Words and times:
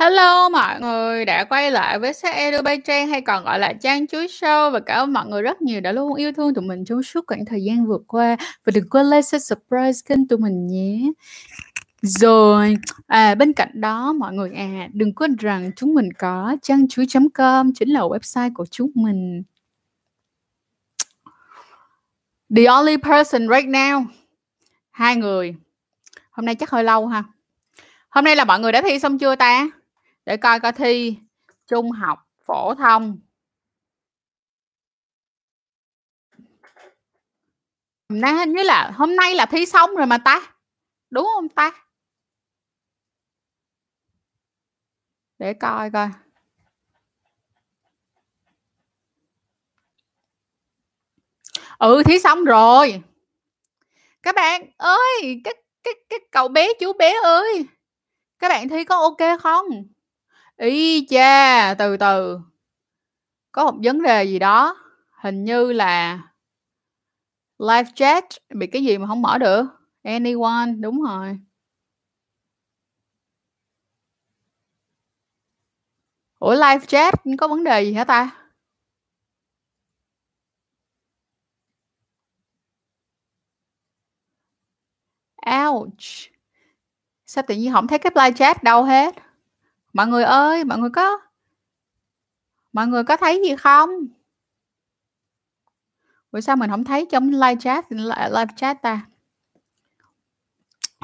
Hello 0.00 0.48
mọi 0.48 0.80
người 0.80 1.24
đã 1.24 1.44
quay 1.44 1.70
lại 1.70 1.98
với 1.98 2.12
sách 2.12 2.34
Edu 2.34 2.62
bay 2.62 2.78
Trang 2.78 3.08
hay 3.08 3.20
còn 3.20 3.44
gọi 3.44 3.58
là 3.58 3.72
Trang 3.72 4.06
Chuối 4.06 4.26
Show 4.26 4.70
và 4.70 4.80
cảm 4.80 4.98
ơn 4.98 5.12
mọi 5.12 5.26
người 5.26 5.42
rất 5.42 5.62
nhiều 5.62 5.80
đã 5.80 5.92
luôn 5.92 6.14
yêu 6.14 6.32
thương 6.32 6.54
tụi 6.54 6.64
mình 6.64 6.84
trong 6.84 7.02
suốt 7.02 7.24
khoảng 7.26 7.44
thời 7.44 7.64
gian 7.64 7.86
vừa 7.86 7.98
qua. 8.06 8.36
Và 8.64 8.70
đừng 8.74 8.88
quên 8.88 9.06
like, 9.06 9.22
share, 9.22 9.38
subscribe 9.38 9.92
kênh 10.06 10.28
tụi 10.28 10.38
mình 10.38 10.66
nhé. 10.66 11.12
Rồi, 12.02 12.76
à, 13.06 13.34
bên 13.34 13.52
cạnh 13.52 13.80
đó 13.80 14.12
mọi 14.12 14.32
người 14.32 14.50
à 14.56 14.88
đừng 14.92 15.14
quên 15.14 15.36
rằng 15.36 15.70
chúng 15.76 15.94
mình 15.94 16.12
có 16.18 16.56
trang 16.62 16.88
chuối.com 16.88 17.72
chính 17.74 17.88
là 17.88 18.00
website 18.00 18.50
của 18.54 18.66
chúng 18.70 18.90
mình. 18.94 19.42
The 22.56 22.64
only 22.64 22.96
person 22.96 23.48
right 23.48 23.68
now. 23.68 24.04
Hai 24.90 25.16
người. 25.16 25.54
Hôm 26.30 26.46
nay 26.46 26.54
chắc 26.54 26.70
hơi 26.70 26.84
lâu 26.84 27.06
ha. 27.06 27.24
Hôm 28.08 28.24
nay 28.24 28.36
là 28.36 28.44
mọi 28.44 28.60
người 28.60 28.72
đã 28.72 28.82
thi 28.82 28.98
xong 28.98 29.18
chưa 29.18 29.36
ta? 29.36 29.70
Để 30.26 30.36
coi 30.36 30.60
coi 30.60 30.72
thi. 30.72 31.18
Trung 31.66 31.90
học 31.90 32.18
phổ 32.46 32.74
thông. 32.74 33.18
Nay 38.08 38.34
hình 38.34 38.52
như 38.52 38.62
là, 38.62 38.90
hôm 38.94 39.16
nay 39.16 39.34
là 39.34 39.46
thi 39.46 39.66
xong 39.66 39.94
rồi 39.96 40.06
mà 40.06 40.18
ta. 40.18 40.54
Đúng 41.10 41.28
không 41.34 41.48
ta? 41.48 41.72
Để 45.38 45.54
coi 45.54 45.90
coi. 45.90 46.08
Ừ 51.78 52.02
thi 52.06 52.18
xong 52.18 52.44
rồi. 52.44 53.02
Các 54.22 54.34
bạn 54.34 54.70
ơi, 54.76 55.40
cái 55.44 55.54
cái 55.82 55.94
cái 56.08 56.18
cậu 56.32 56.48
bé, 56.48 56.68
chú 56.80 56.92
bé 56.92 57.14
ơi. 57.22 57.64
Các 58.38 58.48
bạn 58.48 58.68
thi 58.68 58.84
có 58.84 58.96
ok 58.96 59.40
không? 59.40 59.66
Ý 60.60 61.06
cha, 61.06 61.74
từ 61.74 61.96
từ. 61.96 62.38
Có 63.52 63.64
một 63.64 63.78
vấn 63.82 64.02
đề 64.02 64.24
gì 64.24 64.38
đó, 64.38 64.76
hình 65.22 65.44
như 65.44 65.72
là 65.72 66.18
live 67.58 67.90
chat 67.94 68.24
bị 68.54 68.66
cái 68.66 68.84
gì 68.84 68.98
mà 68.98 69.06
không 69.06 69.22
mở 69.22 69.38
được. 69.38 69.64
Anyone, 70.02 70.72
đúng 70.80 71.02
rồi. 71.02 71.38
Ủa 76.38 76.54
live 76.54 76.86
chat 76.86 77.14
có 77.38 77.48
vấn 77.48 77.64
đề 77.64 77.82
gì 77.82 77.92
hả 77.92 78.04
ta? 78.04 78.30
Ouch. 85.46 86.30
Sao 87.26 87.44
tự 87.48 87.54
nhiên 87.54 87.72
không 87.72 87.86
thấy 87.86 87.98
cái 87.98 88.12
live 88.16 88.32
chat 88.36 88.62
đâu 88.62 88.84
hết? 88.84 89.14
Mọi 89.92 90.06
người 90.06 90.24
ơi 90.24 90.64
mọi 90.64 90.78
người 90.78 90.90
có 90.90 91.20
mọi 92.72 92.86
người 92.86 93.04
có 93.04 93.16
thấy 93.16 93.40
gì 93.44 93.56
không? 93.56 93.90
Vì 96.32 96.40
sao 96.40 96.56
mình 96.56 96.70
không 96.70 96.84
thấy 96.84 97.06
trong 97.10 97.30
live 97.30 97.56
chat 97.60 97.84
live 97.90 98.52
chat 98.56 98.82
ta? 98.82 99.06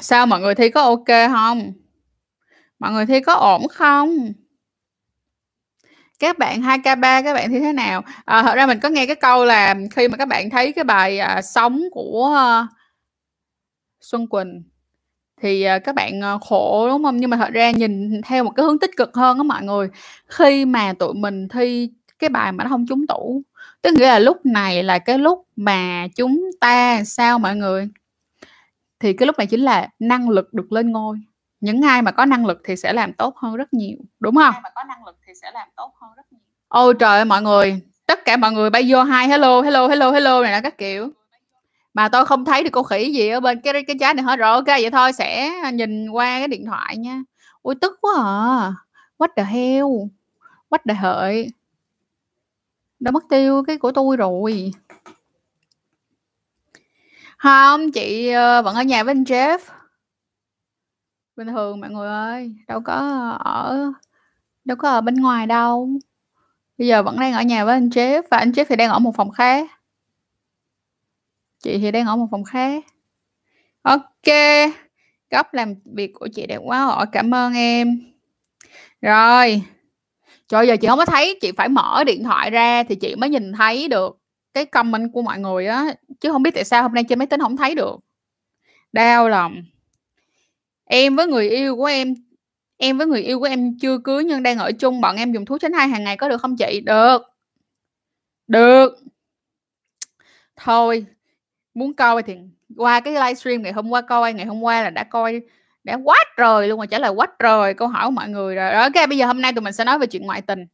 Sao 0.00 0.26
mọi 0.26 0.40
người 0.40 0.54
thi 0.54 0.70
có 0.70 0.82
ok 0.82 1.32
không? 1.32 1.72
Mọi 2.78 2.92
người 2.92 3.06
thi 3.06 3.20
có 3.20 3.34
ổn 3.34 3.68
không? 3.68 4.32
Các 6.18 6.38
bạn 6.38 6.60
2k3 6.60 7.22
các 7.24 7.34
bạn 7.34 7.50
thi 7.50 7.60
thế 7.60 7.72
nào? 7.72 8.02
À, 8.24 8.42
thật 8.42 8.54
ra 8.54 8.66
mình 8.66 8.80
có 8.80 8.88
nghe 8.88 9.06
cái 9.06 9.16
câu 9.16 9.44
là 9.44 9.74
khi 9.90 10.08
mà 10.08 10.16
các 10.16 10.28
bạn 10.28 10.50
thấy 10.50 10.72
cái 10.72 10.84
bài 10.84 11.18
à, 11.18 11.42
sống 11.42 11.82
của 11.92 12.36
uh, 12.64 12.70
Xuân 14.00 14.28
Quỳnh 14.28 14.62
thì, 15.42 15.62
à, 15.62 15.78
các 15.78 15.94
bạn, 15.94 16.20
ờ, 16.20 16.38
khổ, 16.38 16.88
đúng 16.88 17.04
hông? 17.04 17.16
Nhưng 17.16 17.30
mà 17.30 17.36
thật 17.36 17.50
ra 17.52 17.70
nhìn 17.70 18.20
theo 18.22 18.44
một 18.44 18.50
cái 18.56 18.66
hướng 18.66 18.78
tích 18.78 18.96
cực 18.96 19.14
hơn 19.14 19.38
á 19.38 19.42
mọi 19.42 19.62
người, 19.62 19.88
khi 20.26 20.64
mà 20.64 20.92
tụi 20.98 21.14
mình 21.14 21.48
thi 21.48 21.90
cái 22.18 22.30
bài 22.30 22.52
mà 22.52 22.64
nó 22.64 22.70
hông 22.70 22.86
trúng 22.88 23.06
tủ, 23.06 23.42
tức 23.82 23.94
nghĩa 23.94 24.06
là 24.06 24.18
lúc 24.18 24.46
này 24.46 24.82
là 24.82 24.98
cái 24.98 25.18
lúc 25.18 25.46
mà 25.56 26.06
chúng 26.16 26.50
ta 26.60 27.04
sao 27.04 27.38
mọi 27.38 27.56
người? 27.56 27.88
Thì 29.00 29.12
cái 29.12 29.26
lúc 29.26 29.38
này 29.38 29.46
chính 29.46 29.60
là 29.60 29.88
năng 29.98 30.28
lực 30.28 30.54
được 30.54 30.72
lên 30.72 30.92
ngôi. 30.92 31.18
Những 31.60 31.82
ai 31.82 32.02
mà 32.02 32.10
có 32.10 32.24
năng 32.24 32.46
lực 32.46 32.60
thì 32.64 32.76
sẽ 32.76 32.92
làm 32.92 33.12
tốt 33.12 33.36
hơn 33.36 33.56
rất 33.56 33.72
nhiều, 33.74 33.96
đúng 34.20 34.36
hông? 34.36 34.52
Ai 34.52 34.60
mà 34.62 34.70
có 34.74 34.84
năng 34.84 35.04
lực 35.04 35.16
thì 35.26 35.32
sẽ 35.42 35.50
làm 35.54 35.68
tốt 35.76 35.92
hơn 36.00 36.10
rất 36.16 36.32
nhiều. 36.32 36.40
Ôi 36.68 36.94
trời 36.98 37.16
ơi 37.16 37.24
mọi 37.24 37.42
người, 37.42 37.80
tất 38.06 38.24
cả 38.24 38.36
mọi 38.36 38.52
người 38.52 38.70
bay 38.70 38.84
vô 38.88 39.04
hi 39.04 39.26
hello, 39.28 39.62
hello, 39.62 39.88
hello, 39.88 40.10
hello 40.10 40.42
này 40.42 40.52
nọ 40.52 40.60
các 40.62 40.78
kiểu 40.78 41.10
mà 41.96 42.08
tôi 42.08 42.26
không 42.26 42.44
thấy 42.44 42.64
được 42.64 42.70
con 42.72 42.84
khỉ 42.84 43.12
gì 43.12 43.28
ở 43.28 43.40
bên 43.40 43.60
cái 43.60 43.84
cái 43.86 43.96
trái 44.00 44.14
này 44.14 44.24
hết 44.24 44.36
rồi. 44.36 44.50
Ok, 44.50 44.66
vậy 44.66 44.90
thôi, 44.90 45.12
sẽ 45.12 45.52
nhìn 45.72 46.08
qua 46.08 46.38
cái 46.38 46.48
điện 46.48 46.66
thoại 46.66 46.96
nha. 46.96 47.22
Ui, 47.62 47.74
tức 47.74 47.98
quá 48.00 48.12
à. 48.16 48.74
What 49.18 49.28
the 49.36 49.44
hell? 49.44 49.86
What 50.70 50.78
the 50.88 50.94
hợi? 50.94 51.50
Đã 53.00 53.10
mất 53.10 53.24
tiêu 53.28 53.62
cái 53.66 53.78
của 53.78 53.92
tôi 53.92 54.16
rồi. 54.16 54.72
Không, 57.36 57.92
chị 57.92 58.28
ờ, 58.28 58.62
vẫn 58.62 58.74
ở 58.74 58.82
nhà 58.82 59.04
với 59.04 59.12
anh 59.12 59.24
Jeff. 59.24 59.58
Bình 61.36 61.46
thường, 61.46 61.80
mọi 61.80 61.90
người 61.90 62.08
ơi, 62.08 62.54
đâu 62.68 62.80
có 62.84 62.94
ở, 63.44 63.92
đâu 64.64 64.76
có 64.76 64.90
ở 64.90 65.00
bên 65.00 65.14
ngoài 65.14 65.46
đâu. 65.46 65.90
Bây 66.78 66.88
giờ 66.88 67.02
vẫn 67.02 67.20
đang 67.20 67.32
ở 67.32 67.42
nhà 67.42 67.64
với 67.64 67.74
anh 67.74 67.88
Jeff 67.88 68.22
và 68.30 68.36
anh 68.38 68.50
Jeff 68.50 68.64
thì 68.68 68.76
đang 68.76 68.90
ở 68.90 68.98
một 68.98 69.16
phòng 69.16 69.30
khác. 69.30 69.70
Chị 71.66 71.78
thì 71.78 71.90
đang 71.90 72.06
ở 72.06 72.16
một 72.16 72.26
phòng 72.30 72.44
khác. 72.44 72.84
OK, 73.82 74.34
góc 75.30 75.54
làm 75.54 75.74
việc 75.84 76.10
của 76.14 76.28
chị 76.34 76.46
đẹp 76.46 76.58
quá 76.64 76.96
rồi, 76.96 77.06
cảm 77.12 77.34
ơn 77.34 77.54
em. 77.54 78.00
Rồi. 79.02 79.62
Trời 80.48 80.66
giờ 80.66 80.76
chị 80.76 80.88
không 80.88 80.98
có 80.98 81.06
thấy, 81.06 81.38
chị 81.40 81.52
phải 81.52 81.68
mở 81.68 82.04
điện 82.04 82.24
thoại 82.24 82.50
ra 82.50 82.82
thì 82.82 82.94
chị 82.94 83.14
mới 83.14 83.30
nhìn 83.30 83.52
thấy 83.52 83.88
được 83.88 84.18
cái 84.54 84.64
comment 84.64 85.12
của 85.12 85.22
mọi 85.22 85.38
người 85.38 85.66
á, 85.66 85.94
chứ 86.20 86.32
không 86.32 86.42
biết 86.42 86.50
tại 86.54 86.64
sao 86.64 86.82
hôm 86.82 86.94
nay 86.94 87.04
trên 87.04 87.18
máy 87.18 87.26
tính 87.26 87.40
không 87.40 87.56
thấy 87.56 87.74
được. 87.74 87.96
Đau 88.92 89.28
lòng. 89.28 89.62
Em 90.84 91.16
với 91.16 91.26
người 91.26 91.50
yêu 91.50 91.76
của 91.76 91.84
em 91.84 92.14
em 92.76 92.98
với 92.98 93.06
người 93.06 93.22
yêu 93.22 93.38
của 93.38 93.46
em 93.46 93.78
chưa 93.78 93.98
cưới 93.98 94.24
nhưng 94.24 94.42
đang 94.42 94.58
ở 94.58 94.72
chung, 94.72 95.00
bọn 95.00 95.16
em 95.16 95.32
dùng 95.32 95.44
thuốc 95.44 95.60
tránh 95.60 95.72
thai 95.72 95.88
hàng 95.88 96.04
ngày 96.04 96.16
có 96.16 96.28
được 96.28 96.40
không 96.40 96.56
chị? 96.56 96.80
Được. 96.80 97.22
Được. 98.46 98.98
Thôi, 100.56 101.06
Muốn 101.76 101.94
coi 101.94 102.22
thì 102.22 102.36
qua 102.76 103.00
cái 103.00 103.14
livestream 103.14 103.62
ngày 103.62 103.72
hôm 103.72 103.88
qua 103.88 104.00
coi, 104.00 104.32
ngày 104.32 104.46
hôm 104.46 104.60
qua 104.60 104.82
là 104.82 104.90
đã 104.90 105.04
coi 105.04 105.40
đã 105.84 105.98
quá 106.04 106.16
trời 106.36 106.68
luôn 106.68 106.78
rồi, 106.78 106.86
trả 106.86 106.98
lời 106.98 107.10
quá 107.10 107.26
trời 107.38 107.74
câu 107.74 107.88
hỏi 107.88 108.06
của 108.06 108.10
mọi 108.10 108.28
người 108.28 108.54
rồi. 108.54 108.70
Ok 108.70 108.92
bây 109.08 109.18
giờ 109.18 109.26
hôm 109.26 109.40
nay 109.40 109.52
tụi 109.52 109.62
mình 109.62 109.72
sẽ 109.72 109.84
nói 109.84 109.98
về 109.98 110.06
chuyện 110.06 110.22
ngoại 110.22 110.42
tình. 110.42 110.66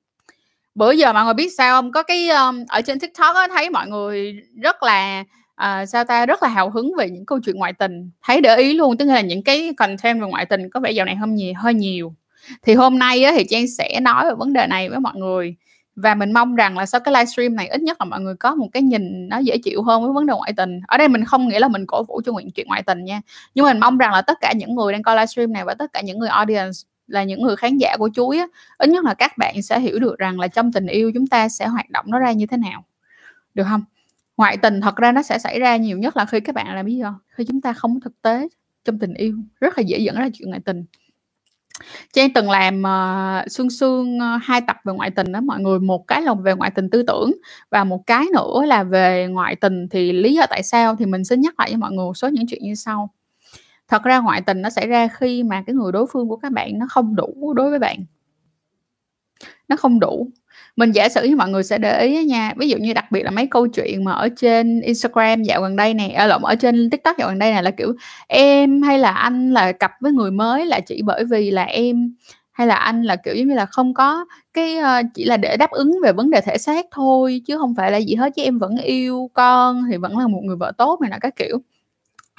Bữa 0.75 0.93
giờ 0.93 1.13
mọi 1.13 1.25
người 1.25 1.35
biết 1.35 1.49
sao 1.59 1.83
không? 1.83 1.93
Có 1.93 2.03
cái, 2.03 2.29
um, 2.29 2.65
ở 2.69 2.81
trên 2.81 2.99
TikTok 3.01 3.37
á, 3.37 3.49
thấy 3.49 3.71
mọi 3.71 3.87
người 3.89 4.43
rất 4.63 4.83
là, 4.83 5.25
uh, 5.63 5.89
sao 5.89 6.05
ta, 6.05 6.27
rất 6.27 6.43
là 6.43 6.49
hào 6.49 6.71
hứng 6.71 6.93
về 6.99 7.11
những 7.11 7.27
câu 7.27 7.39
chuyện 7.45 7.57
ngoại 7.57 7.73
tình, 7.73 8.11
thấy 8.23 8.41
để 8.41 8.57
ý 8.57 8.73
luôn, 8.73 8.97
tức 8.97 9.05
là 9.05 9.21
những 9.21 9.43
cái 9.43 9.75
content 9.77 10.21
về 10.21 10.27
ngoại 10.27 10.47
tình 10.47 10.71
có 10.71 10.81
vẻ 10.81 10.91
dạo 10.91 11.07
này 11.07 11.17
hôm 11.17 11.35
nhiều 11.35 11.53
hơi 11.57 11.75
nhiều. 11.75 12.15
Thì 12.63 12.75
hôm 12.75 12.99
nay 12.99 13.25
á, 13.25 13.33
thì 13.37 13.45
Trang 13.49 13.65
sẽ 13.79 14.01
nói 14.01 14.25
về 14.25 14.35
vấn 14.35 14.53
đề 14.53 14.67
này 14.67 14.89
với 14.89 15.01
mọi 15.01 15.15
người 15.17 15.57
và 15.97 16.15
mình 16.15 16.33
mong 16.33 16.55
rằng 16.55 16.79
là 16.79 16.87
sau 16.87 17.01
cái 17.01 17.15
livestream 17.15 17.57
này, 17.57 17.69
ít 17.69 17.83
nhất 17.83 17.97
là 18.01 18.05
mọi 18.05 18.21
người 18.21 18.35
có 18.35 18.55
một 18.55 18.69
cái 18.73 18.83
nhìn 18.83 19.29
nó 19.29 19.39
dễ 19.39 19.59
chịu 19.59 19.83
hơn 19.83 20.03
với 20.03 20.13
vấn 20.13 20.27
đề 20.27 20.35
ngoại 20.35 20.53
tình. 20.57 20.81
Ở 20.87 20.99
đây 20.99 21.09
mình 21.09 21.25
không 21.25 21.49
nghĩa 21.49 21.61
là 21.61 21.69
mình 21.69 21.87
cổ 21.87 22.03
vũ 22.03 22.21
cho 22.25 22.33
nguyện 22.33 22.51
chuyện 22.51 22.67
ngoại 22.67 22.83
tình 22.83 23.05
nha. 23.05 23.21
Nhưng 23.55 23.65
mình 23.65 23.81
mong 23.81 23.99
rằng 23.99 24.13
là 24.13 24.23
tất 24.23 24.39
cả 24.41 24.53
những 24.57 24.75
người 24.75 24.93
đang 24.93 25.03
coi 25.03 25.17
livestream 25.17 25.53
này 25.53 25.65
và 25.65 25.75
tất 25.75 25.93
cả 25.93 26.01
những 26.01 26.19
người 26.19 26.29
audience 26.29 26.79
là 27.07 27.25
những 27.25 27.43
người 27.43 27.57
khán 27.57 27.79
giả 27.79 27.97
của 27.99 28.11
chuối 28.15 28.39
á, 28.39 28.47
ít 28.79 28.89
nhất 28.89 29.05
là 29.05 29.15
các 29.15 29.39
bạn 29.39 29.63
sẽ 29.63 29.81
hiểu 29.81 29.99
được 29.99 30.19
rằng 30.19 30.41
là 30.41 30.49
trong 30.49 30.73
tình 30.73 30.87
yêu 30.87 31.11
chúng 31.15 31.27
ta 31.27 31.49
sẽ 31.49 31.67
hoạt 31.67 31.91
động 31.91 32.05
nó 32.09 32.19
ra 32.19 32.33
như 32.33 32.47
thế 32.47 32.57
nào. 32.57 32.85
Được 33.55 33.65
không? 33.69 33.85
Ngoại 34.37 34.57
tình 34.57 34.81
thật 34.81 34.97
ra 34.97 35.13
nó 35.13 35.23
sẽ 35.23 35.39
xảy 35.39 35.61
ra 35.61 35.77
nhiều 35.77 35.99
nhất 35.99 36.17
là 36.17 36.25
khi 36.25 36.41
các 36.41 36.55
bạn 36.55 36.75
làm 36.75 36.87
biết 36.87 37.01
không 37.03 37.15
khi 37.29 37.45
chúng 37.49 37.61
ta 37.61 37.73
không 37.73 38.01
thực 38.01 38.23
tế 38.23 38.49
trong 38.85 38.99
tình 38.99 39.15
yêu. 39.15 39.37
Rất 39.61 39.79
là 39.79 39.83
dễ 39.83 39.99
dẫn 39.99 40.17
ra 40.17 40.29
chuyện 40.35 40.49
ngoại 40.49 40.61
tình. 40.65 40.85
Trang 42.13 42.33
từng 42.33 42.51
làm, 42.51 42.83
uh, 42.83 43.51
sương 43.53 43.71
sương, 43.71 44.19
ơ, 44.19 44.39
2 44.43 44.61
tập 44.67 44.77
về 44.85 44.93
ngoại 44.93 45.11
tình 45.11 45.33
đó 45.33 45.41
mọi 45.41 45.61
người, 45.61 45.79
một 45.79 46.07
cái 46.07 46.23
là 46.23 46.35
về 46.35 46.55
ngoại 46.55 46.71
tình 46.71 46.91
tư 46.91 47.03
tưởng 47.03 47.33
và 47.71 47.85
một 47.85 48.07
cái 48.07 48.27
nữa 48.35 48.65
là 48.67 48.83
về 48.83 49.27
ngoại 49.27 49.57
tình 49.57 49.89
thì 49.89 50.13
lý 50.13 50.35
do 50.35 50.47
tại 50.51 50.63
sao 50.63 50.97
thì 50.97 51.07
mình 51.07 51.25
xin 51.25 51.41
nhắc 51.41 51.55
lại 51.59 51.71
với 51.71 51.77
mọi 51.77 51.91
người 51.93 52.05
một 52.05 52.17
số 52.17 52.29
những 52.29 52.45
chuyện 52.49 52.63
như 52.65 52.75
sau. 52.75 53.11
Thật 53.89 54.03
ra 54.03 54.19
ngoại 54.19 54.41
tình 54.41 54.63
nó 54.63 54.71
xảy 54.71 54.87
ra 54.87 55.09
khi 55.09 55.43
mà 55.43 55.63
cái 55.67 55.75
người 55.75 55.93
đối 55.93 56.07
phương 56.13 56.29
của 56.29 56.37
các 56.37 56.53
bạn 56.53 56.79
nó 56.79 56.87
không 56.91 57.17
đủ 57.17 57.55
đối 57.57 57.71
với 57.71 57.79
bạn. 57.79 58.05
Nó 59.69 59.77
không 59.77 60.01
đủ. 60.01 60.29
Mình 60.77 60.93
giả 60.93 61.09
sử 61.09 61.23
như 61.25 61.37
mọi 61.37 61.49
người 61.51 61.63
sẽ 61.63 61.79
để 61.79 62.01
ý 62.07 62.25
nha, 62.25 62.53
ví 62.57 62.69
dụ 62.69 62.77
như 62.79 62.93
đặc 62.93 63.05
biệt 63.13 63.23
là 63.23 63.31
mấy 63.31 63.47
câu 63.47 63.67
chuyện 63.67 64.05
mà 64.05 64.13
ở 64.13 64.29
trên 64.37 64.81
Instagram 64.81 65.43
dạo 65.43 65.63
gần 65.63 65.77
đây 65.77 65.95
nè, 65.95 66.09
ở 66.09 66.27
lộn, 66.27 66.43
ở 66.43 66.55
trên 66.55 66.91
TikTok 66.91 67.17
dạo 67.19 67.29
gần 67.29 67.39
đây 67.39 67.53
này 67.53 67.63
là, 67.63 67.71
kiểu, 67.71 67.93
em 68.29 68.83
hay 68.83 68.99
là 68.99 69.11
anh 69.11 69.53
là 69.53 69.73
cặp 69.73 69.93
với 70.01 70.13
người 70.13 70.31
mới 70.31 70.67
là 70.67 70.81
chỉ 70.81 71.03
bởi 71.05 71.25
vì 71.25 71.51
là 71.51 71.63
em 71.63 72.15
hay 72.53 72.67
là 72.67 72.75
anh 72.75 73.03
là, 73.03 73.17
kiểu, 73.17 73.35
giống 73.35 73.49
như 73.49 73.55
là, 73.55 73.67
không 73.67 73.95
có 73.95 74.25
cái, 74.55 74.77
uh, 74.79 75.07
chỉ 75.15 75.25
là 75.25 75.37
để 75.37 75.57
đáp 75.57 75.71
ứng 75.71 75.93
về 76.05 76.13
vấn 76.13 76.31
đề 76.31 76.41
thể 76.41 76.59
xác 76.59 76.87
thôi 76.91 77.41
chứ 77.47 77.59
không 77.59 77.75
phải 77.77 77.91
là 77.91 77.99
gì 77.99 78.15
hết, 78.15 78.33
chứ 78.37 78.43
em 78.43 78.59
vẫn 78.59 78.77
yêu 78.79 79.31
con 79.35 79.83
thì 79.91 79.97
vẫn 79.97 80.19
là 80.19 80.27
một 80.27 80.41
người 80.45 80.57
vợ 80.57 80.73
tốt 80.79 81.01
này 81.01 81.11
nọ 81.11 81.17
các 81.21 81.37
kiểu 81.37 81.59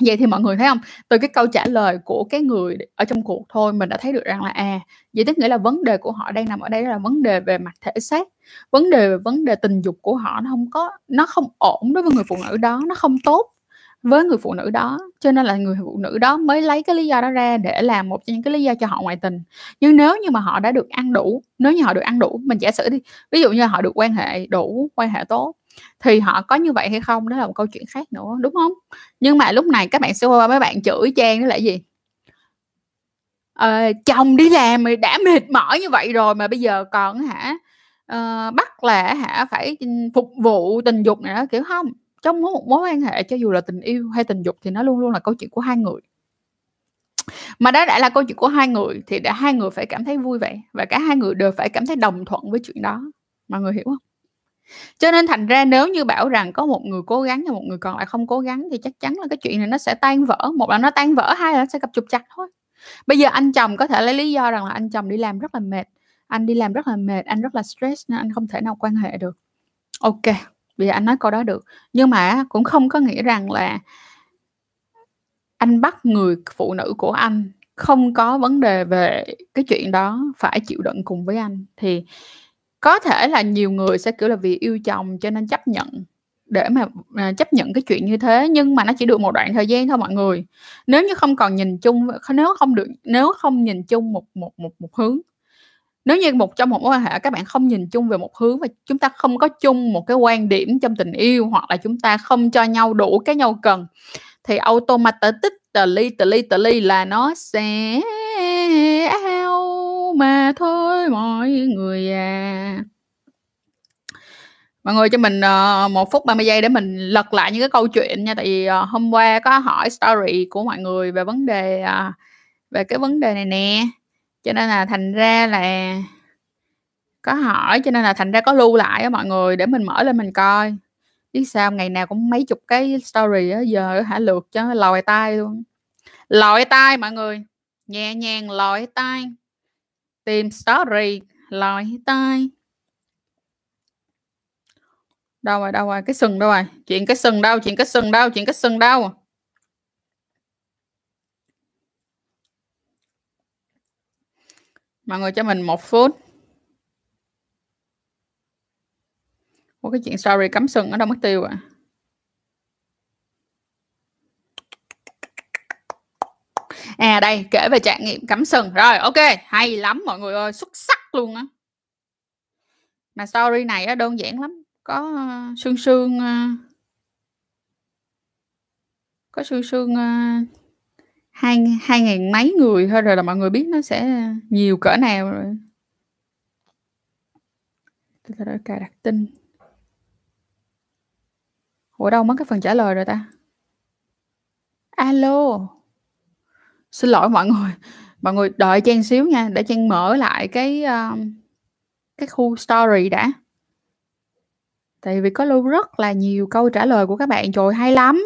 vậy 0.05 0.17
thì 0.17 0.25
mọi 0.25 0.41
người 0.41 0.57
thấy 0.57 0.67
không? 0.67 0.79
Từ 1.09 1.17
cái 1.17 1.29
câu 1.33 1.47
trả 1.47 1.65
lời 1.65 1.97
của 2.05 2.23
cái 2.29 2.41
người 2.41 2.77
ở 2.95 3.05
trong 3.05 3.23
cuộc 3.23 3.45
thôi, 3.49 3.73
mình 3.73 3.89
đã 3.89 3.97
thấy 4.01 4.13
được 4.13 4.23
rằng 4.25 4.43
là 4.43 4.49
à 4.49 4.79
vậy 5.13 5.25
tức 5.25 5.37
nghĩa 5.37 5.47
là 5.47 5.57
vấn 5.57 5.83
đề 5.83 5.97
của 5.97 6.11
họ 6.11 6.31
đang 6.31 6.45
nằm 6.49 6.59
ở 6.59 6.69
đây 6.69 6.83
là 6.83 6.97
vấn 6.97 7.23
đề 7.23 7.39
về 7.39 7.57
mặt 7.57 7.71
thể 7.81 7.91
xác. 7.99 8.27
Vấn 8.71 8.89
đề 8.89 9.09
về 9.09 9.17
vấn 9.17 9.45
đề 9.45 9.55
tình 9.55 9.81
dục 9.81 9.97
của 10.01 10.15
họ 10.15 10.41
nó 10.43 10.49
không 10.49 10.69
có, 10.71 10.91
nó 11.07 11.25
không 11.25 11.45
ổn 11.57 11.93
đối 11.93 12.03
với 12.03 12.13
người 12.13 12.23
phụ 12.29 12.37
nữ 12.49 12.57
đó, 12.57 12.81
nó 12.87 12.95
không 12.95 13.17
tốt 13.23 13.49
với 14.03 14.23
người 14.23 14.37
phụ 14.37 14.53
nữ 14.53 14.69
đó. 14.69 14.97
Cho 15.19 15.31
nên 15.31 15.45
là 15.45 15.55
người 15.55 15.75
phụ 15.85 15.97
nữ 15.97 16.17
đó 16.17 16.37
mới 16.37 16.61
lấy 16.61 16.83
cái 16.83 16.95
lý 16.95 17.07
do 17.07 17.21
đó 17.21 17.29
ra 17.31 17.57
để 17.57 17.81
làm 17.81 18.09
một 18.09 18.21
trong 18.27 18.33
những 18.33 18.43
cái 18.43 18.53
lý 18.53 18.63
do 18.63 18.75
cho 18.75 18.87
họ 18.87 19.01
ngoại 19.01 19.15
tình. 19.15 19.39
Nhưng 19.79 19.95
nếu 19.95 20.17
như 20.23 20.31
mà 20.31 20.39
họ 20.39 20.59
đã 20.59 20.71
được 20.71 20.89
ăn 20.89 21.13
đủ, 21.13 21.41
nếu 21.59 21.71
như 21.73 21.83
họ 21.83 21.93
được 21.93 22.01
ăn 22.01 22.19
đủ, 22.19 22.39
mình 22.43 22.57
giả 22.57 22.71
sử 22.71 22.89
đi, 22.89 22.99
ví 23.31 23.41
dụ 23.41 23.51
như 23.51 23.65
họ 23.65 23.81
được 23.81 23.91
quan 23.95 24.13
hệ 24.13 24.47
đủ, 24.47 24.89
quan 24.95 25.09
hệ 25.09 25.23
tốt 25.29 25.53
thì 25.99 26.19
họ 26.19 26.41
có 26.41 26.55
như 26.55 26.73
vậy 26.73 26.89
hay 26.89 27.01
không? 27.01 27.29
Đó 27.29 27.37
là 27.37 27.47
một 27.47 27.53
câu 27.55 27.67
chuyện 27.67 27.83
khác 27.89 28.07
nữa 28.11 28.29
đúng 28.39 28.53
không? 28.53 28.71
Nhưng 29.19 29.37
mà 29.37 29.51
lúc 29.51 29.65
này 29.65 29.87
các 29.87 30.01
bạn 30.01 30.13
sẽ 30.13 30.27
qua 30.27 30.47
mấy 30.47 30.59
bạn 30.59 30.81
chửi 30.81 31.13
trang 31.15 31.41
đó 31.41 31.47
là 31.47 31.55
gì? 31.55 31.79
Ờ, 33.53 33.91
chồng 34.05 34.35
đi 34.35 34.49
làm 34.49 34.83
mà 34.83 34.95
đã 34.95 35.17
mệt 35.25 35.49
mỏi 35.49 35.79
như 35.79 35.89
vậy 35.89 36.13
rồi 36.13 36.35
mà 36.35 36.47
bây 36.47 36.59
giờ 36.59 36.83
còn 36.91 37.19
hả 37.21 37.55
uh, 38.11 38.53
bắt 38.55 38.83
là 38.83 39.13
hả 39.13 39.45
phải 39.51 39.77
ừ, 39.79 39.87
phục 40.13 40.31
vụ 40.37 40.81
tình 40.81 41.03
dục 41.03 41.21
này 41.21 41.35
đó 41.35 41.45
kiểu 41.51 41.63
không. 41.63 41.85
Trong 42.21 42.41
một 42.41 42.65
mối 42.67 42.89
quan 42.89 43.01
hệ 43.01 43.23
cho 43.23 43.35
dù 43.35 43.51
là 43.51 43.61
tình 43.61 43.81
yêu 43.81 44.09
hay 44.09 44.23
tình 44.23 44.41
dục 44.41 44.57
thì 44.61 44.71
nó 44.71 44.83
luôn 44.83 44.99
luôn 44.99 45.11
là 45.11 45.19
câu 45.19 45.33
chuyện 45.33 45.49
của 45.49 45.61
hai 45.61 45.77
người. 45.77 46.01
Mà 47.59 47.71
đó 47.71 47.85
đã 47.85 47.99
là 47.99 48.09
câu 48.09 48.23
chuyện 48.23 48.37
của 48.37 48.47
hai 48.47 48.67
người 48.67 49.01
thì 49.07 49.19
đã 49.19 49.33
hai 49.33 49.53
người 49.53 49.69
phải 49.69 49.85
cảm 49.85 50.05
thấy 50.05 50.17
vui 50.17 50.39
vẻ 50.39 50.61
và 50.73 50.85
cả 50.85 50.99
hai 50.99 51.15
người 51.15 51.35
đều 51.35 51.51
phải 51.57 51.69
cảm 51.69 51.85
thấy 51.85 51.95
đồng 51.95 52.25
thuận 52.25 52.51
với 52.51 52.59
chuyện 52.63 52.81
đó. 52.81 53.01
Mọi 53.47 53.61
người 53.61 53.73
hiểu 53.73 53.83
không? 53.85 54.12
Cho 54.98 55.12
nên 55.12 55.27
thành 55.27 55.48
ra 55.48 55.65
nếu 55.65 55.88
như 55.88 56.04
bảo 56.04 56.30
rằng 56.30 56.54
có 56.54 56.65
một 56.65 56.81
người 56.86 57.01
cố 57.06 57.21
gắng 57.21 57.44
và 57.48 57.54
một 57.54 57.63
người 57.68 57.77
còn 57.77 57.98
lại 57.98 58.06
không 58.06 58.27
cố 58.27 58.39
gắng 58.39 58.68
thì 58.71 58.77
chắc 58.77 59.00
chắn 59.00 59.13
là 59.21 59.27
cái 59.30 59.38
chuyện 59.38 59.57
này 59.57 59.68
nó 59.68 59.77
sẽ 59.77 59.95
tan 59.95 60.25
vỡ. 60.25 60.51
Một 60.57 60.69
là 60.69 60.77
nó 60.77 60.89
tan 60.89 61.15
vỡ, 61.15 61.33
hai 61.33 61.54
là 61.54 61.60
nó 61.60 61.65
sẽ 61.74 61.80
gặp 61.80 61.89
trục 61.94 62.06
chặt 62.10 62.24
thôi. 62.36 62.48
Bây 63.07 63.18
giờ 63.18 63.30
anh 63.31 63.51
chồng 63.51 63.77
có 63.77 63.88
thể 63.88 64.01
lấy 64.01 64.13
lý 64.13 64.31
do 64.31 64.51
rằng 64.51 64.65
là 64.65 64.71
anh 64.71 64.89
chồng 64.89 65.10
đi 65.10 65.18
làm 65.18 65.39
rất 65.39 65.56
là 65.56 65.60
mệt, 65.60 65.88
anh 66.27 66.45
đi 66.45 66.54
làm 66.54 66.74
rất 66.74 66.88
là 66.88 66.95
mệt, 66.95 67.25
anh 67.25 67.42
rất 67.42 67.56
là 67.56 67.63
stress 67.63 68.04
nên 68.07 68.19
anh 68.19 68.31
không 68.33 68.48
thể 68.48 68.62
nào 68.62 68.75
quan 68.80 68.95
hệ 68.95 69.18
được. 69.18 69.38
Ok, 70.00 70.21
bây 70.77 70.88
giờ 70.88 70.94
anh 70.94 71.06
nói 71.06 71.18
câu 71.19 71.31
đó 71.31 71.44
được. 71.44 71.65
Nhưng 71.94 72.10
mà 72.10 72.44
cũng 72.50 72.63
không 72.63 72.89
có 72.89 73.00
nghĩa 73.00 73.24
rằng 73.24 73.51
là 73.51 73.80
anh 75.57 75.81
bắt 75.81 76.06
người 76.06 76.36
phụ 76.56 76.74
nữ 76.74 76.94
của 76.98 77.12
anh 77.12 77.51
không 77.75 78.13
có 78.13 78.38
vấn 78.38 78.60
đề 78.60 78.83
về 78.83 79.25
cái 79.54 79.65
chuyện 79.68 79.92
đó 79.92 80.25
phải 80.38 80.60
chịu 80.60 80.81
đựng 80.81 81.04
cùng 81.06 81.25
với 81.25 81.38
anh. 81.38 81.65
Thì 81.77 82.06
có 82.83 83.00
thể 83.00 83.27
là 83.27 83.41
nhiều 83.41 83.71
người 83.71 83.97
sẽ 83.97 84.12
kiểu 84.12 84.30
là 84.30 84.35
vì 84.35 84.57
yêu 84.59 84.80
chồng 84.85 85.18
cho 85.19 85.30
nên 85.30 85.47
chấp 85.47 85.68
nhận 85.68 85.88
để 86.45 86.69
mà 86.69 86.85
à, 87.15 87.31
chấp 87.38 87.53
nhận 87.53 87.74
cái 87.74 87.81
chuyện 87.81 88.06
như 88.06 88.18
thế 88.18 88.50
nhưng 88.50 88.75
mà 88.75 88.83
nó 88.83 88.94
chỉ 88.97 89.06
được 89.06 89.21
một 89.21 89.31
đoạn 89.31 89.53
thời 89.53 89.68
gian 89.68 89.88
thôi 89.88 89.97
mọi 89.97 90.13
người. 90.13 90.45
Nếu 90.88 91.03
như 91.03 91.13
không 91.13 91.35
còn 91.35 91.56
nhìn 91.56 91.77
chung 91.77 92.07
nếu 92.30 92.56
không 92.59 92.75
được 92.75 92.88
nếu 93.03 93.33
không 93.38 93.63
nhìn 93.63 93.83
chung 93.83 94.13
một 94.13 94.24
một 94.33 94.51
một 94.57 94.71
một 94.80 94.95
hướng 94.95 95.19
nếu 96.06 96.18
như 96.18 96.33
một 96.33 96.56
trong 96.56 96.69
một 96.69 96.81
mối 96.81 96.91
quan 96.95 97.01
hệ 97.01 97.19
các 97.19 97.33
bạn 97.33 97.45
không 97.45 97.68
nhìn 97.68 97.89
chung 97.89 98.07
về 98.07 98.18
một 98.18 98.38
hướng 98.38 98.59
và 98.59 98.68
chúng 98.86 99.00
ta 99.00 99.09
không 99.09 99.38
có 99.38 99.47
chung 99.47 99.94
một 99.94 100.07
cái 100.07 100.18
quan 100.18 100.50
điểm 100.50 100.79
trong 100.79 100.95
tình 100.95 101.12
yêu 101.12 101.50
hoặc 101.50 101.65
là 101.69 101.77
chúng 101.77 102.00
ta 102.00 102.18
không 102.18 102.51
cho 102.51 102.63
nhau 102.63 102.94
đủ 102.94 103.19
cái 103.19 103.36
nhau 103.36 103.59
cần 103.62 103.88
thì 104.44 104.57
automatically 104.57 106.12
ly 106.57 106.81
là 106.81 107.06
nó 107.06 107.33
sẽ 107.36 108.00
mà 110.18 110.54
thôi 110.56 111.10
mọi 111.10 111.50
người 111.50 112.12
à. 112.12 112.83
Mọi 114.83 114.95
người 114.95 115.10
cho 115.10 115.18
mình 115.18 115.39
uh, 115.39 115.92
một 115.92 116.12
phút 116.12 116.25
30 116.25 116.45
giây 116.45 116.62
để 116.62 116.69
mình 116.69 116.98
lật 116.98 117.33
lại 117.33 117.51
những 117.51 117.62
cái 117.62 117.69
câu 117.69 117.88
chuyện 117.88 118.24
nha. 118.24 118.36
Tại 118.36 118.45
vì 118.45 118.69
uh, 118.69 118.89
hôm 118.89 119.13
qua 119.13 119.39
có 119.39 119.57
hỏi 119.57 119.89
story 119.89 120.48
của 120.50 120.63
mọi 120.63 120.77
người 120.77 121.12
về 121.12 121.24
vấn 121.24 121.45
đề 121.45 121.83
uh, 121.83 122.13
về 122.71 122.83
cái 122.83 123.00
vấn 123.00 123.19
đề 123.19 123.33
này 123.33 123.45
nè. 123.45 123.86
Cho 124.44 124.54
nên 124.54 124.69
là 124.69 124.86
thành 124.86 125.13
ra 125.13 125.48
là 125.48 125.95
có 127.21 127.33
hỏi 127.33 127.80
cho 127.80 127.92
nên 127.92 128.04
là 128.04 128.13
thành 128.13 128.31
ra 128.31 128.42
có 128.42 128.54
lưu 128.54 128.75
lại 128.75 129.04
á 129.04 129.10
mọi 129.10 129.25
người 129.25 129.56
để 129.56 129.65
mình 129.65 129.83
mở 129.83 130.04
lên 130.04 130.18
mình 130.18 130.33
coi. 130.33 130.75
Biết 131.33 131.45
sao 131.45 131.71
ngày 131.71 131.89
nào 131.89 132.07
cũng 132.07 132.30
mấy 132.30 132.45
chục 132.45 132.60
cái 132.68 133.00
story 133.00 133.50
á 133.50 133.60
giờ 133.60 134.01
hả 134.01 134.19
lượt 134.19 134.48
cho 134.51 134.74
lòi 134.74 135.01
tai 135.01 135.38
luôn. 135.38 135.63
Lòi 136.30 136.65
tai 136.65 136.98
mọi 136.98 137.12
người 137.12 137.44
nhẹ 137.88 138.15
nhàng 138.15 138.51
lòi 138.51 138.86
tai 138.86 139.24
tìm 140.25 140.51
story, 140.51 141.21
lòi 141.49 141.85
tay 142.05 142.49
đâu 145.41 145.59
rồi 145.59 145.71
đâu 145.71 145.87
rồi, 145.87 146.01
cái 146.05 146.13
sừng 146.13 146.39
đâu 146.39 146.49
rồi? 146.49 146.65
Chuyện 146.87 147.05
cái 147.05 147.17
sừng 147.17 147.41
đâu, 147.41 147.59
chuyện 147.59 147.75
cái 147.75 147.85
sừng 147.85 148.11
đâu, 148.11 148.29
chuyện 148.29 148.45
cái 148.45 148.53
sừng 148.53 148.79
đâu? 148.79 149.11
Mọi 155.05 155.19
người 155.19 155.31
cho 155.31 155.43
mình 155.43 155.61
một 155.61 155.81
phút. 155.81 156.19
Ủa, 159.81 159.89
cái 159.89 160.01
chuyện 160.05 160.17
story 160.17 160.47
cắm 160.51 160.67
sừng 160.67 160.91
ở 160.91 160.97
đâu 160.97 161.07
mất 161.07 161.15
tiêu 161.21 161.43
à? 161.43 161.57
À 167.03 167.19
đây 167.19 167.45
kể 167.51 167.69
về 167.71 167.79
trải 167.79 168.01
nghiệm 168.01 168.25
cắm 168.25 168.45
sừng. 168.45 168.73
Rồi 168.73 168.97
ok 168.97 169.15
hay 169.45 169.77
lắm 169.77 170.03
mọi 170.05 170.19
người 170.19 170.33
ơi 170.33 170.53
Xuất 170.53 170.69
sắc 170.73 171.15
luôn 171.15 171.35
á. 171.35 171.45
Mà 173.15 173.25
story 173.25 173.63
này 173.63 173.85
á, 173.85 173.95
đơn 173.95 174.19
giản 174.19 174.39
lắm. 174.41 174.63
Có 174.83 175.11
uh, 175.51 175.59
sương 175.59 175.77
sương 175.77 176.17
uh, 176.17 176.59
Có 179.31 179.44
sương 179.44 179.63
sương 179.63 179.91
uh, 179.91 180.47
hai 181.31 181.65
hai 181.81 182.01
ngàn 182.01 182.31
mấy 182.31 182.53
người 182.59 182.88
thôi 182.88 183.01
rồi 183.01 183.15
là 183.15 183.21
mọi 183.21 183.35
người 183.35 183.50
biết 183.50 183.67
nó 183.67 183.81
sẽ 183.81 184.29
nhiều 184.50 184.77
cỡ 184.77 184.97
nào 184.97 185.31
rồi. 185.31 185.45
Tôi 188.23 188.45
đã 188.45 188.57
cài 188.65 188.79
đặt 188.79 188.91
tin. 189.01 189.25
Ủa 191.97 192.09
đâu 192.09 192.23
mất 192.23 192.35
cái 192.38 192.45
phần 192.45 192.61
trả 192.61 192.73
lời 192.73 192.95
rồi 192.95 193.05
ta? 193.05 193.25
Alo 194.89 195.69
xin 196.93 197.09
lỗi 197.09 197.29
mọi 197.29 197.45
người. 197.47 197.71
Mọi 198.21 198.33
người 198.33 198.49
đợi 198.57 198.81
trang 198.81 199.03
xíu 199.03 199.25
nha 199.25 199.49
để 199.53 199.63
trang 199.63 199.87
mở 199.87 200.15
lại 200.15 200.47
cái 200.47 200.83
uh, 200.83 201.19
cái 202.17 202.27
khu 202.27 202.55
story 202.55 203.09
đã. 203.09 203.31
Tại 205.01 205.21
vì 205.21 205.29
có 205.29 205.45
lưu 205.45 205.67
rất 205.67 205.99
là 205.99 206.11
nhiều 206.11 206.47
câu 206.47 206.69
trả 206.69 206.85
lời 206.85 207.05
của 207.05 207.15
các 207.15 207.29
bạn. 207.29 207.51
Trời 207.51 207.73
hay 207.73 207.91
lắm. 207.91 208.23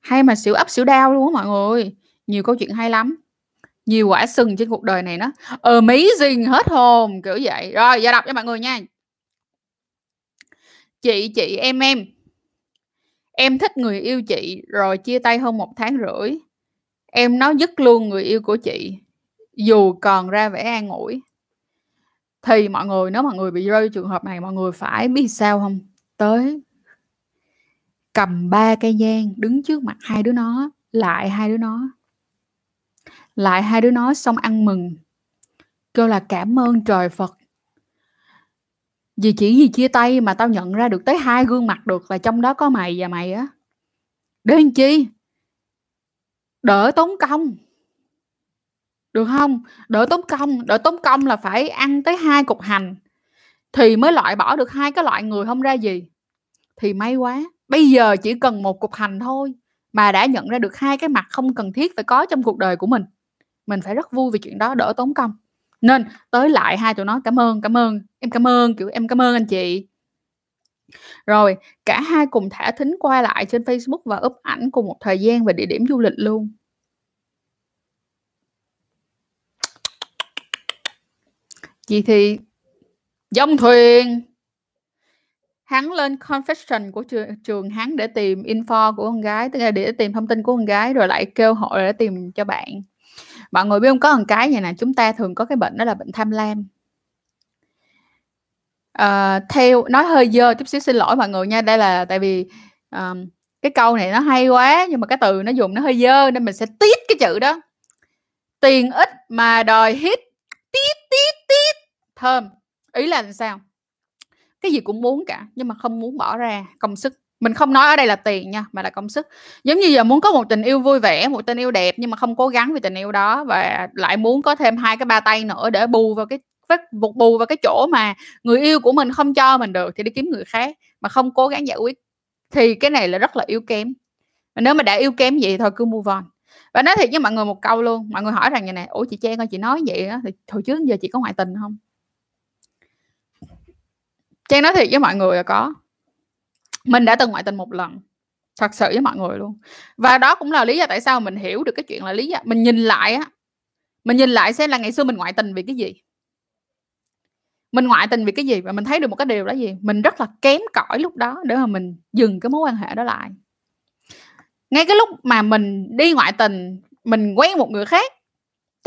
Hay 0.00 0.22
mà 0.22 0.34
xỉu 0.34 0.54
ấp 0.54 0.70
xỉu 0.70 0.84
đau 0.84 1.14
luôn 1.14 1.36
á 1.36 1.42
mọi 1.42 1.46
người. 1.46 1.96
Nhiều 2.26 2.42
câu 2.42 2.54
chuyện 2.54 2.70
hay 2.70 2.90
lắm. 2.90 3.16
Nhiều 3.86 4.08
quả 4.08 4.26
sừng 4.26 4.56
trên 4.56 4.68
cuộc 4.68 4.82
đời 4.82 5.02
này 5.02 5.18
nó 5.18 5.32
amazing 5.62 6.50
hết 6.50 6.68
hồn 6.68 7.22
kiểu 7.22 7.38
vậy. 7.42 7.72
Rồi 7.72 8.02
giờ 8.02 8.12
đọc 8.12 8.24
cho 8.26 8.32
mọi 8.32 8.44
người 8.44 8.60
nha. 8.60 8.80
Chị 11.00 11.28
chị 11.28 11.56
em 11.56 11.78
em. 11.78 12.04
Em 13.32 13.58
thích 13.58 13.76
người 13.76 14.00
yêu 14.00 14.22
chị 14.22 14.62
rồi 14.68 14.98
chia 14.98 15.18
tay 15.18 15.38
hơn 15.38 15.58
một 15.58 15.72
tháng 15.76 15.96
rưỡi 15.98 16.38
em 17.12 17.38
nói 17.38 17.56
dứt 17.56 17.80
luôn 17.80 18.08
người 18.08 18.22
yêu 18.22 18.42
của 18.42 18.56
chị, 18.56 18.98
dù 19.56 19.92
còn 19.92 20.28
ra 20.28 20.48
vẻ 20.48 20.62
an 20.62 20.88
ủi. 20.88 21.22
Thì 22.42 22.68
mọi 22.68 22.86
người, 22.86 23.10
nếu 23.10 23.22
mọi 23.22 23.36
người 23.36 23.50
bị 23.50 23.68
rơi 23.68 23.88
trường 23.88 24.08
hợp 24.08 24.24
này, 24.24 24.40
mọi 24.40 24.52
người 24.52 24.72
phải 24.72 25.08
biết 25.08 25.28
sao 25.28 25.58
không? 25.58 25.80
Tới 26.16 26.60
cầm 28.12 28.50
ba 28.50 28.74
cây 28.74 28.94
nhang 28.94 29.32
đứng 29.36 29.62
trước 29.62 29.82
mặt 29.82 29.96
hai 30.00 30.22
đứa 30.22 30.32
nó, 30.32 30.70
lại 30.92 31.30
hai 31.30 31.48
đứa 31.48 31.56
nó, 31.56 31.90
lại 33.36 33.62
hai 33.62 33.80
đứa 33.80 33.90
nó 33.90 34.14
xong 34.14 34.36
ăn 34.36 34.64
mừng. 34.64 34.96
Kêu 35.94 36.06
là 36.06 36.20
cảm 36.20 36.58
ơn 36.58 36.84
trời 36.84 37.08
phật. 37.08 37.38
Vì 39.16 39.32
chỉ 39.32 39.58
vì 39.60 39.68
chia 39.68 39.88
tay 39.88 40.20
mà 40.20 40.34
tao 40.34 40.48
nhận 40.48 40.72
ra 40.72 40.88
được 40.88 41.04
tới 41.04 41.18
hai 41.18 41.44
gương 41.44 41.66
mặt 41.66 41.86
được 41.86 42.10
là 42.10 42.18
trong 42.18 42.40
đó 42.40 42.54
có 42.54 42.70
mày 42.70 42.96
và 42.98 43.08
mày 43.08 43.32
á. 43.32 43.46
Đến 44.44 44.70
chi? 44.70 45.06
Đỡ 46.62 46.90
tốn 46.96 47.10
công. 47.20 47.56
Được 49.12 49.24
không? 49.38 49.62
Đỡ 49.88 50.06
tốn 50.10 50.20
công. 50.28 50.66
Đỡ 50.66 50.78
tốn 50.78 50.96
công 51.02 51.26
là 51.26 51.36
phải 51.36 51.68
ăn 51.68 52.02
tới 52.02 52.16
hai 52.16 52.44
cục 52.44 52.60
hành 52.60 52.96
thì 53.72 53.96
mới 53.96 54.12
loại 54.12 54.36
bỏ 54.36 54.56
được 54.56 54.70
hai 54.70 54.92
cái 54.92 55.04
loại 55.04 55.22
người 55.22 55.46
không 55.46 55.60
ra 55.60 55.72
gì. 55.72 56.04
Thì 56.76 56.92
may 56.94 57.16
quá, 57.16 57.42
bây 57.68 57.90
giờ 57.90 58.16
chỉ 58.16 58.34
cần 58.34 58.62
một 58.62 58.80
cục 58.80 58.94
hành 58.94 59.18
thôi 59.20 59.54
mà 59.92 60.12
đã 60.12 60.26
nhận 60.26 60.48
ra 60.48 60.58
được 60.58 60.76
hai 60.76 60.98
cái 60.98 61.08
mặt 61.08 61.26
không 61.30 61.54
cần 61.54 61.72
thiết 61.72 61.92
phải 61.96 62.04
có 62.04 62.26
trong 62.26 62.42
cuộc 62.42 62.58
đời 62.58 62.76
của 62.76 62.86
mình. 62.86 63.02
Mình 63.66 63.80
phải 63.80 63.94
rất 63.94 64.12
vui 64.12 64.30
vì 64.32 64.38
chuyện 64.38 64.58
đó, 64.58 64.74
đỡ 64.74 64.92
tốn 64.96 65.14
công. 65.14 65.32
Nên 65.80 66.04
tới 66.30 66.48
lại 66.48 66.78
hai 66.78 66.94
tụi 66.94 67.04
nó, 67.04 67.20
cảm 67.24 67.40
ơn 67.40 67.60
cảm 67.60 67.76
ơn, 67.76 68.00
em 68.18 68.30
cảm 68.30 68.46
ơn, 68.46 68.74
kiểu, 68.74 68.88
em 68.88 69.08
cảm 69.08 69.20
ơn 69.20 69.34
anh 69.34 69.46
chị 69.46 69.86
rồi 71.26 71.56
cả 71.86 72.00
hai 72.00 72.26
cùng 72.26 72.48
thả 72.50 72.70
thính 72.70 72.96
qua 73.00 73.22
lại 73.22 73.44
trên 73.44 73.62
Facebook 73.62 74.00
và 74.04 74.20
up 74.26 74.32
ảnh 74.42 74.70
cùng 74.70 74.86
một 74.86 74.96
thời 75.00 75.20
gian 75.20 75.44
và 75.44 75.52
địa 75.52 75.66
điểm 75.66 75.84
du 75.88 75.98
lịch 75.98 76.14
luôn. 76.16 76.50
Chị 81.86 82.02
thì 82.02 82.38
dông 83.30 83.56
thuyền! 83.56 84.22
Hắn 85.64 85.92
lên 85.92 86.14
confession 86.14 86.92
của 86.92 87.02
trường, 87.02 87.28
trường 87.44 87.70
hắn 87.70 87.96
để 87.96 88.06
tìm 88.06 88.42
info 88.42 88.96
của 88.96 89.02
con 89.04 89.20
gái 89.20 89.48
tức 89.48 89.58
là 89.58 89.70
để 89.70 89.92
tìm 89.92 90.12
thông 90.12 90.26
tin 90.26 90.42
của 90.42 90.56
con 90.56 90.64
gái 90.64 90.94
rồi 90.94 91.08
lại 91.08 91.26
kêu 91.34 91.54
hội 91.54 91.80
để 91.80 91.92
tìm 91.92 92.32
cho 92.32 92.44
bạn. 92.44 92.68
Mọi 93.52 93.66
người 93.66 93.80
biết 93.80 93.88
không? 93.88 94.00
Có 94.00 94.16
một 94.16 94.24
cái 94.28 94.52
vậy 94.52 94.60
nè 94.60 94.72
chúng 94.78 94.94
ta 94.94 95.12
thường 95.12 95.34
có 95.34 95.44
cái 95.44 95.56
bệnh 95.56 95.76
đó 95.76 95.84
là 95.84 95.94
bệnh 95.94 96.12
tham 96.12 96.30
lam 96.30 96.66
uh, 99.02 99.42
theo 99.48 99.84
nói 99.88 100.04
hơi 100.04 100.30
dơ 100.30 100.54
chút 100.54 100.68
xíu 100.68 100.80
xin 100.80 100.96
lỗi 100.96 101.16
mọi 101.16 101.28
người 101.28 101.46
nha 101.46 101.60
đây 101.62 101.78
là 101.78 102.04
tại 102.04 102.18
vì 102.18 102.46
um, 102.90 103.26
cái 103.62 103.70
câu 103.70 103.96
này 103.96 104.10
nó 104.10 104.20
hay 104.20 104.48
quá 104.48 104.86
nhưng 104.90 105.00
mà 105.00 105.06
cái 105.06 105.18
từ 105.20 105.42
nó 105.42 105.52
dùng 105.52 105.74
nó 105.74 105.80
hơi 105.80 105.98
dơ 106.00 106.30
nên 106.30 106.44
mình 106.44 106.54
sẽ 106.54 106.66
tiết 106.80 106.98
cái 107.08 107.16
chữ 107.20 107.38
đó. 107.38 107.60
Tiền 108.60 108.90
ít 108.90 109.08
mà 109.28 109.62
đòi 109.62 109.92
hít 109.92 110.18
tiết 110.72 110.96
tiết 111.10 111.34
tiết, 111.48 111.76
thơm. 112.16 112.48
Ý 112.92 113.06
là 113.06 113.22
làm 113.22 113.32
sao? 113.32 113.60
Cái 114.60 114.72
gì 114.72 114.80
cũng 114.80 115.00
muốn 115.00 115.24
cả 115.26 115.46
nhưng 115.54 115.68
mà 115.68 115.74
không 115.78 116.00
muốn 116.00 116.16
bỏ 116.16 116.36
ra 116.36 116.64
công 116.78 116.96
sức. 116.96 117.12
Mình 117.40 117.54
không 117.54 117.72
nói 117.72 117.88
ở 117.88 117.96
đây 117.96 118.06
là 118.06 118.16
tiền 118.16 118.50
nha 118.50 118.64
mà 118.72 118.82
là 118.82 118.90
công 118.90 119.08
sức. 119.08 119.26
Giống 119.64 119.78
như 119.78 119.86
giờ 119.86 120.04
muốn 120.04 120.20
có 120.20 120.32
một 120.32 120.48
tình 120.48 120.62
yêu 120.62 120.80
vui 120.80 121.00
vẻ 121.00 121.28
một 121.28 121.46
tình 121.46 121.58
yêu 121.58 121.70
đẹp 121.70 121.94
nhưng 121.98 122.10
mà 122.10 122.16
không 122.16 122.36
cố 122.36 122.48
gắng 122.48 122.72
vì 122.74 122.80
tình 122.80 122.94
yêu 122.94 123.12
đó 123.12 123.44
và 123.44 123.88
lại 123.94 124.16
muốn 124.16 124.42
có 124.42 124.54
thêm 124.54 124.76
hai 124.76 124.96
cái 124.96 125.06
ba 125.06 125.20
tay 125.20 125.44
nữa 125.44 125.70
để 125.70 125.86
bù 125.86 126.14
vào 126.14 126.26
cái 126.26 126.38
bù 126.92 127.12
bù 127.12 127.38
vào 127.38 127.46
cái 127.46 127.56
chỗ 127.62 127.86
mà 127.90 128.14
người 128.42 128.60
yêu 128.60 128.80
của 128.80 128.92
mình 128.92 129.12
không 129.12 129.34
cho 129.34 129.58
mình 129.58 129.72
được 129.72 129.94
thì 129.96 130.02
đi 130.02 130.10
kiếm 130.10 130.30
người 130.30 130.44
khác 130.44 130.78
mà 131.00 131.08
không 131.08 131.34
cố 131.34 131.48
gắng 131.48 131.66
giải 131.66 131.76
quyết. 131.76 131.98
Thì 132.50 132.74
cái 132.74 132.90
này 132.90 133.08
là 133.08 133.18
rất 133.18 133.36
là 133.36 133.44
yếu 133.46 133.60
kém. 133.60 133.94
Và 134.54 134.60
nếu 134.60 134.74
mà 134.74 134.82
đã 134.82 134.94
yếu 134.94 135.12
kém 135.12 135.38
vậy 135.42 135.58
thôi 135.58 135.70
cứ 135.76 135.84
move 135.84 136.12
on. 136.12 136.24
Và 136.74 136.82
nói 136.82 136.94
thiệt 136.98 137.08
với 137.10 137.20
mọi 137.20 137.32
người 137.32 137.44
một 137.44 137.62
câu 137.62 137.82
luôn, 137.82 138.10
mọi 138.10 138.22
người 138.22 138.32
hỏi 138.32 138.50
rằng 138.50 138.64
như 138.64 138.72
này 138.72 138.86
ủa 138.86 139.04
chị 139.04 139.16
Trang 139.16 139.38
ơi, 139.38 139.46
chị 139.50 139.58
nói 139.58 139.80
vậy 139.86 140.06
á, 140.06 140.20
thì 140.24 140.30
hồi 140.52 140.62
trước 140.62 140.78
giờ 140.84 140.96
chị 141.00 141.08
có 141.08 141.18
ngoại 141.18 141.32
tình 141.32 141.54
không? 141.60 141.76
Trang 144.48 144.62
nói 144.62 144.72
thiệt 144.76 144.88
với 144.90 144.98
mọi 144.98 145.14
người 145.14 145.36
là 145.36 145.42
có. 145.42 145.74
Mình 146.84 147.04
đã 147.04 147.16
từng 147.16 147.30
ngoại 147.30 147.42
tình 147.42 147.56
một 147.56 147.72
lần, 147.72 148.00
thật 148.60 148.74
sự 148.74 148.86
với 148.86 149.00
mọi 149.00 149.16
người 149.16 149.38
luôn. 149.38 149.58
Và 149.96 150.18
đó 150.18 150.34
cũng 150.34 150.52
là 150.52 150.64
lý 150.64 150.78
do 150.78 150.86
tại 150.86 151.00
sao 151.00 151.20
mình 151.20 151.36
hiểu 151.36 151.64
được 151.64 151.72
cái 151.72 151.82
chuyện 151.82 152.04
là 152.04 152.12
lý 152.12 152.26
do, 152.26 152.38
mình 152.44 152.62
nhìn 152.62 152.78
lại 152.78 153.14
á, 153.14 153.24
mình 154.04 154.16
nhìn 154.16 154.30
lại 154.30 154.52
xem 154.52 154.70
là 154.70 154.78
ngày 154.78 154.92
xưa 154.92 155.04
mình 155.04 155.16
ngoại 155.16 155.32
tình 155.32 155.54
vì 155.54 155.62
cái 155.62 155.76
gì 155.76 155.94
mình 157.72 157.88
ngoại 157.88 158.06
tình 158.06 158.24
vì 158.24 158.32
cái 158.32 158.46
gì 158.46 158.60
và 158.60 158.72
mình 158.72 158.84
thấy 158.84 159.00
được 159.00 159.10
một 159.10 159.16
cái 159.16 159.26
điều 159.26 159.44
đó 159.44 159.52
gì? 159.52 159.76
Mình 159.80 160.02
rất 160.02 160.20
là 160.20 160.26
kém 160.42 160.60
cỏi 160.72 160.98
lúc 160.98 161.16
đó 161.16 161.40
để 161.44 161.56
mà 161.56 161.66
mình 161.66 161.96
dừng 162.12 162.40
cái 162.40 162.50
mối 162.50 162.60
quan 162.60 162.76
hệ 162.76 162.94
đó 162.94 163.04
lại. 163.04 163.30
Ngay 164.70 164.86
cái 164.86 164.96
lúc 164.96 165.08
mà 165.22 165.42
mình 165.42 165.96
đi 165.96 166.12
ngoại 166.12 166.32
tình, 166.32 166.80
mình 167.04 167.34
quen 167.34 167.58
một 167.58 167.70
người 167.70 167.86
khác 167.86 168.12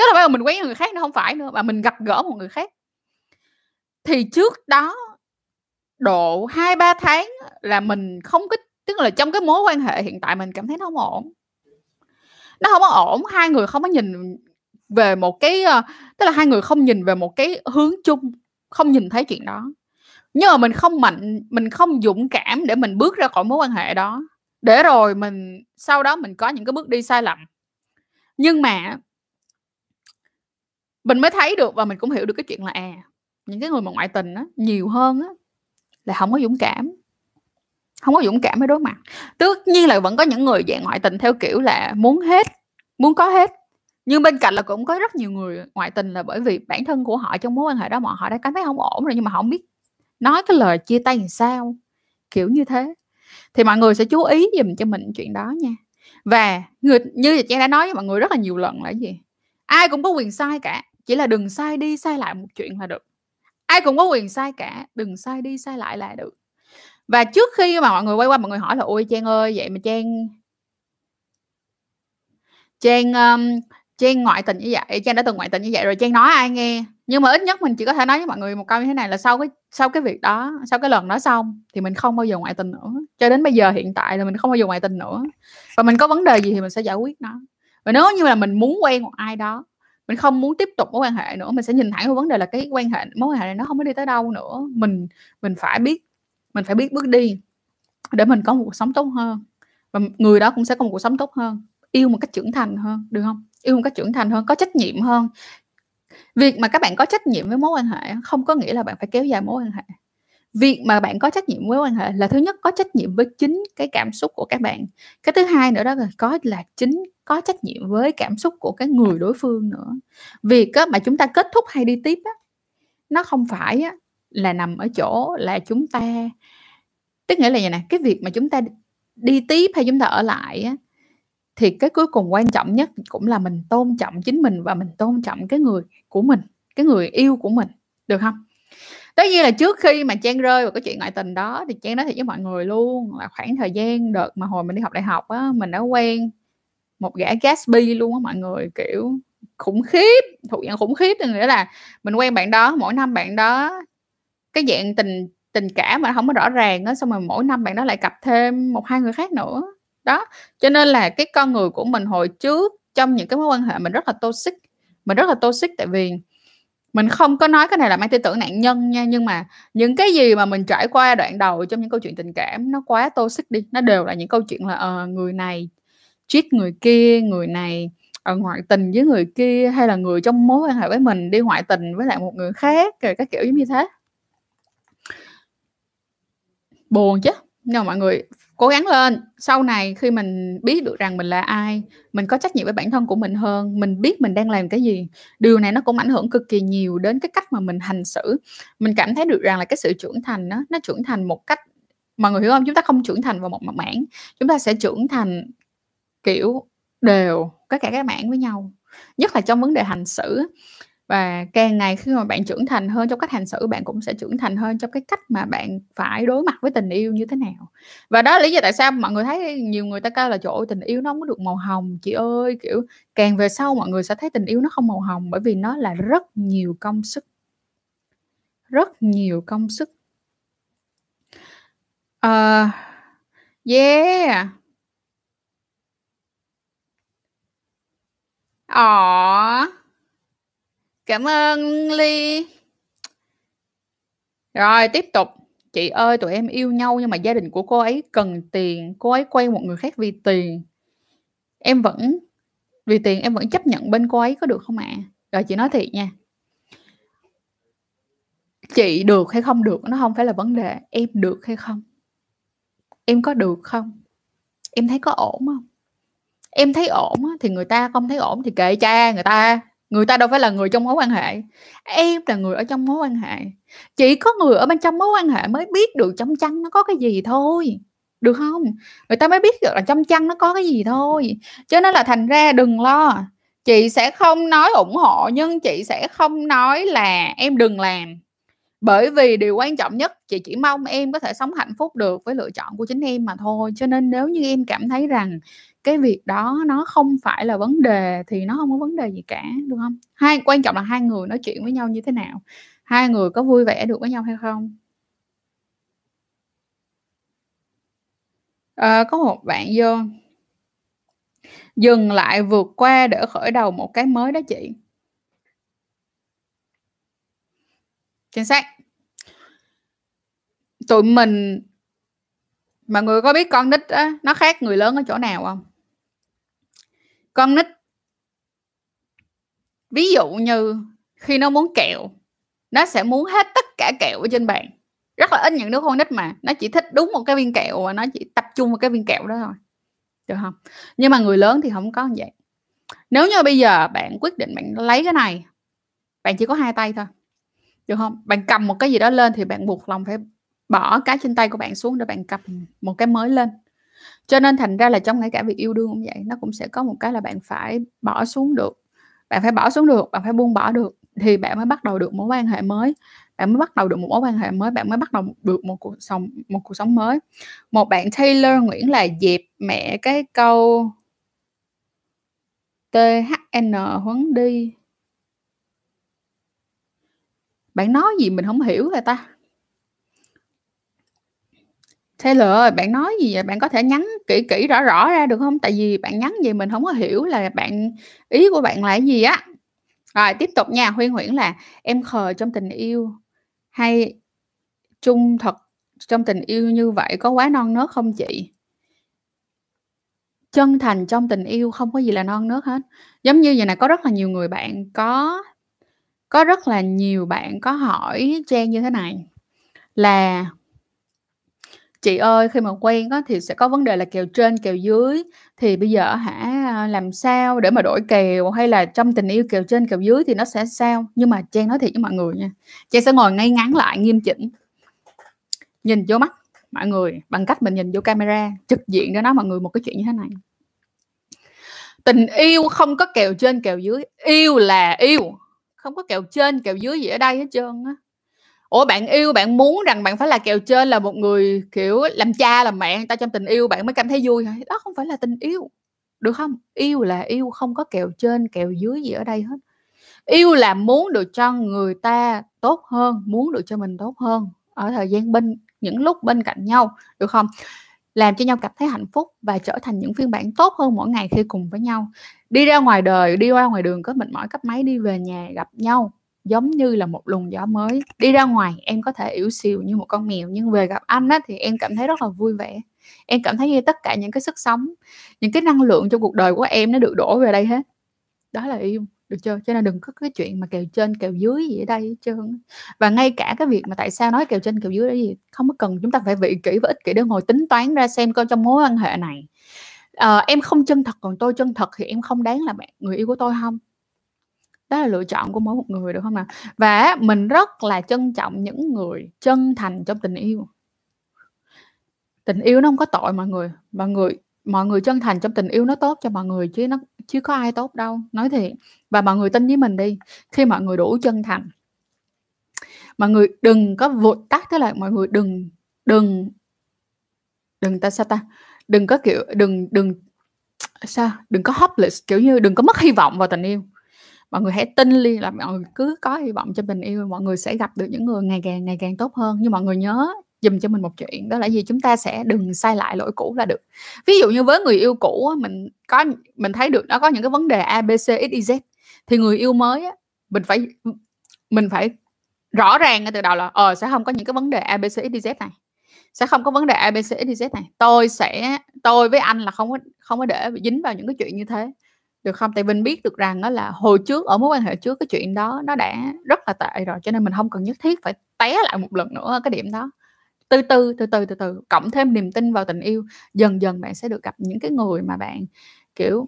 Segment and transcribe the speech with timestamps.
[0.01, 1.93] tức là bây giờ mình quen người khác nó không phải nữa, mà mình gặp
[1.99, 2.71] gỡ một người khác.
[4.03, 4.95] Thì trước đó,
[5.99, 7.29] độ hai, ba tháng
[7.61, 10.67] là mình không có, tức là trong cái mối quan hệ hiện tại mình cảm
[10.67, 11.31] thấy nó không ổn.
[12.59, 14.37] Nó không có ổn, hai người không có nhìn
[14.89, 15.81] về một cái ờ,
[16.17, 18.31] tức là hai người không nhìn về một cái hướng chung
[18.71, 19.71] không nhìn thấy chuyện đó.
[20.33, 23.57] Nhưng mà mình không mạnh, mình không dũng cảm để mình bước ra khỏi mối
[23.57, 24.23] quan hệ đó.
[24.61, 27.37] Để rồi mình, sau đó mình có những cái bước đi sai lầm.
[28.37, 28.97] Nhưng mà
[31.03, 32.93] mình mới thấy được và mình cũng hiểu được cái chuyện là à
[33.45, 35.27] những cái người mà ngoại tình á, nhiều hơn á,
[36.05, 36.91] là không có dũng cảm.
[38.01, 38.95] Không có dũng cảm mới đối mặt.
[39.37, 42.47] Tất nhiên là vẫn có những người dạng ngoại tình theo kiểu là muốn hết,
[42.97, 43.51] muốn có hết
[44.05, 46.85] nhưng bên cạnh là cũng có rất nhiều người ngoại tình là bởi vì bản
[46.85, 49.05] thân của họ trong mối quan hệ đó mà họ đã cảm thấy không ổn
[49.05, 49.61] rồi nhưng mà họ không biết
[50.19, 51.75] nói cái lời chia tay làm sao
[52.31, 52.93] kiểu như thế.
[53.53, 55.69] Thì mọi người sẽ chú ý dùm cho mình chuyện đó nha.
[56.25, 59.19] Và người như chị đã nói với mọi người rất là nhiều lần là gì?
[59.65, 62.79] Ai cũng có quyền sai cả chỉ là đừng sai đi sai lại một chuyện
[62.79, 63.05] là được.
[63.65, 66.33] Ai cũng có quyền sai cả đừng sai đi sai lại là được.
[67.07, 69.53] Và trước khi mà mọi người quay qua mọi người hỏi là ôi trang ơi
[69.55, 70.03] vậy mà trang
[72.79, 73.41] trang um,
[74.01, 76.31] trang ngoại tình như vậy trang đã từng ngoại tình như vậy rồi, trang nói
[76.31, 76.83] ai nghe?
[77.07, 78.85] Nhưng mà ít nhất mình chỉ có thể nói với mọi người một câu như
[78.85, 81.81] thế này là sau cái sau cái việc đó, sau cái lần đó xong thì
[81.81, 82.93] mình không bao giờ ngoại tình nữa.
[83.17, 85.23] Cho đến bây giờ hiện tại là mình không bao giờ ngoại tình nữa.
[85.77, 87.41] Và mình có vấn đề gì thì mình sẽ giải quyết nó.
[87.85, 89.63] Và nếu như là mình muốn quen một ai đó,
[90.07, 92.27] mình không muốn tiếp tục mối quan hệ nữa, mình sẽ nhìn thẳng vào vấn
[92.27, 94.31] đề là cái quan hệ, mối quan hệ này nó không có đi tới đâu
[94.31, 94.67] nữa.
[94.75, 95.07] Mình
[95.41, 96.05] mình phải biết,
[96.53, 97.41] mình phải biết bước đi
[98.11, 99.43] để mình có một cuộc sống tốt hơn.
[99.91, 102.51] Và người đó cũng sẽ có một cuộc sống tốt hơn, yêu một cách trưởng
[102.51, 103.45] thành hơn, được không?
[103.63, 105.29] Yêu một cách trưởng thành hơn có trách nhiệm hơn.
[106.35, 108.83] Việc mà các bạn có trách nhiệm với mối quan hệ không có nghĩa là
[108.83, 109.83] bạn phải kéo dài mối quan hệ.
[110.53, 113.15] Việc mà bạn có trách nhiệm với quan hệ là thứ nhất có trách nhiệm
[113.15, 114.85] với chính cái cảm xúc của các bạn.
[115.23, 118.53] Cái thứ hai nữa đó là có là chính có trách nhiệm với cảm xúc
[118.59, 119.87] của cái người đối phương nữa.
[120.43, 122.31] Việc á, mà chúng ta kết thúc hay đi tiếp á,
[123.09, 123.95] nó không phải á,
[124.29, 126.29] là nằm ở chỗ là chúng ta
[127.27, 127.79] tức nghĩa là vậy nè?
[127.89, 128.61] Cái việc mà chúng ta
[129.15, 130.75] đi tiếp hay chúng ta ở lại á,
[131.61, 134.75] thì cái cuối cùng quan trọng nhất cũng là mình tôn trọng chính mình và
[134.75, 136.39] mình tôn trọng cái người của mình,
[136.75, 137.67] cái người yêu của mình,
[138.07, 138.45] được không?
[139.15, 141.75] Tất nhiên là trước khi mà trang rơi vào cái chuyện ngoại tình đó thì
[141.81, 144.75] trang nói thiệt với mọi người luôn là khoảng thời gian đợt mà hồi mình
[144.75, 146.31] đi học đại học á, mình đã quen
[146.99, 149.19] một gã Gatsby luôn á mọi người, kiểu
[149.57, 151.71] khủng khiếp, thuộc dạng khủng khiếp nghĩa là
[152.03, 153.81] mình quen bạn đó, mỗi năm bạn đó
[154.53, 157.63] cái dạng tình tình cảm mà không có rõ ràng á, xong rồi mỗi năm
[157.63, 159.63] bạn đó lại cặp thêm một hai người khác nữa
[160.03, 160.25] đó
[160.59, 163.61] cho nên là cái con người của mình hồi trước trong những cái mối quan
[163.61, 164.53] hệ mình rất là toxic
[165.05, 166.11] mình rất là toxic tại vì
[166.93, 169.45] mình không có nói cái này là mang tư tưởng nạn nhân nha nhưng mà
[169.73, 172.71] những cái gì mà mình trải qua đoạn đầu trong những câu chuyện tình cảm
[172.71, 175.69] nó quá toxic đi nó đều là những câu chuyện là uh, người này
[176.27, 177.91] cheat người kia người này
[178.23, 181.31] ở ngoại tình với người kia hay là người trong mối quan hệ với mình
[181.31, 183.87] đi ngoại tình với lại một người khác rồi các kiểu giống như thế.
[186.89, 187.31] Buồn chứ
[187.71, 188.23] nhưng mà mọi người
[188.57, 189.21] cố gắng lên.
[189.37, 192.73] Sau này khi mình biết được rằng mình là ai mình có trách nhiệm với
[192.73, 195.07] bản thân của mình hơn mình biết mình đang làm cái gì.
[195.39, 198.05] Điều này nó cũng ảnh hưởng cực kỳ nhiều đến cái cách mà mình hành
[198.05, 198.37] xử.
[198.79, 201.47] Mình cảm thấy được rằng là cái sự trưởng thành đó, nó trưởng thành một
[201.47, 201.59] cách
[202.17, 202.63] mọi người hiểu không?
[202.65, 204.03] Chúng ta không trưởng thành vào một mặt mảng
[204.39, 205.51] chúng ta sẽ trưởng thành
[206.23, 206.67] kiểu
[207.01, 208.71] đều tất cả các mảng với nhau.
[209.17, 210.47] Nhất là trong vấn đề hành xử
[211.11, 214.01] và càng ngày khi mà bạn trưởng thành hơn trong cách hành xử, bạn cũng
[214.01, 217.13] sẽ trưởng thành hơn trong cái cách mà bạn phải đối mặt với tình yêu
[217.13, 217.67] như thế nào.
[218.09, 220.37] Và đó là lý do tại sao mọi người thấy nhiều người ta kêu là
[220.37, 222.81] chỗ tình yêu nó không có được màu hồng chị ơi!" Kiểu,
[223.15, 225.55] càng về sau mọi người sẽ thấy tình yêu nó không màu hồng bởi vì
[225.55, 227.25] nó là rất nhiều công sức.
[228.69, 229.89] Rất nhiều công sức.
[232.25, 232.69] uh,
[233.65, 234.47] yeah!
[238.69, 239.80] Aww.
[241.11, 241.59] Cảm ơn
[241.91, 242.45] Ly.
[244.53, 245.27] Rồi, tiếp tục.
[245.73, 248.93] "Chị ơi, tụi em yêu nhau nhưng mà gia đình của cô ấy cần tiền,
[248.99, 250.63] cô ấy quen một người khác vì tiền.
[251.59, 252.19] Em vẫn
[252.85, 254.95] vì tiền em vẫn chấp nhận bên cô ấy có được không ạ?"
[255.31, 256.11] Rồi chị nói thiệt nha.
[258.75, 261.81] Chị được hay không được nó không phải là vấn đề, em được hay không?
[263.05, 264.01] Em có được không?
[264.71, 265.67] Em thấy có ổn không
[266.51, 269.61] Em thấy ổn thì người ta không thấy ổn thì kệ cha người ta,
[269.91, 271.41] người ta đâu phải là người trong mối quan hệ.
[271.83, 273.37] Em là người ở trong mối quan hệ.
[273.95, 276.69] Chỉ có người ở bên trong mối quan hệ mới biết được trong chăn nó
[276.69, 277.79] có cái gì thôi,
[278.21, 278.63] được không
[279.09, 281.37] Người ta mới biết được là trong chăn nó có cái gì thôi.
[281.67, 283.25] Cho nên là thành ra đừng lo,
[283.65, 288.19] chị sẽ không nói ủng hộ nhưng chị sẽ không nói là em đừng làm.
[288.81, 291.95] Bởi vì điều quan trọng nhất, chị chỉ mong em có thể sống hạnh phúc
[291.95, 293.71] được với lựa chọn của chính em mà thôi.
[293.75, 295.39] Cho nên nếu như em cảm thấy rằng
[295.83, 299.09] cái việc đó nó không phải là vấn đề thì nó không có vấn đề
[299.11, 299.97] gì cả, được không?
[300.13, 302.41] Hai quan trọng là hai người nói chuyện với nhau như thế nào,
[302.83, 304.75] hai người có vui vẻ được với nhau hay không.
[308.77, 309.97] à, có một bạn vô
[311.75, 314.73] "Dừng lại vượt qua để khởi đầu một cái mới đó chị."
[318.31, 318.65] Chính xác.
[320.87, 321.61] Tụi mình
[322.87, 325.70] mà người có biết con nít á, nó khác người lớn ở chỗ nào không?
[327.33, 327.65] Con nít
[329.89, 330.75] ví dụ như
[331.15, 332.09] khi nó muốn kẹo,
[332.71, 334.65] nó sẽ muốn hết tất cả kẹo ở trên bàn.
[335.17, 337.53] Rất là ít những đứa con nít mà nó chỉ thích đúng một cái viên
[337.53, 339.53] kẹo và nó chỉ tập trung vào cái viên kẹo đó thôi,
[340.27, 340.53] được không?
[340.97, 342.31] Nhưng mà người lớn thì không có như vậy.
[343.09, 345.45] Nếu như bây giờ bạn quyết định bạn lấy cái này,
[346.23, 347.05] bạn chỉ có hai tay thôi,
[347.87, 348.21] được không?
[348.25, 350.17] Bạn cầm một cái gì đó lên thì bạn buộc lòng phải
[350.69, 352.41] bỏ cái trên tay của bạn xuống để bạn cầm
[352.81, 353.49] một cái mới lên.
[354.27, 356.53] Cho nên thành ra là trong ngay cả việc yêu đương cũng vậy, nó cũng
[356.53, 358.73] sẽ có một cái là bạn phải bỏ xuống được.
[359.29, 361.99] Bạn phải bỏ xuống được, bạn phải buông bỏ được thì bạn mới bắt đầu
[361.99, 362.93] được mối quan hệ mới,
[363.37, 365.65] bạn mới bắt đầu được một mối quan hệ mới, bạn mới bắt đầu được
[365.65, 367.19] một cuộc sống một cuộc sống mới.
[367.71, 370.91] Một bạn Taylor Nguyễn là "Dẹp mẹ cái câu"
[372.91, 374.73] "THN Huấn đi."
[377.73, 379.27] Bạn nói gì mình không hiểu rồi ta?
[382.23, 383.43] Taylor ơi, bạn nói gì vậy?
[383.43, 385.59] Bạn có thể nhắn kỹ kỹ, rõ rõ ra được hông?
[385.59, 387.91] Tại vì bạn nhắn gì mình hổng có hiểu là bạn
[388.29, 389.45] ý của bạn là cái gì á.
[390.15, 393.11] Rồi tiếp tục nha, Huy Nguyễn là "Em khờ trong tình yêu
[393.71, 394.13] hay
[395.01, 395.55] trung thực
[396.09, 398.51] trong tình yêu như vậy có quá non nớt không chị?"
[400.51, 402.81] Chân thành trong tình yêu không có gì là non nớt hết.
[403.23, 405.43] Giống như vầy nè, có rất là nhiều người bạn có
[406.29, 409.25] có rất là nhiều bạn có hỏi Trang như thế này
[409.95, 410.45] là
[412.01, 414.75] "Chị ơi, khi mà quen á thì sẽ có vấn đề là kèo trên kèo
[414.75, 415.23] dưới,
[415.57, 416.31] thì bây giờ hả,
[416.67, 419.99] à, làm sao để mà đổi kèo hay là trong tình yêu kèo trên kèo
[420.01, 422.51] dưới thì nó sẽ sao?" Nhưng mà Trang nói thiệt với mọi người nha,
[422.89, 424.49] Trang sẽ ngồi ngay ngắn lại nghiêm chỉnh.
[425.83, 426.33] Nhìn vô mắt
[426.71, 429.69] mọi người bằng cách mình nhìn vô camera, trực diện cho nói mọi người một
[429.69, 430.29] cái chuyện như thế này.
[432.03, 435.21] Tình yêu không có kèo trên kèo dưới, yêu là yêu,
[435.75, 437.95] không có kèo trên kèo dưới gì ở đây hết trơn á.
[438.71, 442.01] Ủa, bạn yêu bạn muốn rằng bạn phải là kèo trên là một người, kiểu,
[442.15, 444.55] làm cha làm mẹ người ta trong tình yêu bạn mới cảm thấy vui hả?
[444.69, 445.69] Đó không phải là tình yêu,
[446.19, 449.55] được không Yêu là yêu, không có kèo trên kèo dưới gì ở đây hết.
[450.25, 454.49] Yêu là muốn được cho người ta tốt hơn, muốn được cho mình tốt hơn
[454.75, 457.47] ở thời gian bên những lúc bên cạnh nhau, được không
[458.15, 460.95] Làm cho nhau cảm thấy hạnh phúc và trở thành những phiên bản tốt hơn
[460.95, 462.07] mỗi ngày khi cùng với nhau.
[462.49, 465.19] Đi ra ngoài đời, đi qua ngoài đường có mệt mỏi cấp máy đi về
[465.19, 468.01] nhà gặp nhau giống như là một luồng gió mới.
[468.19, 471.03] Đi ra ngoài em có thể yếu xìu như một con mèo nhưng về gặp
[471.05, 472.81] anh á thì em cảm thấy rất là vui vẻ.
[473.25, 474.93] Em cảm thấy như tất cả những cái sức sống,
[475.41, 477.81] những cái năng lượng trong cuộc đời của em nó được đổ về đây hết.
[478.51, 479.59] Đó là yêu, được chưa?
[479.65, 482.15] Cho nên đừng có cái chuyện mà kèo trên kèo dưới gì ở đây hết
[482.21, 482.61] trơn.
[482.99, 485.35] Và ngay cả cái việc mà tại sao nói kèo trên kèo dưới là gì,
[485.51, 487.95] không có cần chúng ta phải vị kỹ và ích kỷ để ngồi tính toán
[487.95, 489.47] ra xem coi trong mối quan hệ này,
[490.13, 492.89] à, em không chân thật còn tôi chân thật thì em không đáng là bạn
[492.99, 493.77] người yêu của tôi không
[494.91, 496.45] đó là lựa chọn của mỗi một người, được không nào?
[496.77, 500.67] Và mình rất là trân trọng những người chân thành trong tình yêu.
[502.45, 505.53] Tình yêu nó không có tội mọi người, mọi người mọi người chân thành trong
[505.53, 508.49] tình yêu nó tốt cho mọi người chứ nó chứ có ai tốt đâu nói
[508.49, 508.71] thiệt.
[509.09, 510.17] Và mọi người tin với mình đi
[510.51, 511.69] khi mọi người đủ chân thành.
[513.17, 515.69] Mọi người đừng có vụt tắt tức là mọi người đừng
[516.05, 516.49] đừng
[517.81, 518.39] đừng ta sao ta?
[518.87, 520.13] Đừng có kiểu đừng đừng
[521.05, 521.31] sao?
[521.49, 523.83] Đừng có hopeless kiểu như đừng có mất hy vọng vào tình yêu
[524.51, 527.27] mọi người hãy tin đi là mọi người cứ có hy vọng cho tình yêu,
[527.27, 529.57] mọi người sẽ gặp được những người ngày càng ngày càng tốt hơn.
[529.61, 530.27] Nhưng mọi người nhớ
[530.61, 531.83] dùm cho mình một chuyện, đó là gì?
[531.83, 533.81] Chúng ta sẽ đừng sai lại lỗi cũ là được.
[534.27, 537.43] Ví dụ như với người yêu cũ mình có, mình thấy được nó có những
[537.43, 538.79] cái vấn đề a, b, c, x, y, z,
[539.27, 540.05] thì người yêu mới
[540.49, 540.87] mình phải
[541.69, 542.09] mình phải
[542.71, 544.97] rõ ràng ngay từ đầu là ờ sẽ không có những cái vấn đề a,
[544.97, 545.69] b, c, x, y, z này.
[546.33, 547.83] Sẽ không có vấn đề a, b, c, x, y, z này.
[547.97, 551.35] Tôi sẽ, tôi với anh là không có không có để dính vào những cái
[551.39, 551.91] chuyện như thế
[552.43, 552.71] được không?
[552.75, 555.27] Tại mình biết được rằng đó là hồi trước, ở mối quan hệ trước cái
[555.27, 558.19] chuyện đó, nó đã rất là tệ rồi, cho nên mình không cần nhất thiết
[558.23, 560.11] phải té lại một lần nữa cái điểm đó.
[560.69, 564.01] Từ từ từ từ từ từ, cộng thêm niềm tin vào tình yêu, dần dần
[564.01, 565.65] bạn sẽ được gặp những cái người mà bạn,
[566.15, 566.47] kiểu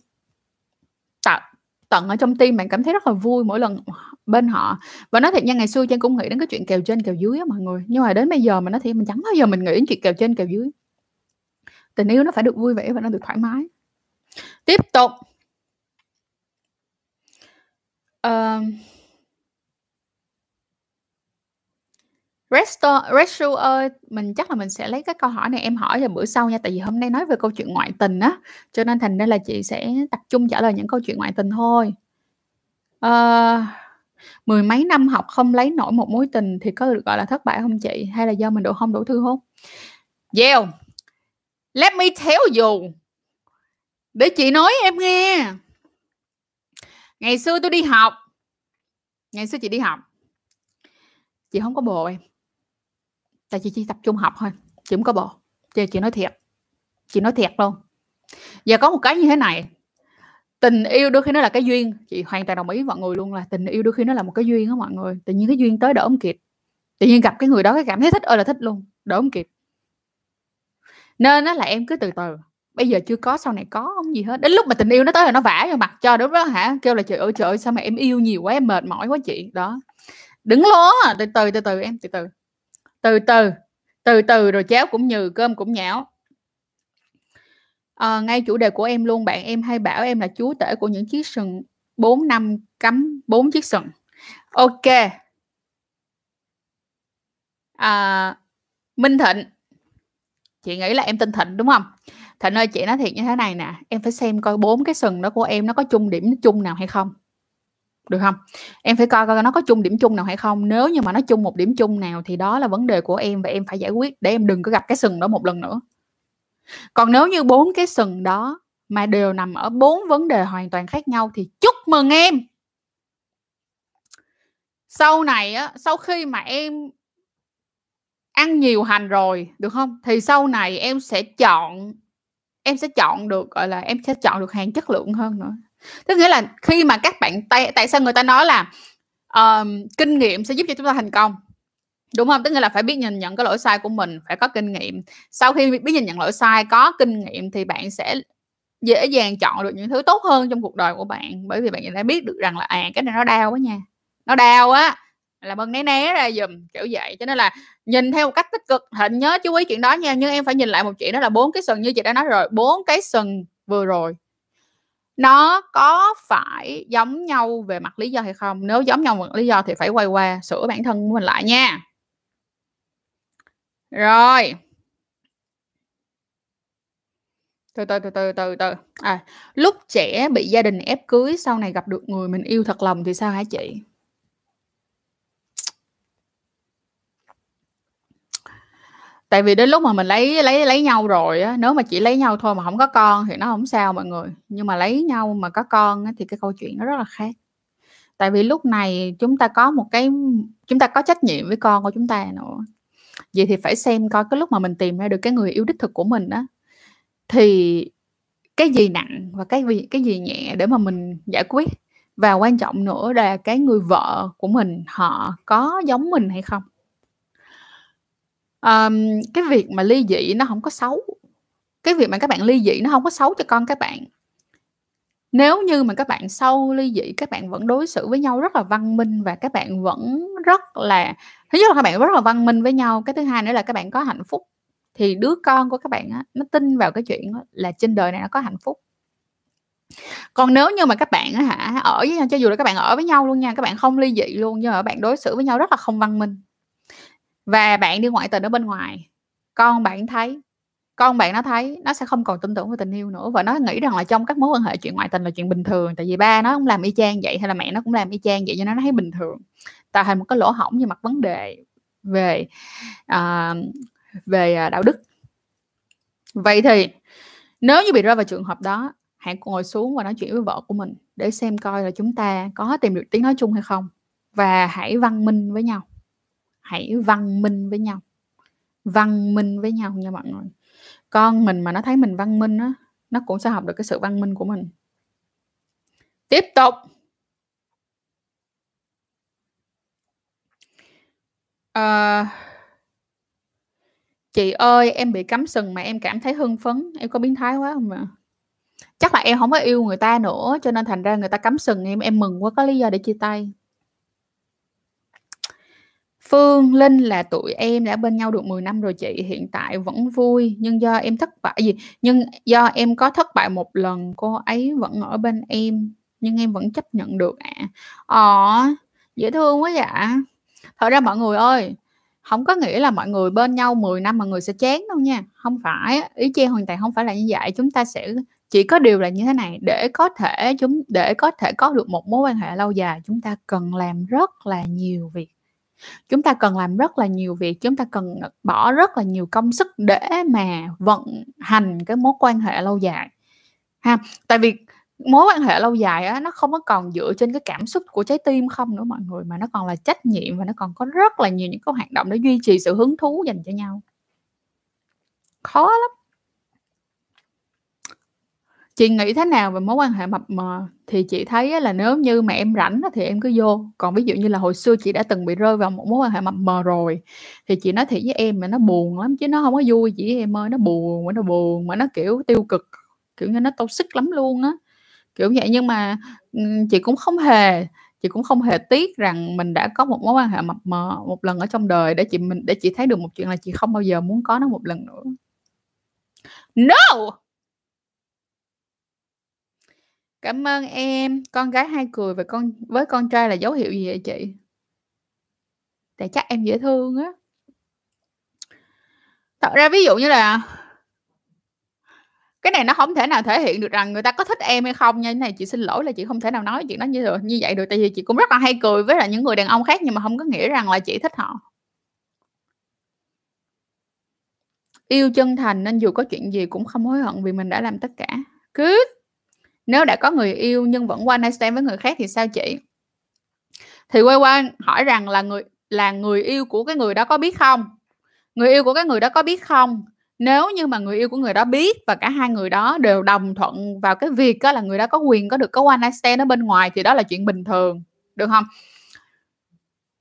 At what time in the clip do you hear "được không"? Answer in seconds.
108.09-108.35, 129.59-129.97, 438.15-438.43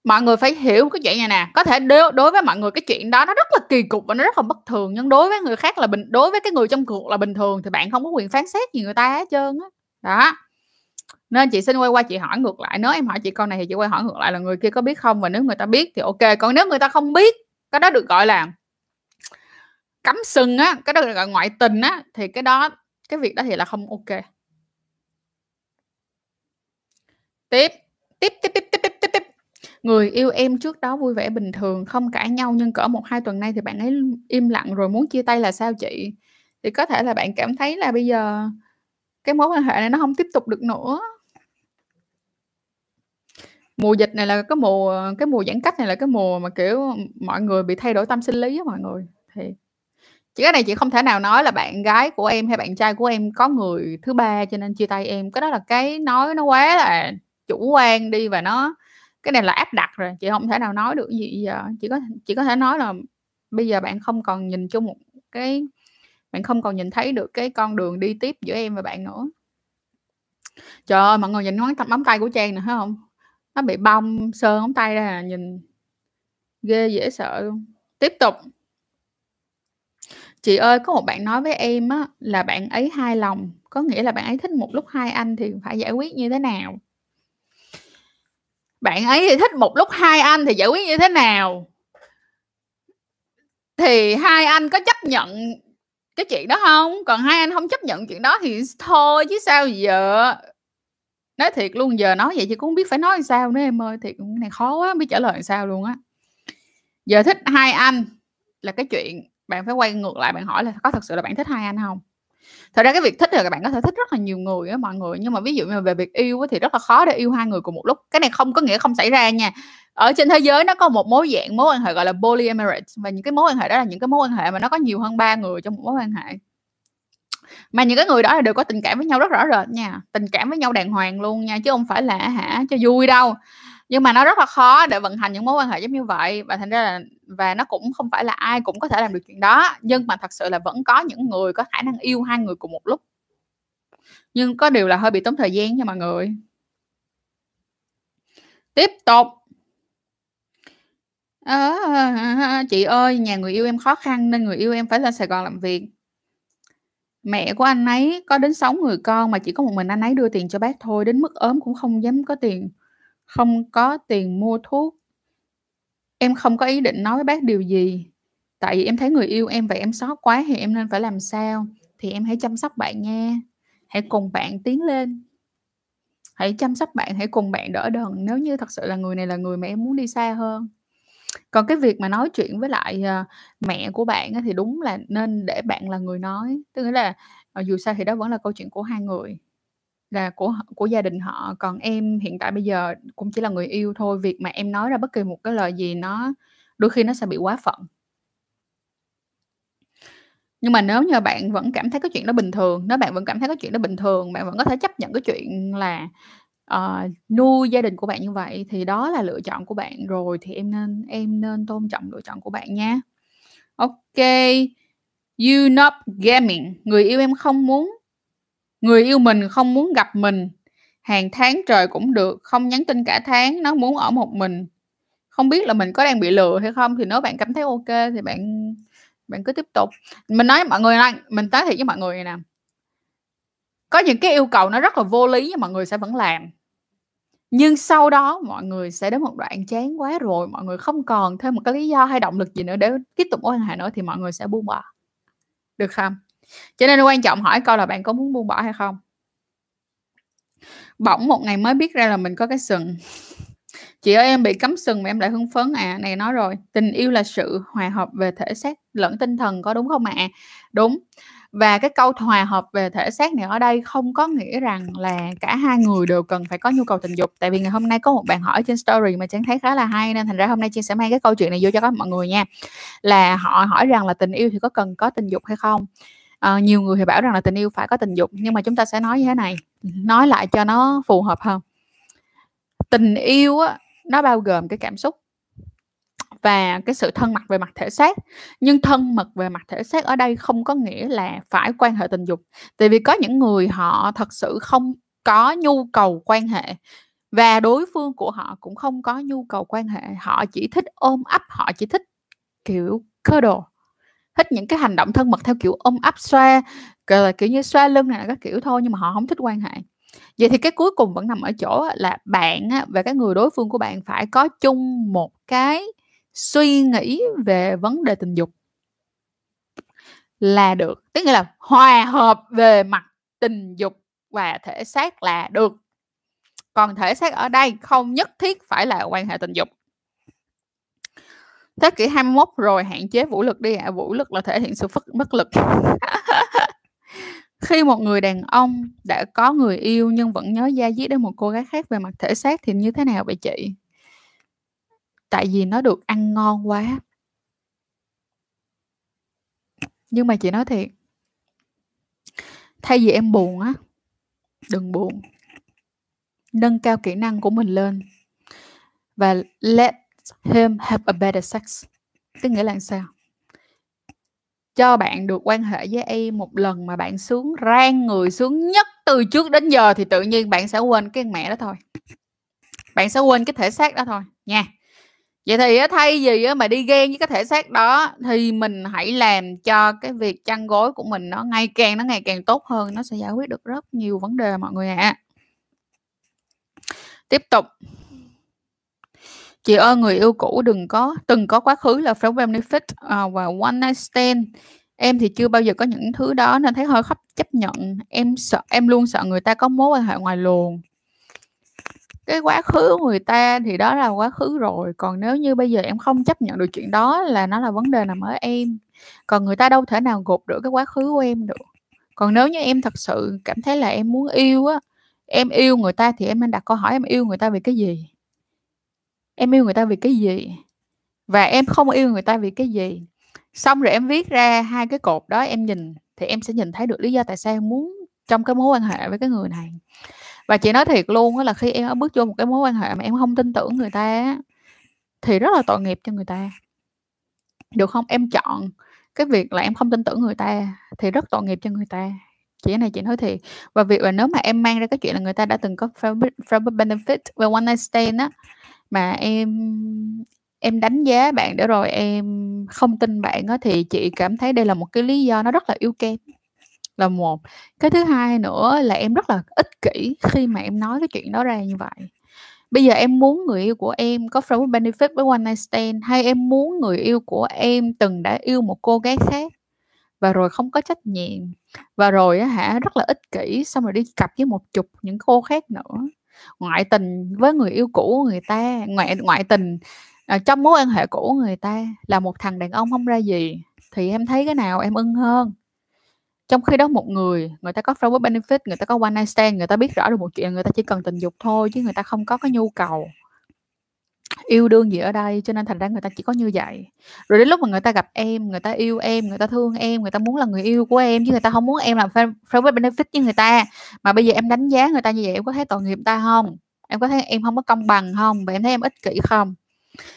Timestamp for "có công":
507.56-507.86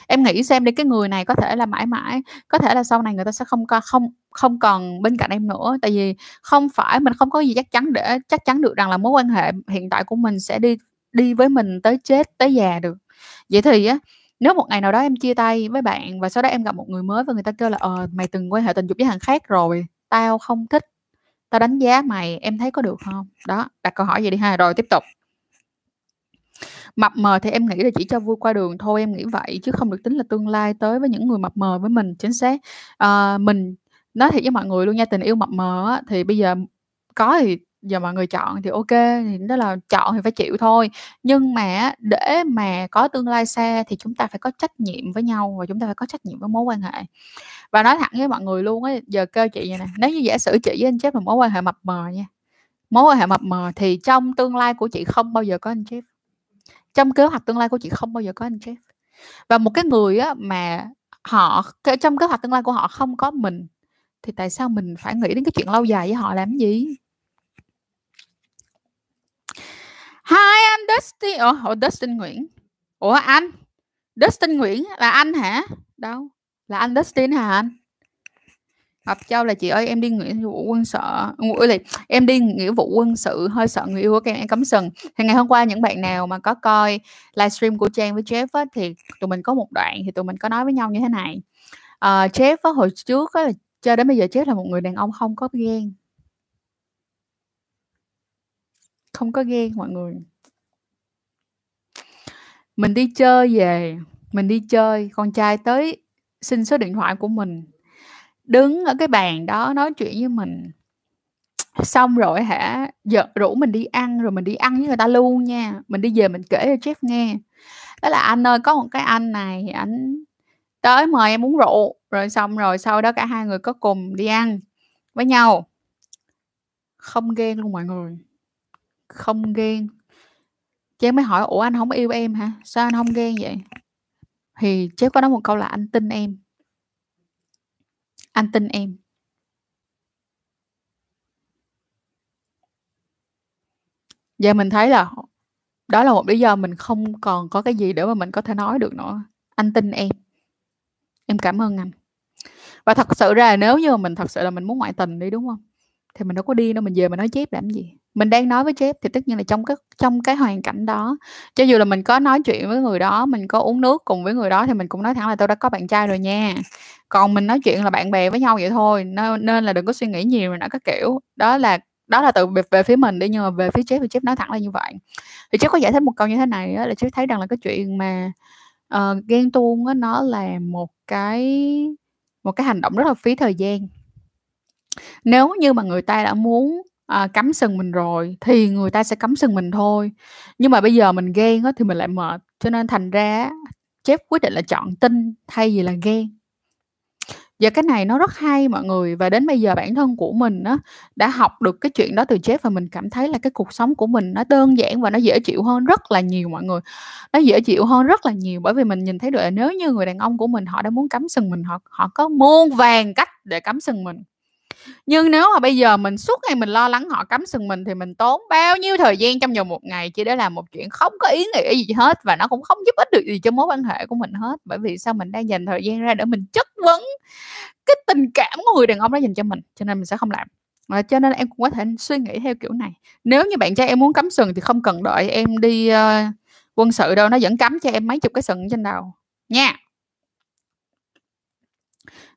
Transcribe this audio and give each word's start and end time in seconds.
Em 0.08 0.24
nghĩ 0.24 0.44
xem 0.44 0.64
đi, 0.64 0.72
cái 0.72 0.86
người 0.86 1.08
này 1.10 1.26
có 1.26 1.36
thể 1.36 1.56
là 1.56 1.66
mãi 1.66 1.86
mãi, 1.86 2.22
có 2.48 2.58
thể 2.58 2.76
là 2.76 2.84
sau 2.84 3.02
này 3.02 3.14
người 3.14 3.26
ta 3.26 3.32
sẽ 3.32 3.46
không 3.46 3.68
có 3.68 3.80
không 3.84 4.04
không 4.32 4.60
còn 4.60 5.02
bên 5.02 5.18
cạnh 5.18 5.30
em 5.32 5.48
nữa. 5.48 5.78
Tại 5.82 5.92
vì 5.92 6.16
không 6.42 6.68
phải 6.76 7.00
mình 7.00 7.14
không 7.14 7.30
có 7.30 7.40
gì 7.40 7.54
chắc 7.56 7.72
chắn 7.72 7.94
để, 7.94 8.20
chắc 8.30 8.46
chắn 8.46 8.62
được 8.62 8.76
rằng 8.78 8.90
là 8.90 8.98
mối 8.98 9.12
quan 9.12 9.30
hệ 9.30 9.52
hiện 9.70 9.90
tại 9.90 10.04
của 10.04 10.16
mình 10.16 10.40
sẽ 10.40 10.60
đi 10.60 10.78
đi 11.14 11.34
với 11.34 11.50
mình 11.50 11.82
tới 11.82 12.00
chết, 12.04 12.38
tới 12.38 12.54
già 12.54 12.80
được 12.80 12.98
vậy 13.50 13.62
thì 13.62 13.86
á 13.86 13.98
nếu 14.40 14.54
một 14.54 14.66
ngày 14.70 14.82
nào 14.82 14.92
đó 14.92 15.00
em 15.02 15.16
chia 15.16 15.34
tay 15.34 15.70
với 15.70 15.82
bạn 15.82 16.20
và 16.20 16.30
sau 16.30 16.44
đó 16.44 16.50
em 16.50 16.64
gặp 16.64 16.76
một 16.76 16.90
người 16.90 17.04
mới 17.04 17.24
và 17.24 17.34
người 17.34 17.44
ta 17.44 17.52
kêu 17.52 17.70
là 17.70 17.78
ờ 17.82 18.08
mày 18.14 18.28
từng 18.28 18.54
quan 18.54 18.64
hệ 18.64 18.74
tình 18.74 18.88
dục 18.88 18.98
với 18.98 19.08
thằng 19.08 19.20
khác 19.20 19.48
rồi 19.48 19.86
tao 20.10 20.38
không 20.38 20.66
thích 20.68 20.84
tao 21.50 21.60
đánh 21.60 21.80
giá 21.80 22.02
mày 22.02 22.38
em 22.38 22.58
thấy 22.58 22.72
có 22.72 22.82
được 22.82 22.96
không? 23.06 23.28
Đó 23.48 23.70
đặt 23.84 23.96
câu 23.96 24.06
hỏi 24.06 24.22
vậy 24.22 24.32
đi 24.32 24.38
ha 24.38 24.58
rồi 24.58 24.74
tiếp 24.74 24.86
tục. 24.90 25.04
Mập 26.96 27.12
mờ 27.16 27.40
thì 27.40 27.50
em 27.50 27.66
nghĩ 27.66 27.76
là 27.84 27.90
chỉ 27.96 28.06
cho 28.06 28.20
vui 28.20 28.36
qua 28.40 28.54
đường 28.54 28.78
thôi 28.78 29.02
em 29.02 29.12
nghĩ 29.14 29.24
vậy 29.32 29.60
chứ 29.64 29.72
không 29.72 29.92
được 29.92 29.98
tính 30.04 30.14
là 30.18 30.24
tương 30.30 30.48
lai 30.48 30.74
tới 30.80 31.00
với 31.00 31.10
những 31.10 31.28
người 31.28 31.38
mập 31.38 31.58
mờ 31.58 31.80
với 31.80 31.90
mình 31.90 32.16
chính 32.16 32.34
xác. 32.34 32.62
À, 32.98 33.38
mình 33.38 33.76
nói 34.14 34.30
thiệt 34.32 34.44
với 34.44 34.52
mọi 34.52 34.66
người 34.66 34.86
luôn 34.86 34.96
nha 34.96 35.06
tình 35.06 35.22
yêu 35.22 35.36
mập 35.36 35.50
mờ 35.50 35.90
á, 35.92 36.02
thì 36.10 36.24
bây 36.24 36.38
giờ 36.38 36.56
có 37.16 37.40
thì 37.40 37.58
giờ 37.86 38.00
mọi 38.00 38.14
người 38.14 38.28
chọn 38.28 38.62
thì 38.62 38.70
ok, 38.70 38.90
thì 38.90 39.38
đó 39.48 39.56
là 39.56 39.78
chọn 39.90 40.16
thì 40.16 40.22
phải 40.24 40.32
chịu 40.32 40.58
thôi. 40.58 40.90
Nhưng 41.24 41.54
mà 41.54 41.94
để 42.00 42.44
mà 42.48 42.88
có 42.92 43.08
tương 43.08 43.28
lai 43.28 43.46
xa 43.46 43.84
thì 43.88 43.96
chúng 43.96 44.16
ta 44.16 44.28
phải 44.28 44.40
có 44.40 44.52
trách 44.58 44.80
nhiệm 44.80 45.12
với 45.14 45.24
nhau 45.24 45.56
và 45.60 45.66
chúng 45.66 45.80
ta 45.80 45.86
phải 45.86 45.96
có 45.96 46.06
trách 46.06 46.26
nhiệm 46.26 46.40
với 46.40 46.50
mối 46.50 46.64
quan 46.64 46.82
hệ. 46.82 47.04
Và 47.72 47.84
nói 47.84 47.98
thẳng 48.00 48.12
với 48.18 48.28
mọi 48.28 48.42
người 48.42 48.64
luôn 48.64 48.84
á, 48.84 48.94
giờ 49.08 49.26
kêu 49.26 49.50
chị 49.50 49.70
vậy 49.70 49.78
nè, 49.80 49.86
nếu 49.98 50.10
như 50.10 50.20
giả 50.20 50.38
sử 50.38 50.58
chị 50.64 50.72
với 50.80 50.88
anh 50.88 51.00
chép 51.00 51.16
là 51.16 51.22
mối 51.22 51.36
quan 51.36 51.52
hệ 51.52 51.62
mập 51.62 51.78
mờ 51.84 52.08
nha, 52.08 52.26
mối 52.90 53.04
quan 53.04 53.18
hệ 53.18 53.26
mập 53.26 53.42
mờ 53.44 53.72
thì 53.76 54.00
trong 54.04 54.34
tương 54.34 54.56
lai 54.56 54.74
của 54.74 54.88
chị 54.88 55.04
không 55.04 55.34
bao 55.34 55.44
giờ 55.44 55.58
có 55.58 55.72
anh 55.72 55.86
chép 55.86 56.04
trong 56.94 57.14
kế 57.14 57.26
hoạch 57.26 57.46
tương 57.46 57.58
lai 57.58 57.70
của 57.70 57.78
chị 57.78 57.90
không 57.90 58.14
bao 58.14 58.22
giờ 58.22 58.34
có 58.36 58.46
anh 58.46 58.60
chép 58.60 58.76
và 59.50 59.58
một 59.58 59.72
cái 59.74 59.84
người 59.86 60.18
á 60.20 60.34
mà 60.38 60.88
họ 61.24 61.66
trong 62.02 62.18
kế 62.18 62.26
hoạch 62.26 62.42
tương 62.42 62.52
lai 62.54 62.64
của 62.64 62.72
họ 62.72 62.88
không 62.88 63.18
có 63.18 63.32
mình, 63.32 63.68
thì 64.24 64.34
tại 64.36 64.50
sao 64.50 64.70
mình 64.70 64.96
phải 65.00 65.16
nghĩ 65.16 65.34
đến 65.34 65.44
cái 65.44 65.52
chuyện 65.56 65.70
lâu 65.70 65.84
dài 65.84 66.08
với 66.08 66.16
họ 66.16 66.34
làm 66.34 66.58
gì? 66.58 66.96
Hi, 70.30 70.60
I'm 70.72 70.80
Dustin. 70.96 71.40
Ủa, 71.40 71.72
oh, 71.72 71.78
Dustin 71.82 72.18
Nguyễn. 72.18 72.48
Ủa 73.00 73.12
anh? 73.12 73.52
Dustin 74.16 74.58
Nguyễn 74.58 74.84
là 74.98 75.10
anh 75.10 75.34
hả? 75.34 75.64
Đâu? 75.98 76.28
Là 76.68 76.78
anh 76.78 76.96
Dustin 76.96 77.32
hả 77.32 77.52
anh? 77.52 77.70
Ngọc 79.06 79.18
Châu 79.28 79.46
là 79.46 79.54
chị 79.54 79.70
ơi 79.70 79.88
em 79.88 80.02
đi 80.02 80.10
nghĩa 80.10 80.34
vụ 80.34 80.64
quân 80.64 80.86
sự 80.86 81.00
là 81.60 81.78
em 82.08 82.26
đi 82.26 82.40
nghĩa 82.40 82.72
vụ 82.72 82.90
quân 82.94 83.16
sự 83.16 83.48
hơi 83.48 83.68
sợ 83.68 83.86
người 83.90 84.02
yêu 84.02 84.12
của 84.12 84.22
em 84.26 84.36
em 84.36 84.48
cấm 84.48 84.66
sừng 84.66 84.90
thì 85.18 85.24
ngày 85.24 85.36
hôm 85.36 85.48
qua 85.48 85.64
những 85.64 85.82
bạn 85.82 86.02
nào 86.02 86.28
mà 86.28 86.40
có 86.40 86.54
coi 86.54 87.00
livestream 87.36 87.78
của 87.78 87.90
Trang 87.90 88.14
với 88.14 88.24
Jeff 88.24 88.48
á, 88.54 88.66
thì 88.74 88.96
tụi 89.20 89.28
mình 89.28 89.44
có 89.44 89.54
một 89.54 89.72
đoạn 89.72 90.02
thì 90.06 90.12
tụi 90.12 90.24
mình 90.24 90.38
có 90.38 90.50
nói 90.50 90.64
với 90.64 90.74
nhau 90.74 90.92
như 90.92 91.00
thế 91.00 91.10
này 91.10 91.42
uh, 91.96 92.32
Jeff 92.32 92.58
á, 92.64 92.70
hồi 92.70 92.90
trước 92.96 93.34
á, 93.34 93.48
cho 93.82 93.96
đến 93.96 94.08
bây 94.08 94.18
giờ 94.18 94.26
Jeff 94.26 94.46
là 94.46 94.54
một 94.54 94.66
người 94.70 94.82
đàn 94.82 94.96
ông 94.96 95.12
không 95.12 95.36
có 95.36 95.50
ghen 95.54 95.94
không 99.16 99.32
có 99.32 99.44
ghen 99.44 99.76
mọi 99.76 99.90
người. 99.90 100.16
Mình 102.76 102.94
đi 102.94 103.12
chơi 103.16 103.58
về, 103.58 103.98
mình 104.32 104.48
đi 104.48 104.60
chơi, 104.70 105.10
con 105.14 105.32
trai 105.32 105.58
tới 105.58 106.02
xin 106.42 106.66
số 106.66 106.78
điện 106.78 106.94
thoại 106.94 107.16
của 107.16 107.28
mình, 107.28 107.64
đứng 108.44 108.86
ở 108.86 108.94
cái 109.00 109.08
bàn 109.08 109.46
đó 109.46 109.74
nói 109.74 109.94
chuyện 109.94 110.20
với 110.20 110.30
mình. 110.30 110.72
Xong 111.84 112.16
rồi 112.16 112.44
hả, 112.44 112.92
giờ 113.04 113.28
rủ 113.36 113.56
mình 113.56 113.72
đi 113.72 113.86
ăn, 113.86 114.20
rồi 114.20 114.32
mình 114.32 114.44
đi 114.44 114.56
ăn 114.56 114.78
với 114.78 114.88
người 114.88 114.98
ta 114.98 115.08
luôn 115.08 115.44
nha. 115.44 115.82
Mình 115.88 116.02
đi 116.02 116.12
về 116.16 116.28
mình 116.28 116.42
kể 116.50 116.78
cho 116.82 116.92
Jeff 116.92 116.96
nghe. 117.02 117.38
Đó 118.02 118.10
là 118.10 118.20
anh 118.20 118.48
ơi, 118.48 118.60
có 118.60 118.76
một 118.76 118.88
cái 118.92 119.02
anh 119.02 119.32
này 119.32 119.70
anh 119.70 120.24
tới 120.82 121.08
mời 121.08 121.32
em 121.32 121.46
uống 121.46 121.58
rượu. 121.58 121.96
Rồi 122.12 122.30
xong 122.30 122.58
rồi 122.58 122.78
sau 122.78 123.02
đó 123.02 123.12
cả 123.12 123.26
hai 123.26 123.46
người 123.46 123.60
có 123.60 123.74
cùng 123.74 124.16
đi 124.16 124.26
ăn 124.26 124.60
với 125.14 125.26
nhau. 125.26 125.68
Không 126.98 127.36
ghen 127.36 127.60
luôn 127.60 127.72
mọi 127.72 127.84
người 127.84 128.18
không 129.08 129.54
ghen 129.54 129.88
chép 131.00 131.12
mới 131.12 131.26
hỏi 131.26 131.44
ủa 131.44 131.60
anh 131.60 131.74
không 131.74 131.92
yêu 131.92 132.10
em 132.10 132.34
hả 132.34 132.52
sao 132.64 132.88
anh 132.88 132.94
không 132.94 133.14
ghen 133.16 133.36
vậy 133.42 133.58
thì 134.60 134.90
chép 134.98 135.12
có 135.14 135.22
nói 135.22 135.30
một 135.30 135.42
câu 135.44 135.56
là 135.56 135.66
anh 135.66 135.88
tin 135.88 136.10
em 136.10 136.38
anh 138.32 138.52
tin 138.52 138.68
em 138.68 138.98
giờ 144.38 144.54
mình 144.54 144.70
thấy 144.70 144.90
là 144.90 145.12
đó 145.88 146.04
là 146.04 146.14
một 146.14 146.28
lý 146.28 146.40
do 146.40 146.56
mình 146.56 146.76
không 146.76 147.22
còn 147.22 147.50
có 147.50 147.62
cái 147.62 147.76
gì 147.76 147.94
để 147.94 148.06
mà 148.06 148.14
mình 148.14 148.32
có 148.32 148.42
thể 148.42 148.54
nói 148.54 148.80
được 148.80 148.94
nữa. 148.94 149.24
Anh 149.56 149.74
tin 149.74 149.92
em. 149.92 150.10
Em 151.26 151.38
cảm 151.38 151.62
ơn 151.62 151.78
anh. 151.78 151.92
Và 152.86 152.94
thật 152.94 153.18
sự 153.18 153.34
ra 153.34 153.46
là 153.46 153.58
nếu 153.58 153.78
như 153.80 153.92
mà 153.92 153.98
mình 153.98 154.16
thật 154.16 154.32
sự 154.32 154.44
là 154.44 154.50
mình 154.52 154.64
muốn 154.64 154.78
ngoại 154.78 154.94
tình 154.94 155.20
đi, 155.20 155.30
đúng 155.30 155.48
không 155.48 155.64
Thì 156.16 156.26
mình 156.26 156.36
đâu 156.36 156.44
có 156.44 156.54
đi 156.54 156.74
đâu, 156.74 156.82
mình 156.82 156.94
về 156.98 157.10
mình 157.10 157.18
nói 157.18 157.30
chép 157.30 157.54
làm 157.54 157.70
gì. 157.70 157.94
Mình 158.16 158.30
đang 158.30 158.50
nói 158.50 158.64
với 158.64 158.74
chép 158.74 158.96
thì 159.02 159.10
tất 159.10 159.28
nhiên 159.28 159.38
là 159.38 159.44
trong 159.44 159.66
cái 159.66 159.78
trong 159.98 160.22
cái 160.24 160.36
hoàn 160.36 160.62
cảnh 160.62 160.86
đó, 160.86 161.18
cho 161.56 161.64
dù 161.64 161.78
là 161.78 161.86
mình 161.86 162.04
có 162.04 162.20
nói 162.20 162.40
chuyện 162.46 162.70
với 162.70 162.78
người 162.82 163.00
đó, 163.00 163.26
mình 163.26 163.48
có 163.48 163.60
uống 163.60 163.82
nước 163.82 164.02
cùng 164.06 164.24
với 164.24 164.34
người 164.34 164.50
đó 164.50 164.66
thì 164.68 164.74
mình 164.74 164.88
cũng 164.88 165.04
nói 165.04 165.14
thẳng 165.14 165.28
là 165.28 165.36
"Tôi 165.36 165.48
đã 165.48 165.56
có 165.56 165.70
bạn 165.70 165.88
trai 165.88 166.08
rồi 166.08 166.20
nha." 166.20 166.56
Còn 167.10 167.34
mình 167.34 167.48
nói 167.48 167.60
chuyện 167.64 167.84
là 167.84 167.90
bạn 167.90 168.12
bè 168.12 168.30
với 168.30 168.40
nhau 168.40 168.56
vậy 168.56 168.70
thôi, 168.70 169.04
nên 169.04 169.46
nên 169.46 169.66
là 169.66 169.74
đừng 169.74 169.86
có 169.86 169.94
suy 169.94 170.08
nghĩ 170.08 170.24
nhiều 170.24 170.50
rồi 170.50 170.58
nó 170.58 170.68
các 170.72 170.84
kiểu. 170.86 171.20
Đó 171.36 171.58
là 171.58 171.80
đó 172.08 172.22
là 172.22 172.32
từ 172.32 172.48
về 172.48 172.62
về 172.72 172.84
phía 172.84 172.96
mình 172.96 173.20
đi, 173.20 173.30
nhưng 173.30 173.44
mà 173.44 173.50
về 173.50 173.70
phía 173.72 173.84
chép 173.88 174.00
thì 174.02 174.08
chép 174.08 174.24
nói 174.24 174.36
thẳng 174.36 174.52
là 174.52 174.58
như 174.58 174.72
vậy. 174.72 174.94
Thì 175.52 175.58
chép 175.58 175.70
có 175.72 175.78
giải 175.78 175.92
thích 175.92 176.04
một 176.04 176.14
câu 176.18 176.28
như 176.28 176.36
thế 176.38 176.46
này 176.46 176.76
đó 176.76 176.86
là 176.88 176.94
chép 176.96 177.10
thấy 177.14 177.28
rằng 177.28 177.40
là 177.40 177.48
cái 177.48 177.58
chuyện 177.58 177.98
mà, 177.98 178.32
uh, 178.96 179.18
ghen 179.28 179.52
tuông 179.52 179.86
nó 179.98 180.22
là 180.22 180.50
một 180.62 180.90
cái 181.08 181.68
một 182.44 182.52
cái 182.52 182.68
hành 182.68 182.82
động 182.82 182.96
rất 182.96 183.08
là 183.08 183.14
phí 183.14 183.36
thời 183.36 183.56
gian. 183.56 183.80
Nếu 185.24 185.54
như 185.60 185.74
mà 185.74 185.84
người 185.84 186.02
ta 186.02 186.24
đã 186.24 186.34
muốn, 186.34 186.82
à, 187.08 187.28
cắm 187.28 187.54
sừng 187.54 187.78
mình 187.78 187.92
rồi 187.92 188.38
thì 188.42 188.70
người 188.70 188.92
ta 188.92 189.04
sẽ 189.04 189.16
cắm 189.16 189.36
sừng 189.36 189.56
mình 189.56 189.72
thôi. 189.72 190.12
Nhưng 190.58 190.72
mà 190.72 190.82
bây 190.82 190.94
giờ 190.96 191.12
mình 191.12 191.34
ghen 191.34 191.64
á 191.64 191.72
thì 191.78 191.86
mình 191.86 191.98
lại 191.98 192.08
mệt, 192.08 192.42
cho 192.60 192.70
nên 192.70 192.88
thành 192.88 193.12
ra 193.12 193.50
chép 194.04 194.20
Jeff 194.20 194.24
quyết 194.30 194.42
định 194.42 194.54
là 194.54 194.62
chọn 194.62 194.96
tin 194.96 195.34
thay 195.48 195.70
vì 195.70 195.84
là 195.84 195.94
ghen. 196.04 196.38
Và 197.60 197.70
cái 197.70 197.84
này 197.84 198.06
nó 198.06 198.18
rất 198.18 198.38
hay 198.38 198.68
mọi 198.68 198.84
người, 198.84 199.16
và 199.16 199.30
đến 199.30 199.48
bây 199.48 199.62
giờ 199.62 199.76
bản 199.76 199.96
thân 199.96 200.18
của 200.18 200.34
mình 200.34 200.64
á, 200.64 200.78
đã 201.16 201.28
học 201.28 201.62
được 201.62 201.78
cái 201.82 201.90
chuyện 201.90 202.16
đó 202.16 202.26
từ 202.26 202.36
Jeff 202.36 202.58
và 202.62 202.70
mình 202.70 202.90
cảm 202.90 203.10
thấy 203.10 203.28
là 203.30 203.38
cái 203.42 203.52
cuộc 203.52 203.74
sống 203.74 203.96
của 203.96 204.08
mình 204.08 204.34
nó 204.34 204.44
đơn 204.50 204.78
giản 204.78 205.02
và 205.02 205.10
nó 205.10 205.18
dễ 205.18 205.40
chịu 205.40 205.64
hơn 205.64 205.86
rất 205.86 206.12
là 206.12 206.20
nhiều 206.22 206.50
mọi 206.50 206.64
người. 206.64 206.80
Nó 207.34 207.40
dễ 207.40 207.62
chịu 207.62 207.86
hơn 207.86 208.06
rất 208.06 208.26
là 208.26 208.32
nhiều 208.32 208.62
bởi 208.62 208.74
vì 208.74 208.84
mình 208.84 209.00
nhìn 209.04 209.20
thấy 209.20 209.32
được 209.32 209.40
là 209.40 209.50
nếu 209.50 209.72
như 209.72 209.92
người 209.94 210.06
đàn 210.06 210.18
ông 210.18 210.38
của 210.38 210.48
mình 210.48 210.66
họ 210.66 210.82
đã 210.82 210.90
muốn 210.90 211.10
cắm 211.10 211.30
sừng 211.30 211.50
mình, 211.50 211.64
họ 211.64 211.80
họ 211.90 212.12
có 212.16 212.30
muôn 212.30 212.70
vàng 212.72 213.14
cách 213.14 213.30
để 213.44 213.60
cắm 213.60 213.80
sừng 213.80 214.04
mình. 214.04 214.24
Nhưng 215.06 215.32
nếu 215.32 215.48
mà 215.54 215.60
bây 215.60 215.78
giờ 215.78 215.98
mình 215.98 216.18
suốt 216.18 216.40
ngày 216.48 216.56
mình 216.56 216.70
lo 216.70 216.88
lắng 216.88 217.10
họ 217.10 217.26
cắm 217.26 217.46
sừng 217.46 217.68
mình 217.68 217.84
thì 217.86 217.94
mình 217.94 218.16
tốn 218.16 218.42
bao 218.50 218.78
nhiêu 218.78 218.98
thời 218.98 219.18
gian 219.18 219.40
trong 219.40 219.54
vòng 219.54 219.70
một 219.70 219.84
ngày 219.84 220.10
chỉ 220.10 220.24
để 220.24 220.36
làm 220.36 220.56
một 220.56 220.72
chuyện 220.72 220.90
không 220.90 221.14
có 221.20 221.28
ý 221.28 221.46
nghĩa 221.54 221.76
gì 221.76 221.94
hết 221.98 222.20
và 222.24 222.36
nó 222.36 222.48
cũng 222.48 222.62
không 222.62 222.78
giúp 222.86 222.96
ích 222.96 223.08
được 223.12 223.24
gì 223.26 223.40
cho 223.40 223.52
mối 223.52 223.66
quan 223.66 223.84
hệ 223.84 224.06
của 224.06 224.16
mình 224.16 224.34
hết. 224.34 224.56
Bởi 224.66 224.78
vì 224.78 224.98
sao 224.98 225.14
mình 225.14 225.32
đang 225.32 225.50
dành 225.50 225.66
thời 225.66 225.84
gian 225.84 226.02
ra 226.02 226.14
để 226.14 226.26
mình 226.26 226.46
chất 226.52 226.68
vấn 226.86 227.02
cái 227.86 227.96
tình 228.08 228.32
cảm 228.34 228.60
của 228.66 228.78
người 228.78 228.88
đàn 228.88 229.00
ông 229.00 229.12
đó 229.12 229.18
dành 229.18 229.34
cho 229.34 229.44
mình, 229.44 229.60
cho 229.76 229.86
nên 229.86 229.98
mình 229.98 230.06
sẽ 230.06 230.18
không 230.18 230.32
làm. 230.32 230.48
Và 230.88 231.02
cho 231.02 231.20
nên 231.20 231.32
em 231.32 231.50
cũng 231.50 231.64
có 231.64 231.70
thể 231.70 231.86
suy 232.00 232.18
nghĩ 232.18 232.40
theo 232.44 232.56
kiểu 232.56 232.74
này. 232.74 232.94
Nếu 233.24 233.46
như 233.46 233.58
bạn 233.58 233.76
trai 233.76 233.88
em 233.88 234.00
muốn 234.00 234.14
cắm 234.14 234.30
sừng 234.30 234.54
thì 234.54 234.62
không 234.62 234.82
cần 234.82 235.04
đợi 235.04 235.30
em 235.30 235.58
đi, 235.58 235.92
uh, 235.94 235.96
quân 236.76 236.92
sự 236.92 237.16
đâu, 237.16 237.30
nó 237.30 237.38
vẫn 237.42 237.58
cắm 237.58 237.80
cho 237.80 237.90
em 237.90 238.08
mấy 238.08 238.20
chục 238.20 238.34
cái 238.34 238.42
sừng 238.42 238.68
trên 238.72 238.84
đầu, 238.84 239.14
nha. 239.50 239.76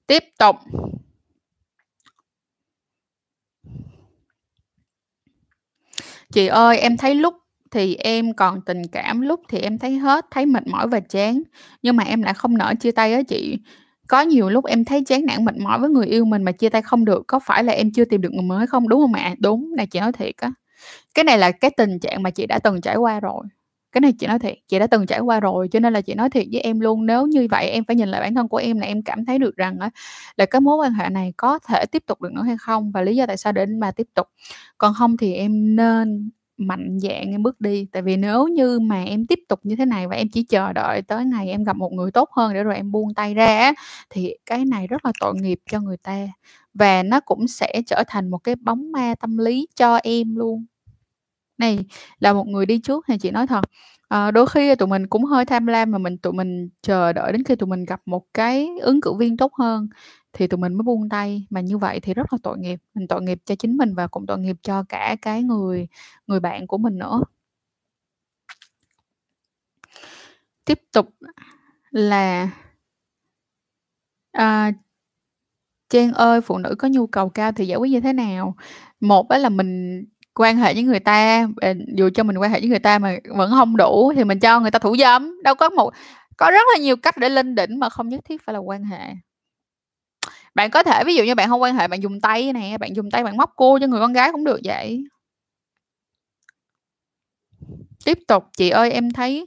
Tiếp 0.06 0.24
tục. 0.38 0.56
Chị 6.38 6.46
ơi, 6.46 6.78
em 6.78 6.96
thấy 6.96 7.14
lúc 7.14 7.34
thì 7.70 7.94
em 7.94 8.32
còn 8.32 8.60
tình 8.60 8.82
cảm, 8.92 9.20
lúc 9.20 9.40
thì 9.48 9.58
em 9.58 9.78
thấy 9.78 9.98
hết, 9.98 10.26
thấy 10.30 10.46
mệt 10.46 10.66
mỏi 10.66 10.88
và 10.88 11.00
chán, 11.00 11.42
nhưng 11.82 11.96
mà 11.96 12.04
em 12.04 12.22
lại 12.22 12.34
không 12.34 12.58
nỡ 12.58 12.74
chia 12.80 12.90
tay 12.90 13.14
á 13.14 13.22
chị. 13.28 13.58
Có 14.08 14.20
nhiều 14.20 14.50
lúc 14.50 14.64
em 14.64 14.84
thấy 14.84 15.04
chán 15.06 15.26
nản, 15.26 15.44
mệt 15.44 15.56
mỏi 15.56 15.78
với 15.78 15.90
người 15.90 16.06
yêu 16.06 16.24
mình 16.24 16.42
mà 16.42 16.52
chia 16.52 16.68
tay 16.68 16.82
không 16.82 17.04
được, 17.04 17.22
có 17.26 17.38
phải 17.38 17.64
là 17.64 17.72
em 17.72 17.90
chưa 17.90 18.04
tìm 18.04 18.20
được 18.20 18.32
người 18.32 18.42
mới 18.42 18.66
không, 18.66 18.88
đúng 18.88 19.00
không 19.00 19.12
ạ? 19.12 19.34
Đúng, 19.38 19.76
này 19.76 19.86
chị 19.86 20.00
nói 20.00 20.12
thiệt 20.12 20.36
á. 20.36 20.52
Cái 21.14 21.24
này 21.24 21.38
là 21.38 21.50
cái 21.50 21.70
tình 21.76 21.98
trạng 22.00 22.22
mà 22.22 22.30
chị 22.30 22.46
đã 22.46 22.58
từng 22.58 22.80
trải 22.80 22.96
qua 22.96 23.20
rồi. 23.20 23.44
Cái 23.98 24.00
này 24.00 24.12
chị 24.18 24.26
nói 24.26 24.38
thiệt, 24.38 24.54
chị 24.68 24.78
đã 24.78 24.86
từng 24.86 25.06
trải 25.06 25.20
qua 25.20 25.40
rồi, 25.40 25.68
cho 25.68 25.80
nên 25.80 25.92
là 25.92 26.00
chị 26.00 26.14
nói 26.14 26.30
thiệt 26.30 26.46
với 26.52 26.60
em 26.60 26.80
luôn, 26.80 27.06
nếu 27.06 27.26
như 27.26 27.46
vậy 27.50 27.68
em 27.70 27.84
phải 27.84 27.96
nhìn 27.96 28.08
lại 28.08 28.20
bản 28.20 28.34
thân 28.34 28.48
của 28.48 28.56
em 28.56 28.78
là 28.78 28.86
em 28.86 29.02
cảm 29.02 29.24
thấy 29.24 29.38
được 29.38 29.56
rằng 29.56 29.78
á, 29.80 29.90
là 30.36 30.46
cái 30.46 30.60
mối 30.60 30.76
quan 30.76 30.92
hệ 30.92 31.08
này 31.08 31.32
có 31.36 31.58
thể 31.68 31.84
tiếp 31.92 32.02
tục 32.06 32.22
được 32.22 32.32
nữa 32.32 32.42
hay 32.42 32.56
không 32.60 32.90
và 32.92 33.02
lý 33.02 33.16
do 33.16 33.26
tại 33.26 33.36
sao 33.36 33.52
để 33.52 33.66
mà 33.66 33.90
tiếp 33.90 34.06
tục. 34.14 34.26
Còn 34.78 34.94
không 34.94 35.16
thì 35.16 35.34
em 35.34 35.76
nên 35.76 36.30
mạnh 36.56 36.98
dạn 37.02 37.30
em 37.32 37.42
bước 37.42 37.60
đi, 37.60 37.86
tại 37.92 38.02
vì 38.02 38.16
nếu 38.16 38.46
như 38.48 38.80
mà 38.80 39.02
em 39.04 39.26
tiếp 39.26 39.38
tục 39.48 39.60
như 39.62 39.76
thế 39.76 39.84
này 39.84 40.08
và 40.08 40.16
em 40.16 40.28
chỉ 40.32 40.42
chờ 40.44 40.72
đợi 40.72 41.02
tới 41.02 41.24
ngày 41.24 41.48
em 41.50 41.64
gặp 41.64 41.76
một 41.76 41.92
người 41.92 42.10
tốt 42.10 42.28
hơn 42.36 42.54
để 42.54 42.62
rồi 42.64 42.74
em 42.76 42.92
buông 42.92 43.14
tay 43.14 43.34
ra 43.34 43.72
thì 44.10 44.34
cái 44.46 44.64
này 44.64 44.86
rất 44.86 45.04
là 45.04 45.12
tội 45.20 45.34
nghiệp 45.42 45.58
cho 45.70 45.80
người 45.80 45.96
ta 45.96 46.26
và 46.74 47.02
nó 47.02 47.20
cũng 47.20 47.48
sẽ 47.48 47.82
trở 47.86 48.02
thành 48.08 48.28
một 48.30 48.38
cái 48.38 48.56
bóng 48.56 48.92
ma 48.92 49.14
tâm 49.20 49.38
lý 49.38 49.66
cho 49.76 49.96
em 49.96 50.36
luôn. 50.36 50.64
Này, 51.58 51.78
là 52.20 52.32
một 52.32 52.46
người 52.46 52.66
đi 52.66 52.78
trước 52.78 53.04
thì 53.08 53.18
chị 53.18 53.30
nói 53.30 53.46
thật, 53.46 53.60
à, 54.08 54.30
đôi 54.30 54.46
khi 54.46 54.74
tụi 54.74 54.88
mình 54.88 55.06
cũng 55.06 55.24
hơi 55.24 55.44
tham 55.44 55.66
lam 55.66 55.90
mà 55.90 55.98
mình 55.98 56.18
tụi 56.18 56.32
mình 56.32 56.68
chờ 56.82 57.12
đợi 57.12 57.32
đến 57.32 57.44
khi 57.44 57.56
tụi 57.56 57.66
mình 57.68 57.84
gặp 57.84 58.00
một 58.06 58.22
cái 58.34 58.68
ứng 58.82 59.00
cử 59.00 59.14
viên 59.14 59.36
tốt 59.36 59.52
hơn 59.58 59.88
thì 60.32 60.46
tụi 60.46 60.58
mình 60.58 60.74
mới 60.74 60.82
buông 60.82 61.08
tay, 61.08 61.46
mà 61.50 61.60
như 61.60 61.78
vậy 61.78 62.00
thì 62.00 62.14
rất 62.14 62.32
là 62.32 62.38
tội 62.42 62.58
nghiệp, 62.58 62.78
mình 62.94 63.08
tội 63.08 63.22
nghiệp 63.22 63.38
cho 63.44 63.54
chính 63.54 63.76
mình 63.76 63.94
và 63.94 64.06
cũng 64.06 64.26
tội 64.26 64.38
nghiệp 64.38 64.56
cho 64.62 64.84
cả 64.88 65.16
cái 65.22 65.42
người 65.42 65.86
người 66.26 66.40
bạn 66.40 66.66
của 66.66 66.78
mình 66.78 66.98
nữa. 66.98 67.22
Tiếp 70.64 70.78
tục 70.92 71.06
là 71.92 72.48
À, 74.32 74.72
Trang 75.88 76.12
ơi, 76.12 76.40
phụ 76.40 76.58
nữ 76.58 76.74
có 76.78 76.88
nhu 76.88 77.06
cầu 77.06 77.28
cao 77.28 77.52
thì 77.52 77.66
giải 77.66 77.76
quyết 77.78 77.90
như 77.90 78.00
thế 78.00 78.12
nào? 78.12 78.54
Một 79.00 79.28
đó 79.28 79.38
là 79.38 79.48
mình 79.48 80.04
quan 80.40 80.56
hệ 80.56 80.74
với 80.74 80.82
người 80.82 81.00
ta, 81.00 81.46
ờ, 81.56 81.74
dù 81.96 82.10
cho 82.14 82.22
mình 82.22 82.38
quan 82.38 82.50
hệ 82.50 82.60
với 82.60 82.68
người 82.68 82.78
ta 82.78 82.98
mà 82.98 83.16
vẫn 83.36 83.50
không 83.50 83.76
đủ 83.76 84.12
thì 84.16 84.24
mình 84.24 84.40
cho 84.40 84.60
người 84.60 84.70
ta 84.70 84.78
thủ 84.78 84.96
dâm, 84.96 85.42
đâu 85.42 85.54
có 85.54 85.68
một 85.68 85.92
có 86.36 86.50
rất 86.50 86.62
là 86.74 86.82
nhiều 86.82 86.96
cách 86.96 87.16
để 87.16 87.28
lên 87.28 87.54
đỉnh 87.54 87.78
mà 87.78 87.88
không 87.88 88.08
nhất 88.08 88.20
thiết 88.24 88.42
phải 88.44 88.52
là 88.52 88.58
quan 88.58 88.84
hệ. 88.84 89.14
Bạn 90.54 90.70
có 90.70 90.82
thể 90.82 91.04
ví 91.04 91.14
dụ 91.14 91.24
như 91.24 91.34
bạn 91.34 91.48
không 91.48 91.62
quan 91.62 91.74
hệ, 91.76 91.88
bạn 91.88 92.02
dùng 92.02 92.20
tay 92.20 92.52
nè, 92.52 92.78
bạn 92.78 92.96
dùng 92.96 93.10
tay 93.10 93.24
bạn 93.24 93.36
móc 93.36 93.52
cua 93.56 93.78
cho 93.78 93.86
người 93.86 94.00
con 94.00 94.12
gái 94.12 94.32
cũng 94.32 94.44
được 94.44 94.60
vậy. 94.64 95.04
Tiếp 98.04 98.18
tục, 98.28 98.44
chị 98.56 98.70
ơi 98.70 98.90
em 98.90 99.10
thấy 99.10 99.46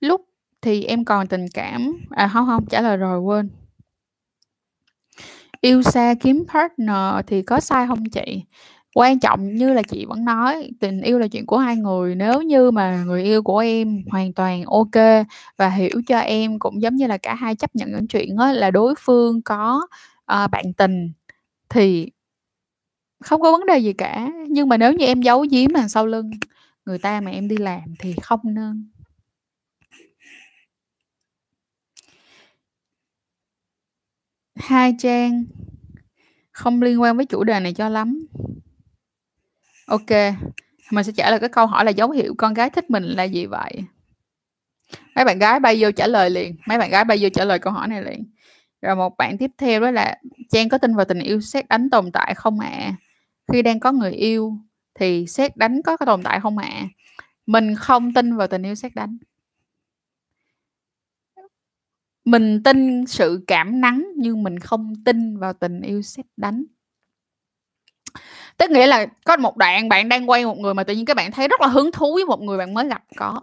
lúc 0.00 0.20
thì 0.62 0.84
em 0.84 1.04
còn 1.04 1.26
tình 1.26 1.46
cảm 1.54 1.96
à, 2.10 2.30
không 2.32 2.46
không 2.46 2.66
trả 2.70 2.80
lời 2.80 2.96
rồi 2.96 3.20
quên. 3.20 3.50
Yêu 5.60 5.82
xa 5.82 6.14
kiếm 6.20 6.44
partner 6.54 7.24
thì 7.26 7.42
có 7.42 7.60
sai 7.60 7.86
không 7.86 8.04
chị? 8.04 8.44
Quan 8.94 9.20
trọng 9.20 9.54
như 9.54 9.72
là 9.72 9.82
chị 9.82 10.04
vẫn 10.04 10.24
nói, 10.24 10.70
tình 10.80 11.00
yêu 11.00 11.18
là 11.18 11.28
chuyện 11.28 11.46
của 11.46 11.58
hai 11.58 11.76
người, 11.76 12.14
nếu 12.14 12.42
như 12.42 12.70
mà 12.70 13.04
người 13.06 13.22
yêu 13.24 13.42
của 13.42 13.58
em 13.58 14.02
hoàn 14.10 14.32
toàn 14.32 14.64
ok 14.64 15.26
và 15.56 15.68
hiểu 15.68 16.02
cho 16.06 16.18
em 16.18 16.58
cũng 16.58 16.82
giống 16.82 16.96
như 16.96 17.06
là 17.06 17.18
cả 17.18 17.34
hai 17.34 17.54
chấp 17.54 17.76
nhận 17.76 17.92
những 17.92 18.06
chuyện 18.08 18.36
đó 18.36 18.52
là 18.52 18.70
đối 18.70 18.94
phương 18.98 19.42
có, 19.42 19.86
uh, 20.32 20.50
bạn 20.50 20.72
tình 20.76 21.12
thì 21.68 22.10
không 23.20 23.40
có 23.40 23.52
vấn 23.52 23.66
đề 23.66 23.78
gì 23.78 23.92
cả. 23.92 24.28
Nhưng 24.48 24.68
mà 24.68 24.76
nếu 24.76 24.92
như 24.92 25.06
em 25.06 25.22
giấu 25.22 25.46
giếm 25.50 25.72
đằng 25.72 25.88
sau 25.88 26.06
lưng 26.06 26.30
người 26.86 26.98
ta 26.98 27.20
mà 27.20 27.30
em 27.30 27.48
đi 27.48 27.56
làm 27.56 27.94
thì 27.98 28.14
không 28.22 28.40
nên. 28.44 28.90
Hai 34.56 34.94
Trang. 34.98 35.44
Không 36.52 36.82
liên 36.82 37.02
quan 37.02 37.16
với 37.16 37.26
chủ 37.26 37.44
đề 37.44 37.60
này 37.60 37.72
cho 37.74 37.88
lắm. 37.88 38.26
OK, 39.90 40.10
mình 40.92 41.04
sẽ 41.04 41.12
trả 41.16 41.30
lời 41.30 41.40
cái 41.40 41.48
câu 41.48 41.66
hỏi 41.66 41.84
là 41.84 41.90
dấu 41.90 42.10
hiệu 42.10 42.34
con 42.38 42.54
gái 42.54 42.70
thích 42.70 42.90
mình 42.90 43.04
là 43.04 43.24
gì 43.24 43.46
vậy? 43.46 43.84
Mấy 45.16 45.24
bạn 45.24 45.38
gái 45.38 45.60
bay 45.60 45.76
vô 45.80 45.90
trả 45.90 46.06
lời 46.06 46.30
liền, 46.30 46.56
mấy 46.66 46.78
bạn 46.78 46.90
gái 46.90 47.04
bay 47.04 47.18
vô 47.20 47.28
trả 47.28 47.44
lời 47.44 47.58
câu 47.58 47.72
hỏi 47.72 47.88
này 47.88 48.02
liền. 48.02 48.24
Rồi 48.82 48.96
một 48.96 49.16
bạn 49.18 49.38
tiếp 49.38 49.50
theo 49.58 49.80
đó 49.80 49.90
là 49.90 50.16
"Trang 50.50 50.68
có 50.68 50.78
tin 50.78 50.94
vào 50.94 51.04
tình 51.04 51.18
yêu 51.18 51.40
xét 51.40 51.68
đánh 51.68 51.90
tồn 51.90 52.12
tại 52.12 52.34
không 52.34 52.60
ạ? 52.60 52.96
Khi 53.52 53.62
đang 53.62 53.80
có 53.80 53.92
người 53.92 54.12
yêu 54.12 54.52
thì 54.94 55.26
xét 55.26 55.56
đánh 55.56 55.82
có 55.82 55.96
tồn 56.06 56.22
tại 56.22 56.40
không 56.40 56.58
ạ?" 56.58 56.70
Mình 57.46 57.74
không 57.74 58.14
tin 58.14 58.36
vào 58.36 58.46
tình 58.46 58.62
yêu 58.62 58.74
xét 58.74 58.94
đánh. 58.94 59.18
Mình 62.24 62.62
tin 62.62 63.06
sự 63.06 63.44
cảm 63.46 63.80
nắng 63.80 64.08
nhưng 64.16 64.42
mình 64.42 64.58
không 64.58 64.94
tin 65.04 65.38
vào 65.38 65.52
tình 65.52 65.80
yêu 65.80 66.02
xét 66.02 66.26
đánh. 66.36 66.64
Tức 68.60 68.70
nghĩa 68.70 68.86
là 68.86 69.06
có 69.26 69.36
một 69.36 69.56
đoạn 69.56 69.88
bạn 69.88 70.08
đang 70.08 70.30
quen 70.30 70.46
một 70.48 70.58
người 70.58 70.74
mà 70.74 70.84
tự 70.84 70.94
nhiên 70.94 71.06
các 71.06 71.16
bạn 71.16 71.32
thấy 71.32 71.48
rất 71.48 71.60
là 71.60 71.66
hứng 71.66 71.92
thú 71.92 72.14
với 72.14 72.26
một 72.26 72.40
người 72.40 72.58
bạn 72.58 72.74
mới 72.74 72.88
gặp, 72.88 73.02
có. 73.16 73.42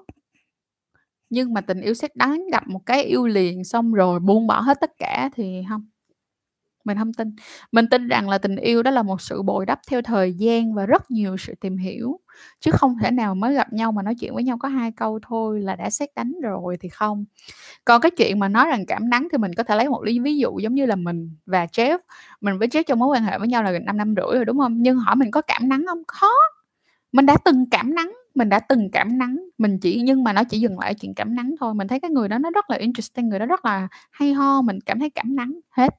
Nhưng 1.29 1.53
mà 1.53 1.61
tình 1.61 1.81
yêu 1.81 1.93
xét 1.93 2.15
đánh 2.15 2.41
gặp 2.51 2.67
một 2.67 2.79
cái 2.85 3.03
yêu 3.03 3.27
liền 3.27 3.63
xong 3.63 3.93
rồi 3.93 4.19
buông 4.19 4.47
bỏ 4.47 4.59
hết 4.61 4.77
tất 4.81 4.91
cả 4.99 5.29
thì 5.35 5.63
không 5.69 5.85
Mình 6.85 6.97
không 6.97 7.13
tin. 7.13 7.35
Mình 7.71 7.89
tin 7.91 8.07
rằng 8.07 8.29
là 8.29 8.37
tình 8.37 8.55
yêu 8.55 8.83
đó 8.83 8.91
là 8.91 9.03
một 9.03 9.21
sự 9.21 9.41
bồi 9.41 9.65
đắp 9.65 9.79
theo 9.89 10.01
thời 10.01 10.33
gian 10.33 10.73
và 10.73 10.85
rất 10.85 11.11
nhiều 11.11 11.37
sự 11.37 11.53
tìm 11.61 11.77
hiểu, 11.77 12.19
chứ 12.59 12.71
không 12.71 12.97
thể 13.01 13.11
nào 13.11 13.35
mới 13.35 13.53
gặp 13.53 13.73
nhau 13.73 13.91
mà 13.91 14.01
nói 14.03 14.15
chuyện 14.15 14.33
với 14.35 14.43
nhau 14.43 14.57
có 14.57 14.69
hai 14.69 14.91
câu 14.91 15.19
thôi 15.27 15.61
là 15.61 15.75
đã 15.75 15.89
xét 15.89 16.09
đánh 16.15 16.33
rồi 16.43 16.77
thì 16.79 16.89
không. 16.89 17.25
Còn 17.85 18.01
cái 18.01 18.11
chuyện 18.17 18.39
mà 18.39 18.47
nói 18.47 18.67
rằng 18.69 18.85
cảm 18.87 19.09
nắng 19.09 19.27
thì 19.31 19.37
mình 19.37 19.53
có 19.53 19.63
thể 19.63 19.75
lấy 19.75 19.89
một 19.89 20.03
lý 20.03 20.19
ví 20.19 20.37
dụ 20.37 20.59
giống 20.59 20.75
như 20.75 20.85
là 20.85 20.95
mình 20.95 21.31
và 21.45 21.65
Jeff, 21.65 21.99
mình 22.41 22.57
với 22.59 22.67
Jeff 22.67 22.83
trong 22.87 22.99
mối 22.99 23.09
quan 23.17 23.23
hệ 23.23 23.39
với 23.39 23.47
nhau 23.47 23.63
là 23.63 23.71
gần 23.71 23.85
5 23.85 23.97
năm 23.97 24.15
rưỡi 24.17 24.35
rồi, 24.35 24.45
đúng 24.45 24.57
không 24.59 24.83
Nhưng 24.83 24.97
hỏi 24.97 25.15
mình 25.15 25.31
có 25.31 25.41
cảm 25.41 25.69
nắng 25.69 25.85
không 25.87 26.03
khó 26.07 26.29
mình 27.11 27.25
đã 27.25 27.37
từng 27.45 27.65
cảm 27.71 27.95
nắng, 27.95 28.13
mình 28.35 28.49
đã 28.49 28.59
từng 28.59 28.89
cảm 28.91 29.17
nắng, 29.17 29.37
mình 29.57 29.79
chỉ 29.81 30.01
nhưng 30.05 30.23
mà 30.23 30.33
nó 30.33 30.43
chỉ 30.43 30.59
dừng 30.59 30.79
lại 30.79 30.91
ở 30.91 30.93
chuyện 31.01 31.13
cảm 31.15 31.35
nắng 31.35 31.55
thôi. 31.59 31.73
Mình 31.73 31.87
thấy 31.87 31.99
cái 31.99 32.11
người 32.11 32.27
đó 32.29 32.37
nó 32.37 32.51
rất 32.51 32.69
là 32.69 32.77
interesting, 32.77 33.29
người 33.29 33.39
đó 33.39 33.45
rất 33.45 33.65
là 33.65 33.87
hay 34.11 34.33
ho, 34.33 34.61
mình 34.61 34.79
cảm 34.85 34.99
thấy 34.99 35.09
cảm 35.09 35.35
nắng, 35.35 35.59
hết. 35.69 35.95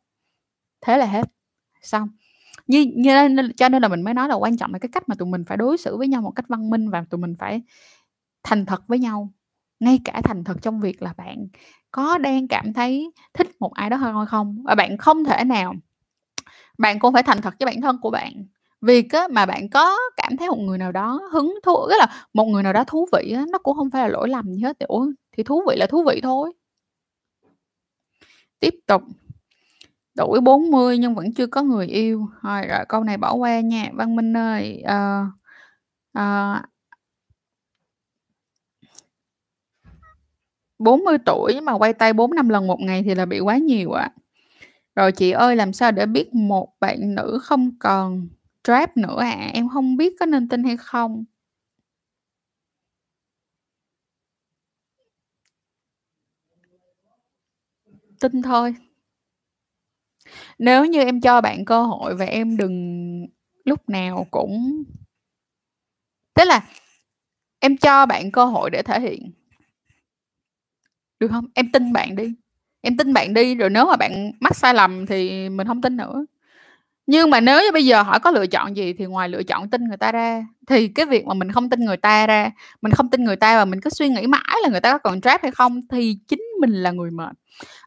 Thế 0.83 0.99
là 0.99 1.07
hết, 1.07 1.27
xong. 1.83 2.09
Như 2.69 2.87
như 2.97 3.29
nên 3.29 3.53
cho 3.57 3.69
nên 3.69 3.83
là 3.83 3.89
mình 3.89 4.03
mới 4.03 4.15
nói 4.15 4.29
là 4.29 4.35
quan 4.35 4.57
trọng 4.57 4.73
là 4.73 4.79
cái 4.79 4.89
cách 4.93 5.09
mà 5.09 5.15
tụi 5.15 5.29
mình 5.29 5.45
phải 5.45 5.57
đối 5.57 5.79
xử 5.79 5.97
với 5.97 6.09
nhau 6.09 6.23
một 6.23 6.31
cách 6.37 6.45
văn 6.49 6.71
minh 6.71 6.91
và 6.91 7.05
tụi 7.11 7.19
mình 7.21 7.35
phải 7.39 7.63
thành 8.45 8.67
thật 8.67 8.83
với 8.89 8.99
nhau. 8.99 9.33
Ngay 9.81 10.01
cả 10.05 10.21
thành 10.25 10.45
thật 10.45 10.57
trong 10.63 10.81
việc 10.81 11.03
là 11.03 11.15
bạn 11.19 11.49
có 11.93 12.19
đang 12.19 12.49
cảm 12.49 12.73
thấy 12.73 13.13
thích 13.35 13.49
một 13.61 13.75
ai 13.75 13.91
đó 13.91 13.97
hay 13.97 14.13
không 14.29 14.63
và 14.67 14.75
bạn 14.75 14.99
không 14.99 15.25
thể 15.25 15.45
nào 15.45 15.75
bạn 16.79 16.99
cũng 17.01 17.15
phải 17.15 17.25
thành 17.25 17.43
thật 17.43 17.55
với 17.61 17.67
bản 17.67 17.83
thân 17.83 17.99
của 18.03 18.11
bạn. 18.11 18.33
Việc 18.83 19.13
á 19.13 19.29
mà 19.33 19.47
bạn 19.47 19.71
có 19.71 19.97
cảm 20.17 20.37
thấy 20.37 20.49
một 20.49 20.59
người 20.59 20.79
nào 20.79 20.93
đó 20.93 21.23
hứng 21.33 21.55
thú 21.65 21.77
tức 21.91 21.97
là 21.99 22.09
một 22.35 22.45
người 22.47 22.63
nào 22.63 22.73
đó 22.75 22.85
thú 22.85 23.09
vị 23.13 23.33
á, 23.37 23.45
nó 23.53 23.59
cũng 23.59 23.77
không 23.77 23.91
phải 23.91 24.03
là 24.03 24.09
lỗi 24.09 24.29
lầm 24.29 24.55
gì 24.55 24.63
hết. 24.63 24.77
Thì 24.81 24.87
ủa, 24.89 25.07
thì 25.39 25.43
thú 25.45 25.63
vị 25.71 25.77
là 25.79 25.87
thú 25.87 26.05
vị 26.05 26.21
thôi. 26.25 26.53
Tiếp 28.61 28.75
tục. 28.87 29.03
Tuổi 30.19 30.41
40 30.41 30.99
nhưng 30.99 31.15
vẫn 31.15 31.33
chưa 31.35 31.47
có 31.47 31.63
người 31.63 31.87
yêu. 31.87 32.29
Rồi, 32.43 32.67
rồi 32.67 32.85
câu 32.89 33.05
này 33.05 33.17
bỏ 33.17 33.35
qua 33.35 33.61
nha. 33.61 33.91
Văn 33.95 34.17
Minh 34.17 34.37
ơi, 34.37 34.83
ờ, 34.87 35.25
ờ 36.13 36.63
40 40.79 41.19
tuổi 41.27 41.61
mà 41.61 41.73
quay 41.73 41.93
tay 41.93 42.13
4-5 42.13 42.49
lần 42.49 42.67
một 42.67 42.81
ngày 42.81 43.03
thì 43.03 43.15
là 43.15 43.27
bị 43.27 43.41
quá 43.41 43.57
nhiều 43.59 43.93
ạ. 43.93 44.11
Rồi 44.97 45.13
chị 45.13 45.31
ơi, 45.31 45.57
làm 45.57 45.73
sao 45.73 45.93
để 45.93 46.07
biết 46.07 46.35
một 46.35 46.69
bạn 46.81 47.15
nữ 47.15 47.39
không 47.43 47.71
còn 47.81 48.29
trap 48.65 48.97
nữa 48.97 49.21
ạ? 49.21 49.37
À? 49.41 49.51
Em 49.55 49.69
không 49.69 49.97
biết 49.97 50.13
có 50.21 50.27
nên 50.27 50.49
tin 50.49 50.65
hay 50.65 50.77
không? 50.77 51.25
Tin 58.21 58.43
thôi. 58.43 58.75
Nếu 60.59 60.85
như 60.85 61.03
em 61.03 61.21
cho 61.21 61.41
bạn 61.41 61.65
cơ 61.65 61.83
hội 61.83 62.15
và 62.15 62.25
em 62.25 62.57
đừng 62.57 63.27
lúc 63.65 63.89
nào 63.89 64.27
cũng 64.31 64.85
tức 66.35 66.45
là 66.45 66.61
em 67.61 67.77
cho 67.77 68.07
bạn 68.07 68.31
cơ 68.31 68.45
hội 68.45 68.71
để 68.71 68.83
thể 68.83 69.01
hiện. 69.01 69.31
Được 71.21 71.29
không? 71.31 71.47
Em 71.55 71.73
tin 71.73 71.93
bạn 71.93 72.17
đi. 72.17 72.35
Em 72.81 72.97
tin 72.97 73.13
bạn 73.13 73.35
đi, 73.35 73.55
rồi 73.55 73.71
nếu 73.71 73.87
mà 73.87 73.97
bạn 73.97 74.33
mắc 74.41 74.57
sai 74.57 74.75
lầm 74.75 75.07
thì 75.07 75.49
mình 75.49 75.67
không 75.67 75.83
tin 75.83 75.97
nữa. 75.97 76.27
Nhưng 77.07 77.31
mà 77.31 77.41
nếu 77.41 77.61
như 77.63 77.73
bây 77.73 77.87
giờ 77.87 78.03
hỏi 78.03 78.21
có 78.21 78.31
lựa 78.31 78.47
chọn 78.47 78.77
gì 78.77 78.93
thì 78.93 79.05
ngoài 79.07 79.29
lựa 79.29 79.43
chọn 79.43 79.71
tin 79.71 79.85
người 79.85 79.97
ta 79.97 80.13
ra, 80.13 80.47
thì 80.67 80.89
cái 80.89 81.07
việc 81.07 81.27
mà 81.27 81.35
mình 81.35 81.53
không 81.53 81.71
tin 81.71 81.81
người 81.81 81.97
ta 81.97 82.27
ra, 82.27 82.51
mình 82.83 82.93
không 82.93 83.11
tin 83.11 83.25
người 83.25 83.37
ta 83.37 83.59
và 83.59 83.65
mình 83.65 83.81
cứ 83.81 83.91
suy 83.91 84.09
nghĩ 84.09 84.27
mãi 84.27 84.57
là 84.63 84.69
người 84.69 84.81
ta 84.81 84.93
có 84.93 84.99
còn 84.99 85.21
trap 85.21 85.43
hay 85.43 85.53
không 85.53 85.81
thì 85.91 86.19
chính 86.29 86.43
mình 86.61 86.73
là 86.73 86.91
người 86.91 87.11
mệt. 87.11 87.37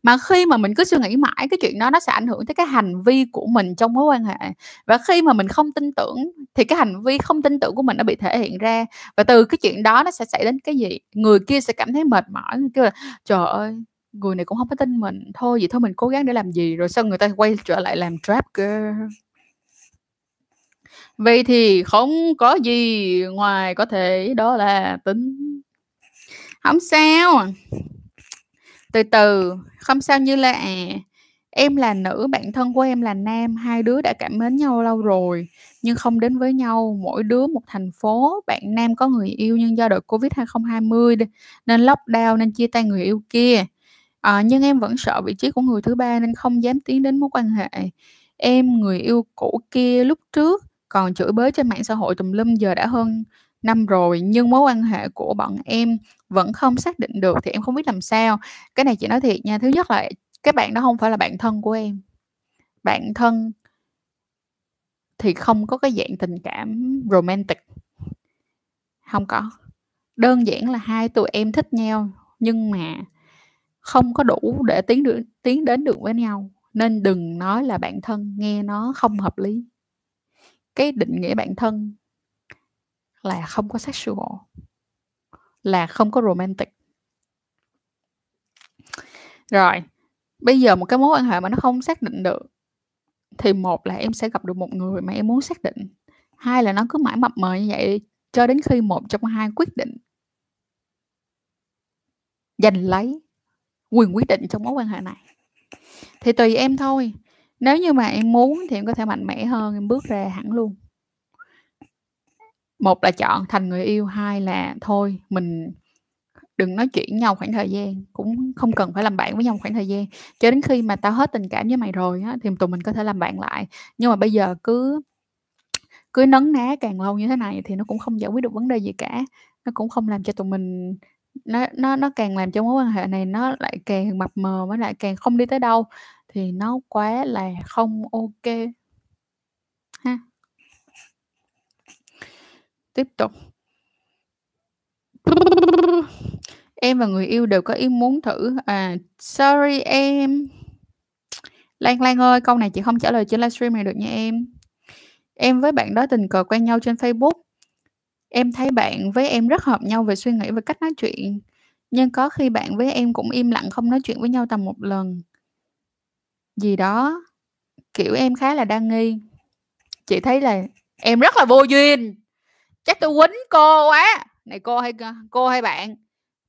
Mà 0.03 0.17
khi 0.29 0.45
mà 0.45 0.57
mình 0.57 0.75
cứ 0.75 0.83
suy 0.83 0.97
nghĩ 0.97 1.17
mãi 1.17 1.47
cái 1.49 1.57
chuyện 1.61 1.79
đó 1.79 1.89
nó 1.89 1.99
sẽ 1.99 2.11
ảnh 2.11 2.27
hưởng 2.27 2.45
tới 2.45 2.55
cái 2.55 2.65
hành 2.65 3.01
vi 3.01 3.25
của 3.31 3.45
mình 3.45 3.75
trong 3.75 3.93
mối 3.93 4.05
quan 4.05 4.23
hệ. 4.23 4.37
Và 4.85 4.97
khi 5.07 5.21
mà 5.21 5.33
mình 5.33 5.47
không 5.47 5.71
tin 5.71 5.93
tưởng 5.93 6.17
thì 6.55 6.63
cái 6.63 6.77
hành 6.77 7.03
vi 7.03 7.17
không 7.17 7.41
tin 7.41 7.59
tưởng 7.59 7.75
của 7.75 7.81
mình 7.81 7.97
nó 7.97 8.03
bị 8.03 8.15
thể 8.15 8.37
hiện 8.39 8.57
ra 8.57 8.85
và 9.17 9.23
từ 9.23 9.45
cái 9.45 9.57
chuyện 9.61 9.83
đó 9.83 10.03
nó 10.03 10.11
sẽ 10.11 10.25
xảy 10.25 10.45
đến 10.45 10.59
cái 10.59 10.77
gì? 10.77 10.99
Người 11.13 11.39
kia 11.39 11.61
sẽ 11.61 11.73
cảm 11.73 11.93
thấy 11.93 12.03
mệt 12.03 12.25
mỏi, 12.29 12.57
kêu 12.73 12.83
là 12.83 12.91
trời 13.25 13.47
ơi 13.47 13.75
người 14.13 14.35
này 14.35 14.45
cũng 14.45 14.57
không 14.57 14.69
có 14.69 14.75
tin 14.75 14.99
mình 14.99 15.31
thôi 15.33 15.59
vậy 15.59 15.67
thôi 15.71 15.81
mình 15.81 15.93
cố 15.95 16.07
gắng 16.07 16.25
để 16.25 16.33
làm 16.33 16.51
gì 16.51 16.75
rồi 16.75 16.89
sao 16.89 17.03
người 17.03 17.17
ta 17.17 17.29
quay 17.37 17.55
trở 17.65 17.79
lại 17.79 17.97
làm 17.97 18.19
trap 18.19 18.45
girl 18.53 19.13
vậy 21.17 21.43
thì 21.43 21.83
không 21.83 22.09
có 22.37 22.55
gì 22.63 23.23
ngoài 23.31 23.75
có 23.75 23.85
thể 23.85 24.33
đó 24.37 24.57
là 24.57 24.97
tính 25.05 25.37
không 26.63 26.79
sao 26.79 27.47
từ 28.93 29.03
từ 29.03 29.53
không 29.79 30.01
sao 30.01 30.19
như 30.19 30.35
là 30.35 30.51
à 30.51 30.75
em 31.51 31.75
là 31.75 31.93
nữ 31.93 32.27
bạn 32.31 32.51
thân 32.51 32.73
của 32.73 32.81
em 32.81 33.01
là 33.01 33.13
nam 33.13 33.55
hai 33.55 33.83
đứa 33.83 34.01
đã 34.01 34.13
cảm 34.19 34.37
mến 34.37 34.55
nhau 34.55 34.81
lâu 34.81 35.01
rồi 35.01 35.47
nhưng 35.81 35.95
không 35.95 36.19
đến 36.19 36.37
với 36.37 36.53
nhau. 36.53 36.99
Mỗi 37.03 37.23
đứa 37.23 37.47
một 37.47 37.61
thành 37.67 37.91
phố 37.91 38.43
bạn 38.47 38.61
nam 38.65 38.95
có 38.95 39.07
người 39.07 39.29
yêu 39.29 39.57
nhưng 39.57 39.77
do 39.77 39.89
đợt 39.89 40.07
covid 40.07 40.31
2020 40.35 41.15
nên 41.65 41.81
lockdown 41.81 42.37
nên 42.37 42.51
chia 42.51 42.67
tay 42.67 42.83
người 42.83 43.03
yêu 43.03 43.23
kia. 43.29 43.65
À, 44.21 44.41
nhưng 44.41 44.63
em 44.63 44.79
vẫn 44.79 44.97
sợ 44.97 45.21
vị 45.25 45.33
trí 45.33 45.51
của 45.51 45.61
người 45.61 45.81
thứ 45.81 45.95
ba 45.95 46.19
nên 46.19 46.35
không 46.35 46.63
dám 46.63 46.79
tiến 46.79 47.03
đến 47.03 47.17
mối 47.19 47.29
quan 47.33 47.49
hệ. 47.49 47.69
Em 48.37 48.79
người 48.79 48.99
yêu 48.99 49.25
cũ 49.35 49.61
kia 49.71 50.03
lúc 50.03 50.19
trước 50.33 50.63
còn 50.89 51.13
chửi 51.13 51.31
bới 51.31 51.51
trên 51.51 51.69
mạng 51.69 51.83
xã 51.83 51.93
hội 51.95 52.15
tùm 52.15 52.31
lum 52.31 52.55
giờ 52.55 52.75
đã 52.75 52.87
hơn 52.87 53.23
năm 53.63 53.85
rồi 53.85 54.21
nhưng 54.21 54.49
mối 54.49 54.61
quan 54.61 54.83
hệ 54.83 55.09
của 55.09 55.33
bọn 55.33 55.57
em 55.65 55.97
vẫn 56.29 56.53
không 56.53 56.77
xác 56.77 56.99
định 56.99 57.21
được 57.21 57.37
thì 57.43 57.51
em 57.51 57.61
không 57.61 57.75
biết 57.75 57.87
làm 57.87 58.01
sao. 58.01 58.39
Cái 58.75 58.83
này 58.83 58.95
chị 58.95 59.07
nói 59.07 59.21
thiệt 59.21 59.45
nha, 59.45 59.57
thứ 59.57 59.67
nhất 59.67 59.91
là 59.91 60.09
các 60.43 60.55
bạn 60.55 60.73
đó 60.73 60.81
không 60.81 60.97
phải 60.97 61.11
là 61.11 61.17
bạn 61.17 61.37
thân 61.37 61.61
của 61.61 61.71
em. 61.71 62.01
Bạn 62.83 63.13
thân 63.15 63.51
thì 65.17 65.33
không 65.33 65.67
có 65.67 65.77
cái 65.77 65.91
dạng 65.91 66.17
tình 66.19 66.39
cảm 66.39 67.01
romantic. 67.11 67.57
Không 69.11 69.25
có. 69.25 69.51
Đơn 70.15 70.47
giản 70.47 70.69
là 70.69 70.77
hai 70.77 71.09
tụi 71.09 71.29
em 71.33 71.51
thích 71.51 71.73
nhau 71.73 72.09
nhưng 72.39 72.71
mà 72.71 72.95
không 73.79 74.13
có 74.13 74.23
đủ 74.23 74.63
để 74.67 74.81
tiến 74.81 75.03
được, 75.03 75.21
tiến 75.41 75.65
đến 75.65 75.83
được 75.83 76.01
với 76.01 76.13
nhau. 76.13 76.49
Nên 76.73 77.03
đừng 77.03 77.37
nói 77.37 77.63
là 77.63 77.77
bạn 77.77 78.01
thân, 78.01 78.35
nghe 78.37 78.63
nó 78.63 78.93
không 78.95 79.17
hợp 79.19 79.37
lý. 79.37 79.65
Cái 80.75 80.91
định 80.91 81.21
nghĩa 81.21 81.35
bạn 81.35 81.55
thân 81.55 81.93
là 83.23 83.45
không 83.45 83.69
có 83.69 83.79
sexual, 83.79 84.17
là 85.63 85.87
không 85.87 86.11
có 86.11 86.21
romantic. 86.21 86.69
Rồi, 89.51 89.83
bây 90.41 90.59
giờ 90.59 90.75
một 90.75 90.85
cái 90.85 90.99
mối 90.99 91.17
quan 91.19 91.25
hệ 91.25 91.39
mà 91.39 91.49
nó 91.49 91.57
không 91.61 91.81
xác 91.81 92.01
định 92.01 92.23
được, 92.23 92.41
thì 93.37 93.53
một 93.53 93.87
là 93.87 93.95
em 93.95 94.13
sẽ 94.13 94.29
gặp 94.29 94.45
được 94.45 94.57
một 94.57 94.73
người 94.73 95.01
mà 95.01 95.13
em 95.13 95.27
muốn 95.27 95.41
xác 95.41 95.61
định. 95.63 95.95
Hai 96.37 96.63
là 96.63 96.73
nó 96.73 96.85
cứ 96.89 96.97
mãi 96.97 97.17
mập 97.17 97.31
mờ 97.35 97.55
như 97.55 97.67
vậy 97.69 98.01
cho 98.31 98.47
đến 98.47 98.57
khi 98.65 98.81
một 98.81 99.03
trong 99.09 99.23
hai 99.23 99.49
quyết 99.55 99.77
định 99.77 99.97
giành 102.57 102.77
lấy 102.77 103.21
quyền 103.89 104.15
quyết 104.15 104.27
định 104.27 104.47
trong 104.49 104.63
mối 104.63 104.73
quan 104.73 104.87
hệ 104.87 105.01
này. 105.01 105.17
Thì 106.21 106.31
tùy 106.31 106.55
em 106.55 106.77
thôi. 106.77 107.13
Nếu 107.59 107.77
như 107.77 107.93
mà 107.93 108.05
em 108.05 108.31
muốn 108.31 108.59
thì 108.69 108.75
em 108.75 108.85
có 108.85 108.93
thể 108.93 109.05
mạnh 109.05 109.25
mẽ 109.25 109.45
hơn, 109.45 109.73
em 109.73 109.87
bước 109.87 110.03
ra 110.03 110.27
hẳn 110.27 110.51
luôn 110.51 110.75
một 112.81 113.03
là 113.03 113.11
chọn 113.11 113.45
thành 113.49 113.69
người 113.69 113.83
yêu, 113.85 114.05
hai 114.05 114.41
là 114.41 114.75
thôi, 114.81 115.19
mình 115.29 115.71
đừng 116.57 116.75
nói 116.75 116.87
chuyện 116.87 117.17
nhau 117.17 117.35
khoảng 117.35 117.53
thời 117.53 117.69
gian, 117.69 118.03
cũng 118.13 118.53
không 118.55 118.71
cần 118.71 118.93
phải 118.93 119.03
làm 119.03 119.17
bạn 119.17 119.35
với 119.35 119.45
nhau 119.45 119.57
khoảng 119.61 119.73
thời 119.73 119.87
gian. 119.87 120.05
Cho 120.39 120.51
đến 120.51 120.61
khi 120.61 120.81
mà 120.81 120.95
tao 120.95 121.11
hết 121.11 121.31
tình 121.33 121.49
cảm 121.49 121.67
với 121.67 121.77
mày 121.77 121.91
rồi 121.91 122.21
á, 122.25 122.37
thì 122.43 122.49
tụi 122.59 122.69
mình 122.69 122.81
có 122.81 122.93
thể 122.93 123.03
làm 123.03 123.19
bạn 123.19 123.39
lại. 123.39 123.67
Nhưng 123.97 124.09
mà 124.09 124.15
bây 124.15 124.31
giờ 124.31 124.55
cứ 124.63 125.01
cứ 126.13 126.25
nấn 126.25 126.51
ná 126.51 126.75
càng 126.79 127.01
lâu 127.01 127.17
như 127.19 127.27
thế 127.27 127.35
này 127.35 127.61
thì 127.65 127.75
nó 127.75 127.83
cũng 127.87 127.99
không 127.99 128.19
giải 128.21 128.29
quyết 128.29 128.41
được 128.41 128.53
vấn 128.53 128.67
đề 128.67 128.77
gì 128.77 128.91
cả. 128.93 129.21
Nó 129.65 129.71
cũng 129.75 129.89
không 129.89 130.07
làm 130.09 130.23
cho 130.23 130.33
tụi 130.33 130.47
mình, 130.47 130.95
nó 131.45 131.65
nó 131.73 131.95
nó 131.95 132.09
càng 132.15 132.37
làm 132.37 132.51
cho 132.51 132.63
mối 132.63 132.83
quan 132.83 132.91
hệ 132.91 133.07
này 133.07 133.25
nó 133.25 133.55
lại 133.59 133.77
càng 133.85 134.17
mập 134.17 134.31
mờ 134.35 134.65
với 134.65 134.77
lại 134.77 134.93
càng 134.93 135.15
không 135.15 135.37
đi 135.37 135.45
tới 135.45 135.59
đâu, 135.59 135.85
thì 136.33 136.51
nó 136.51 136.79
quá 136.89 137.25
là 137.25 137.49
không 137.65 138.03
ok 138.11 138.53
ha 140.03 140.30
tiếp 142.93 143.07
tục. 143.17 143.31
Em 146.75 146.99
và 146.99 147.05
người 147.05 147.25
yêu 147.25 147.45
đều 147.45 147.61
có 147.61 147.73
ý 147.73 147.89
muốn 147.89 148.21
thử. 148.21 148.55
À 148.65 148.95
sorry 149.19 149.79
em. 149.79 150.47
Lan 151.79 152.01
Lan 152.01 152.21
ơi 152.21 152.41
câu 152.41 152.57
này 152.57 152.69
chị 152.69 152.81
không 152.81 152.99
trả 152.99 153.11
lời 153.11 153.25
trên 153.25 153.39
livestream 153.39 153.73
này 153.73 153.83
được 153.83 153.95
nha 153.95 154.09
em. 154.09 154.45
Em 155.35 155.61
với 155.61 155.71
bạn 155.71 155.93
đó 155.95 156.05
tình 156.09 156.27
cờ 156.29 156.43
quen 156.43 156.65
nhau 156.65 156.79
trên 156.79 156.95
Facebook. 156.95 157.41
Em 158.29 158.51
thấy 158.51 158.71
bạn 158.71 159.11
với 159.11 159.29
em 159.29 159.47
rất 159.47 159.63
hợp 159.63 159.81
nhau 159.81 160.03
về 160.03 160.15
suy 160.15 160.31
nghĩ 160.31 160.51
và 160.51 160.61
cách 160.61 160.81
nói 160.81 160.91
chuyện, 160.97 161.39
nhưng 161.91 162.11
có 162.11 162.29
khi 162.29 162.49
bạn 162.49 162.77
với 162.77 162.91
em 162.91 163.13
cũng 163.13 163.29
im 163.31 163.51
lặng 163.51 163.69
không 163.69 163.89
nói 163.89 163.99
chuyện 164.03 164.19
với 164.19 164.29
nhau 164.29 164.45
tầm 164.49 164.65
một 164.65 164.75
lần. 164.83 165.21
Gì 166.55 166.75
đó, 166.75 167.23
kiểu, 167.93 168.13
em 168.13 168.35
khá 168.35 168.53
là 168.53 168.65
đa 168.65 168.79
nghi. 168.79 169.17
Chị 170.05 170.19
thấy 170.19 170.41
là 170.41 170.63
em 170.97 171.19
rất 171.19 171.37
là 171.37 171.45
vô 171.45 171.63
duyên, 171.63 172.15
chắc 172.83 172.99
tôi 172.99 173.09
quýnh 173.09 173.37
cô 173.49 173.89
quá. 173.89 174.25
Này 174.45 174.59
cô 174.59 174.79
hay 174.79 174.93
cô 175.29 175.47
hay 175.47 175.61
bạn? 175.61 175.95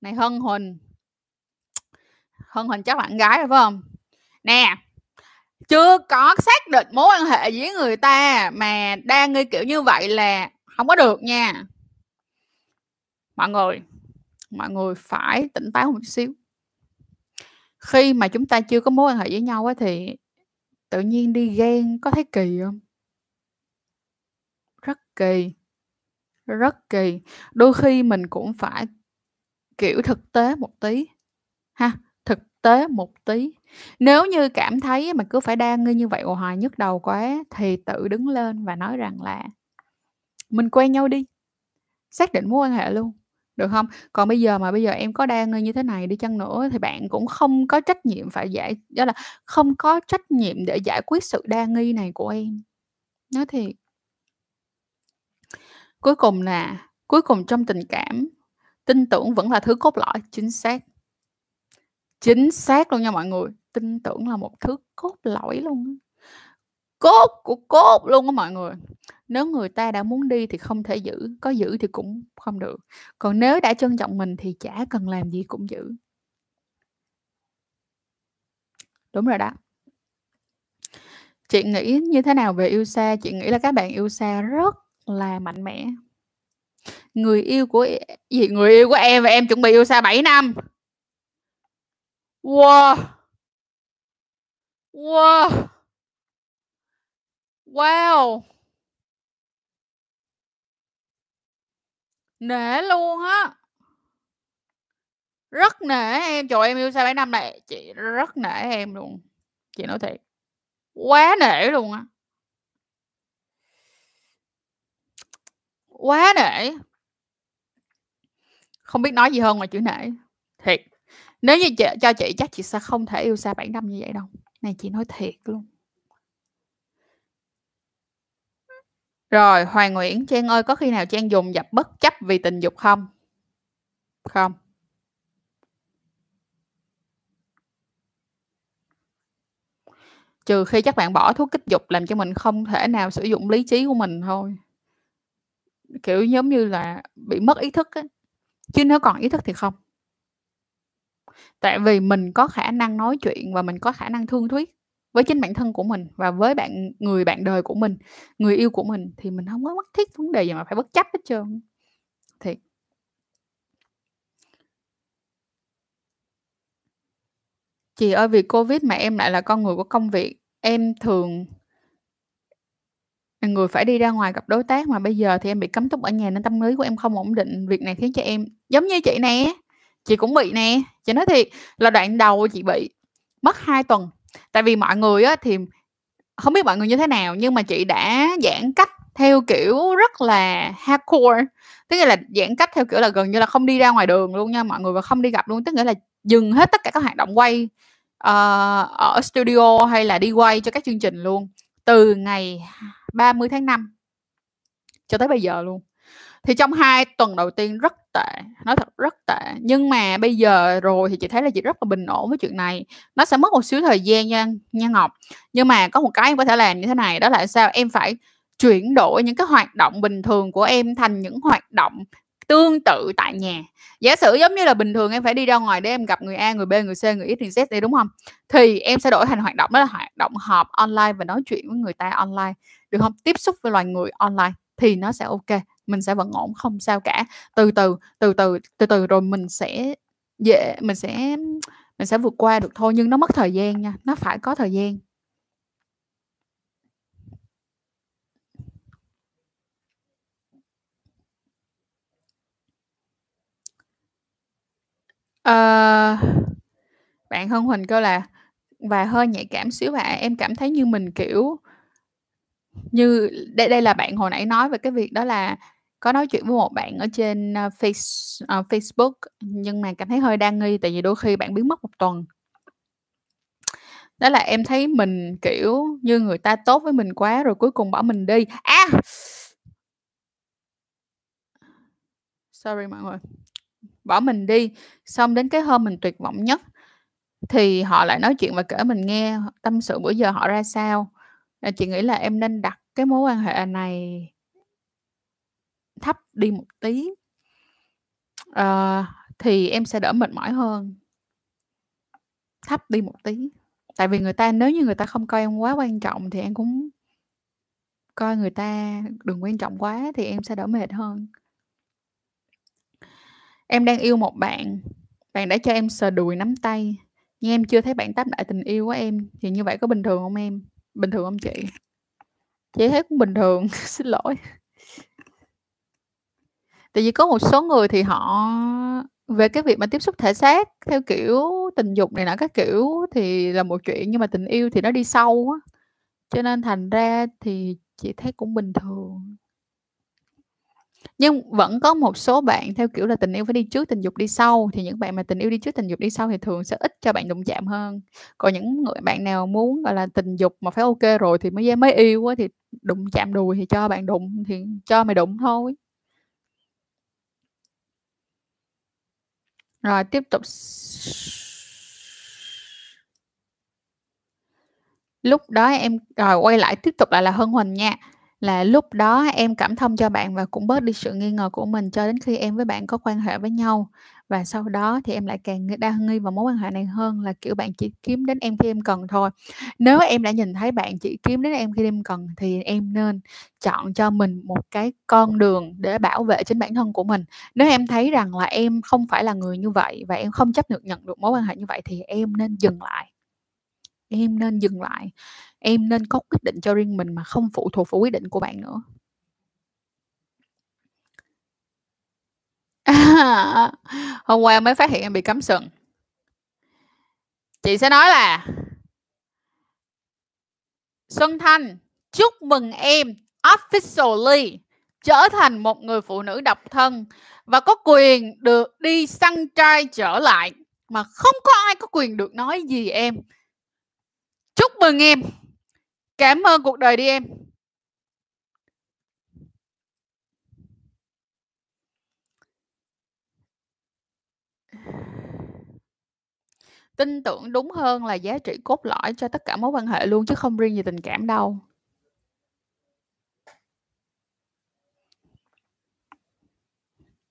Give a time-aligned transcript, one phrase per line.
[0.00, 0.78] Này Hân Huỳnh.
[2.48, 3.82] Hân Huỳnh chắc bạn gái rồi phải không?
[4.44, 4.76] Nè,
[5.68, 9.82] chưa có xác định mối quan hệ với người ta mà đa nghi kiểu như
[9.82, 11.64] vậy là không có được nha
[13.36, 13.82] mọi người
[14.50, 16.32] mọi người phải tỉnh táo một xíu
[17.78, 20.16] khi mà chúng ta chưa có mối quan hệ với nhau ấy thì
[20.90, 22.80] tự nhiên đi ghen có thấy kỳ không
[24.82, 25.50] rất kỳ
[26.46, 27.20] rất kỳ
[27.54, 28.86] đôi khi mình cũng phải,
[29.78, 31.06] kiểu, thực tế một tí,
[31.74, 31.92] ha,
[32.26, 33.52] thực tế một tí
[34.00, 37.44] nếu như cảm thấy mà cứ phải đa nghi như vậy hoài nhức đầu quá
[37.50, 39.44] thì tự đứng lên và nói rằng là
[40.50, 41.26] mình quen nhau đi,
[42.10, 43.12] xác định mối quan hệ luôn,
[43.56, 46.16] được không Còn bây giờ mà bây giờ em có đang như thế này đi
[46.16, 49.12] chăng nữa thì bạn cũng không có trách nhiệm phải giải, đó là
[49.46, 52.62] không có trách nhiệm để giải quyết sự đa nghi này của em.
[53.34, 53.70] Nói thiệt.
[56.02, 58.28] Cuối cùng là cuối cùng trong tình cảm,
[58.84, 60.84] tin tưởng vẫn là thứ cốt lõi, chính xác.
[62.20, 65.96] Chính xác luôn nha mọi người, tin tưởng là một thứ cốt lõi luôn.
[66.98, 68.72] Cốt của cốt luôn á mọi người.
[69.28, 72.58] Nếu người ta đã muốn đi thì không thể giữ, có giữ thì cũng không
[72.58, 72.76] được.
[73.18, 75.92] Còn nếu đã trân trọng mình thì chả cần làm gì cũng giữ.
[79.12, 79.50] Đúng rồi đó.
[81.48, 83.16] Chị nghĩ như thế nào về yêu xa?
[83.16, 85.86] Chị nghĩ là các bạn yêu xa rất là mạnh mẽ.
[87.14, 87.98] Người yêu của e,
[88.30, 88.48] gì?
[88.48, 90.54] Người yêu của em và em chuẩn bị yêu xa 7 năm.
[92.42, 92.96] Wow!
[94.92, 95.66] Wow!
[97.66, 98.42] Wow!
[102.40, 103.54] Nể luôn á.
[105.50, 109.20] Rất nể em, trời em yêu xa 7 năm này, chị rất nể em luôn.
[109.76, 110.22] Chị nói thiệt.
[110.94, 112.04] Quá nể luôn á.
[116.02, 116.70] Quá nể.
[118.82, 120.10] Không biết nói gì hơn ngoài chữ nể.
[120.58, 120.80] Thiệt.
[121.42, 123.98] Nếu như chị cho chị chắc chị sẽ không thể yêu xa 7 năm như
[124.00, 124.24] vậy đâu.
[124.62, 125.66] Này chị nói thiệt luôn.
[129.30, 132.60] Rồi, Hoàng Nguyễn, Trang ơi, có khi nào Trang dùng dập bất chấp vì tình
[132.60, 133.06] dục không?
[134.24, 134.52] Không.
[140.46, 143.22] Trừ khi chắc bạn bỏ thuốc kích dục làm cho mình không thể nào sử
[143.22, 144.56] dụng lý trí của mình thôi.
[146.02, 148.02] Kiểu, giống như là bị mất ý thức á,
[148.74, 149.74] chứ nếu còn ý thức thì không.
[151.60, 154.74] Tại vì mình có khả năng nói chuyện và mình có khả năng thương thuyết
[155.12, 157.96] với chính bản thân của mình và với bạn người bạn đời của mình,
[158.38, 160.74] người yêu của mình thì mình không có mất thiết vấn đề gì mà phải
[160.76, 161.60] bất chấp hết trơn.
[162.40, 162.58] Thiệt.
[167.96, 171.44] Chị ơi, vì Covid mà em lại là con người của công việc, em thường
[173.42, 175.66] là người phải đi ra ngoài gặp đối tác mà bây giờ thì em bị
[175.68, 177.66] cấm túc ở nhà nên tâm lý của em không ổn định.
[177.68, 179.52] Việc này khiến cho em giống như chị nè,
[180.04, 180.80] chị cũng bị nè.
[181.04, 182.90] Chị nói thiệt là đoạn đầu chị bị
[183.42, 184.08] mất 2 tuần.
[184.52, 185.58] Tại vì mọi người á thì
[186.36, 189.94] không biết mọi người như thế nào nhưng mà chị đã giãn cách theo kiểu
[189.96, 191.44] rất là hardcore.
[191.88, 194.06] Tức nghĩa là giãn cách theo kiểu là gần như là không đi ra ngoài
[194.06, 195.64] đường luôn nha mọi người và không đi gặp luôn.
[195.64, 197.68] Tức nghĩa là dừng hết tất cả các hoạt động quay,
[198.24, 201.48] uh, ở studio hay là đi quay cho các chương trình luôn,
[201.84, 202.62] từ ngày
[203.12, 203.94] 30 tháng 5
[205.08, 205.80] cho tới bây giờ luôn.
[206.42, 210.36] Thì trong hai tuần đầu tiên rất tệ, nói thật rất tệ, nhưng mà bây
[210.36, 212.84] giờ rồi thì chị thấy là chị rất là bình ổn với chuyện này.
[213.16, 215.12] Nó sẽ mất một xíu thời gian nha nha Ngọc,
[215.52, 217.70] nhưng mà có một cái em có thể làm như thế này, đó là sao?
[217.72, 218.16] Em phải
[218.58, 222.04] chuyển đổi những cái hoạt động bình thường của em thành những hoạt động
[222.48, 223.62] tương tự tại nhà.
[224.00, 226.22] Giả sử giống như là bình thường em phải đi ra ngoài để em gặp
[226.22, 228.08] người A, người B, người C, người X, người Z đi, đúng không
[228.48, 231.42] Thì em sẽ đổi thành hoạt động đó là hoạt động họp online và nói
[231.46, 232.52] chuyện với người ta online,
[232.90, 236.30] được không Tiếp xúc với loài người online thì nó sẽ ok mình sẽ vẫn
[236.32, 237.24] ổn, không sao cả.
[237.56, 239.94] Từ từ, từ từ, từ từ rồi mình sẽ
[240.38, 241.36] dễ mình sẽ
[241.98, 244.54] mình sẽ vượt qua được thôi, nhưng nó mất thời gian nha, nó phải có
[244.54, 244.98] thời gian.
[255.44, 256.16] Ờ.
[257.30, 258.22] Bạn Hân Huỳnh kêu là
[258.90, 261.56] "Và hơi nhạy cảm xíu ạ, em cảm thấy như mình, kiểu"
[262.92, 265.56] như đây đây là bạn hồi nãy nói về cái việc đó là
[266.00, 270.08] có nói chuyện với một bạn ở trên, ơ, Face ờ, Facebook, nhưng mà cảm
[270.08, 272.24] thấy hơi đa nghi tại vì đôi khi bạn biến mất 1 tuần.
[274.18, 277.70] Đó là em thấy mình, kiểu như, người ta tốt với mình quá rồi cuối
[277.70, 278.44] cùng bỏ mình đi.
[278.62, 278.86] A!
[282.52, 283.18] Sorry mọi người.
[284.04, 284.70] Bỏ mình đi,
[285.06, 286.62] xong đến cái hôm mình tuyệt vọng nhất
[287.48, 290.62] thì họ lại nói chuyện và kể mình nghe tâm sự bữa giờ họ ra
[290.62, 291.12] sao.
[291.76, 294.26] Chị nghĩ là em nên đặt cái mối quan hệ này
[296.00, 297.10] thấp đi một tí.
[298.52, 299.06] à,
[299.38, 300.94] thì em sẽ đỡ mệt mỏi hơn.
[302.66, 303.50] Thấp đi một tí.
[303.96, 306.40] Tại vì người ta nếu như người ta không coi em quá quan trọng thì
[306.40, 306.88] em cũng
[308.14, 311.26] coi người ta đừng quan trọng quá thì em sẽ đỡ mệt hơn.
[313.72, 314.80] Em đang yêu một bạn,
[315.34, 316.96] bạn đã cho em sờ đùi, nắm tay,
[317.40, 319.86] nhưng em chưa thấy bạn đáp lại tình yêu của em, thì như vậy có
[319.86, 320.62] bình thường không em?
[320.94, 321.52] Bình thường không chị?
[322.78, 324.34] Chị thấy cũng bình thường, xin lỗi.
[326.92, 328.48] Tại vì có một số người thì họ
[329.28, 332.54] về cái việc mà tiếp xúc thể xác theo kiểu tình dục này nọ các
[332.54, 335.72] kiểu thì là một chuyện, nhưng mà tình yêu thì nó đi sâu á,
[336.30, 339.36] cho nên thành ra thì chị thấy cũng bình thường.
[341.22, 344.00] Nhưng vẫn có một số bạn theo kiểu là tình yêu phải đi trước, tình
[344.00, 346.28] dục đi sau, thì những bạn mà tình yêu đi trước, tình dục đi sau
[346.30, 348.00] thì thường sẽ ít cho bạn đụng chạm hơn.
[348.38, 351.50] Còn những người bạn nào muốn, gọi là, tình dục mà phải ok rồi thì
[351.50, 352.48] mới mới yêu á, thì
[352.82, 355.74] đụng chạm đùi thì cho bạn đụng, thì cho mày đụng thôi.
[359.82, 360.42] Rồi tiếp tục
[365.22, 367.96] Lúc đó em rồi quay lại tiếp tục lại là Hân Huỳnh nha,
[368.42, 371.50] là lúc đó em cảm thông cho bạn và cũng bớt đi sự nghi ngờ
[371.52, 373.90] của mình cho đến khi em với bạn có quan hệ với nhau.
[374.28, 377.20] Và sau đó thì em lại càng đa nghi vào mối quan hệ này hơn
[377.20, 379.30] là, kiểu, bạn chỉ kiếm đến em khi em cần thôi.
[379.78, 382.92] Nếu em đã nhìn thấy bạn chỉ kiếm đến em khi em cần thì em
[382.92, 383.20] nên
[383.64, 387.24] chọn cho mình một cái con đường để bảo vệ chính bản thân của mình.
[387.54, 390.52] Nếu em thấy rằng là em không phải là người như vậy và em không
[390.52, 393.12] chấp được nhận được mối quan hệ như vậy thì em nên dừng lại.
[394.08, 395.10] Em nên dừng lại,
[395.62, 398.28] em nên có quyết định cho riêng mình mà không phụ thuộc vào quyết định
[398.28, 398.82] của bạn nữa.
[402.84, 403.72] À,
[404.24, 405.68] hôm qua mới phát hiện em bị cắm sừng.
[407.62, 408.46] Chị sẽ nói là
[411.08, 411.78] Xuân Thanh,
[412.12, 414.58] chúc mừng em officially
[415.04, 417.06] trở thành một người phụ nữ độc thân
[417.44, 420.52] và có quyền được đi săn trai trở lại
[420.88, 423.16] mà không có ai có quyền được nói gì em.
[424.54, 425.22] Chúc mừng em.
[426.22, 427.24] Cảm ơn cuộc đời đi em.
[436.96, 440.06] Tin tưởng đúng hơn là giá trị cốt lõi cho tất cả mối quan hệ
[440.06, 441.58] luôn chứ không riêng gì tình cảm đâu.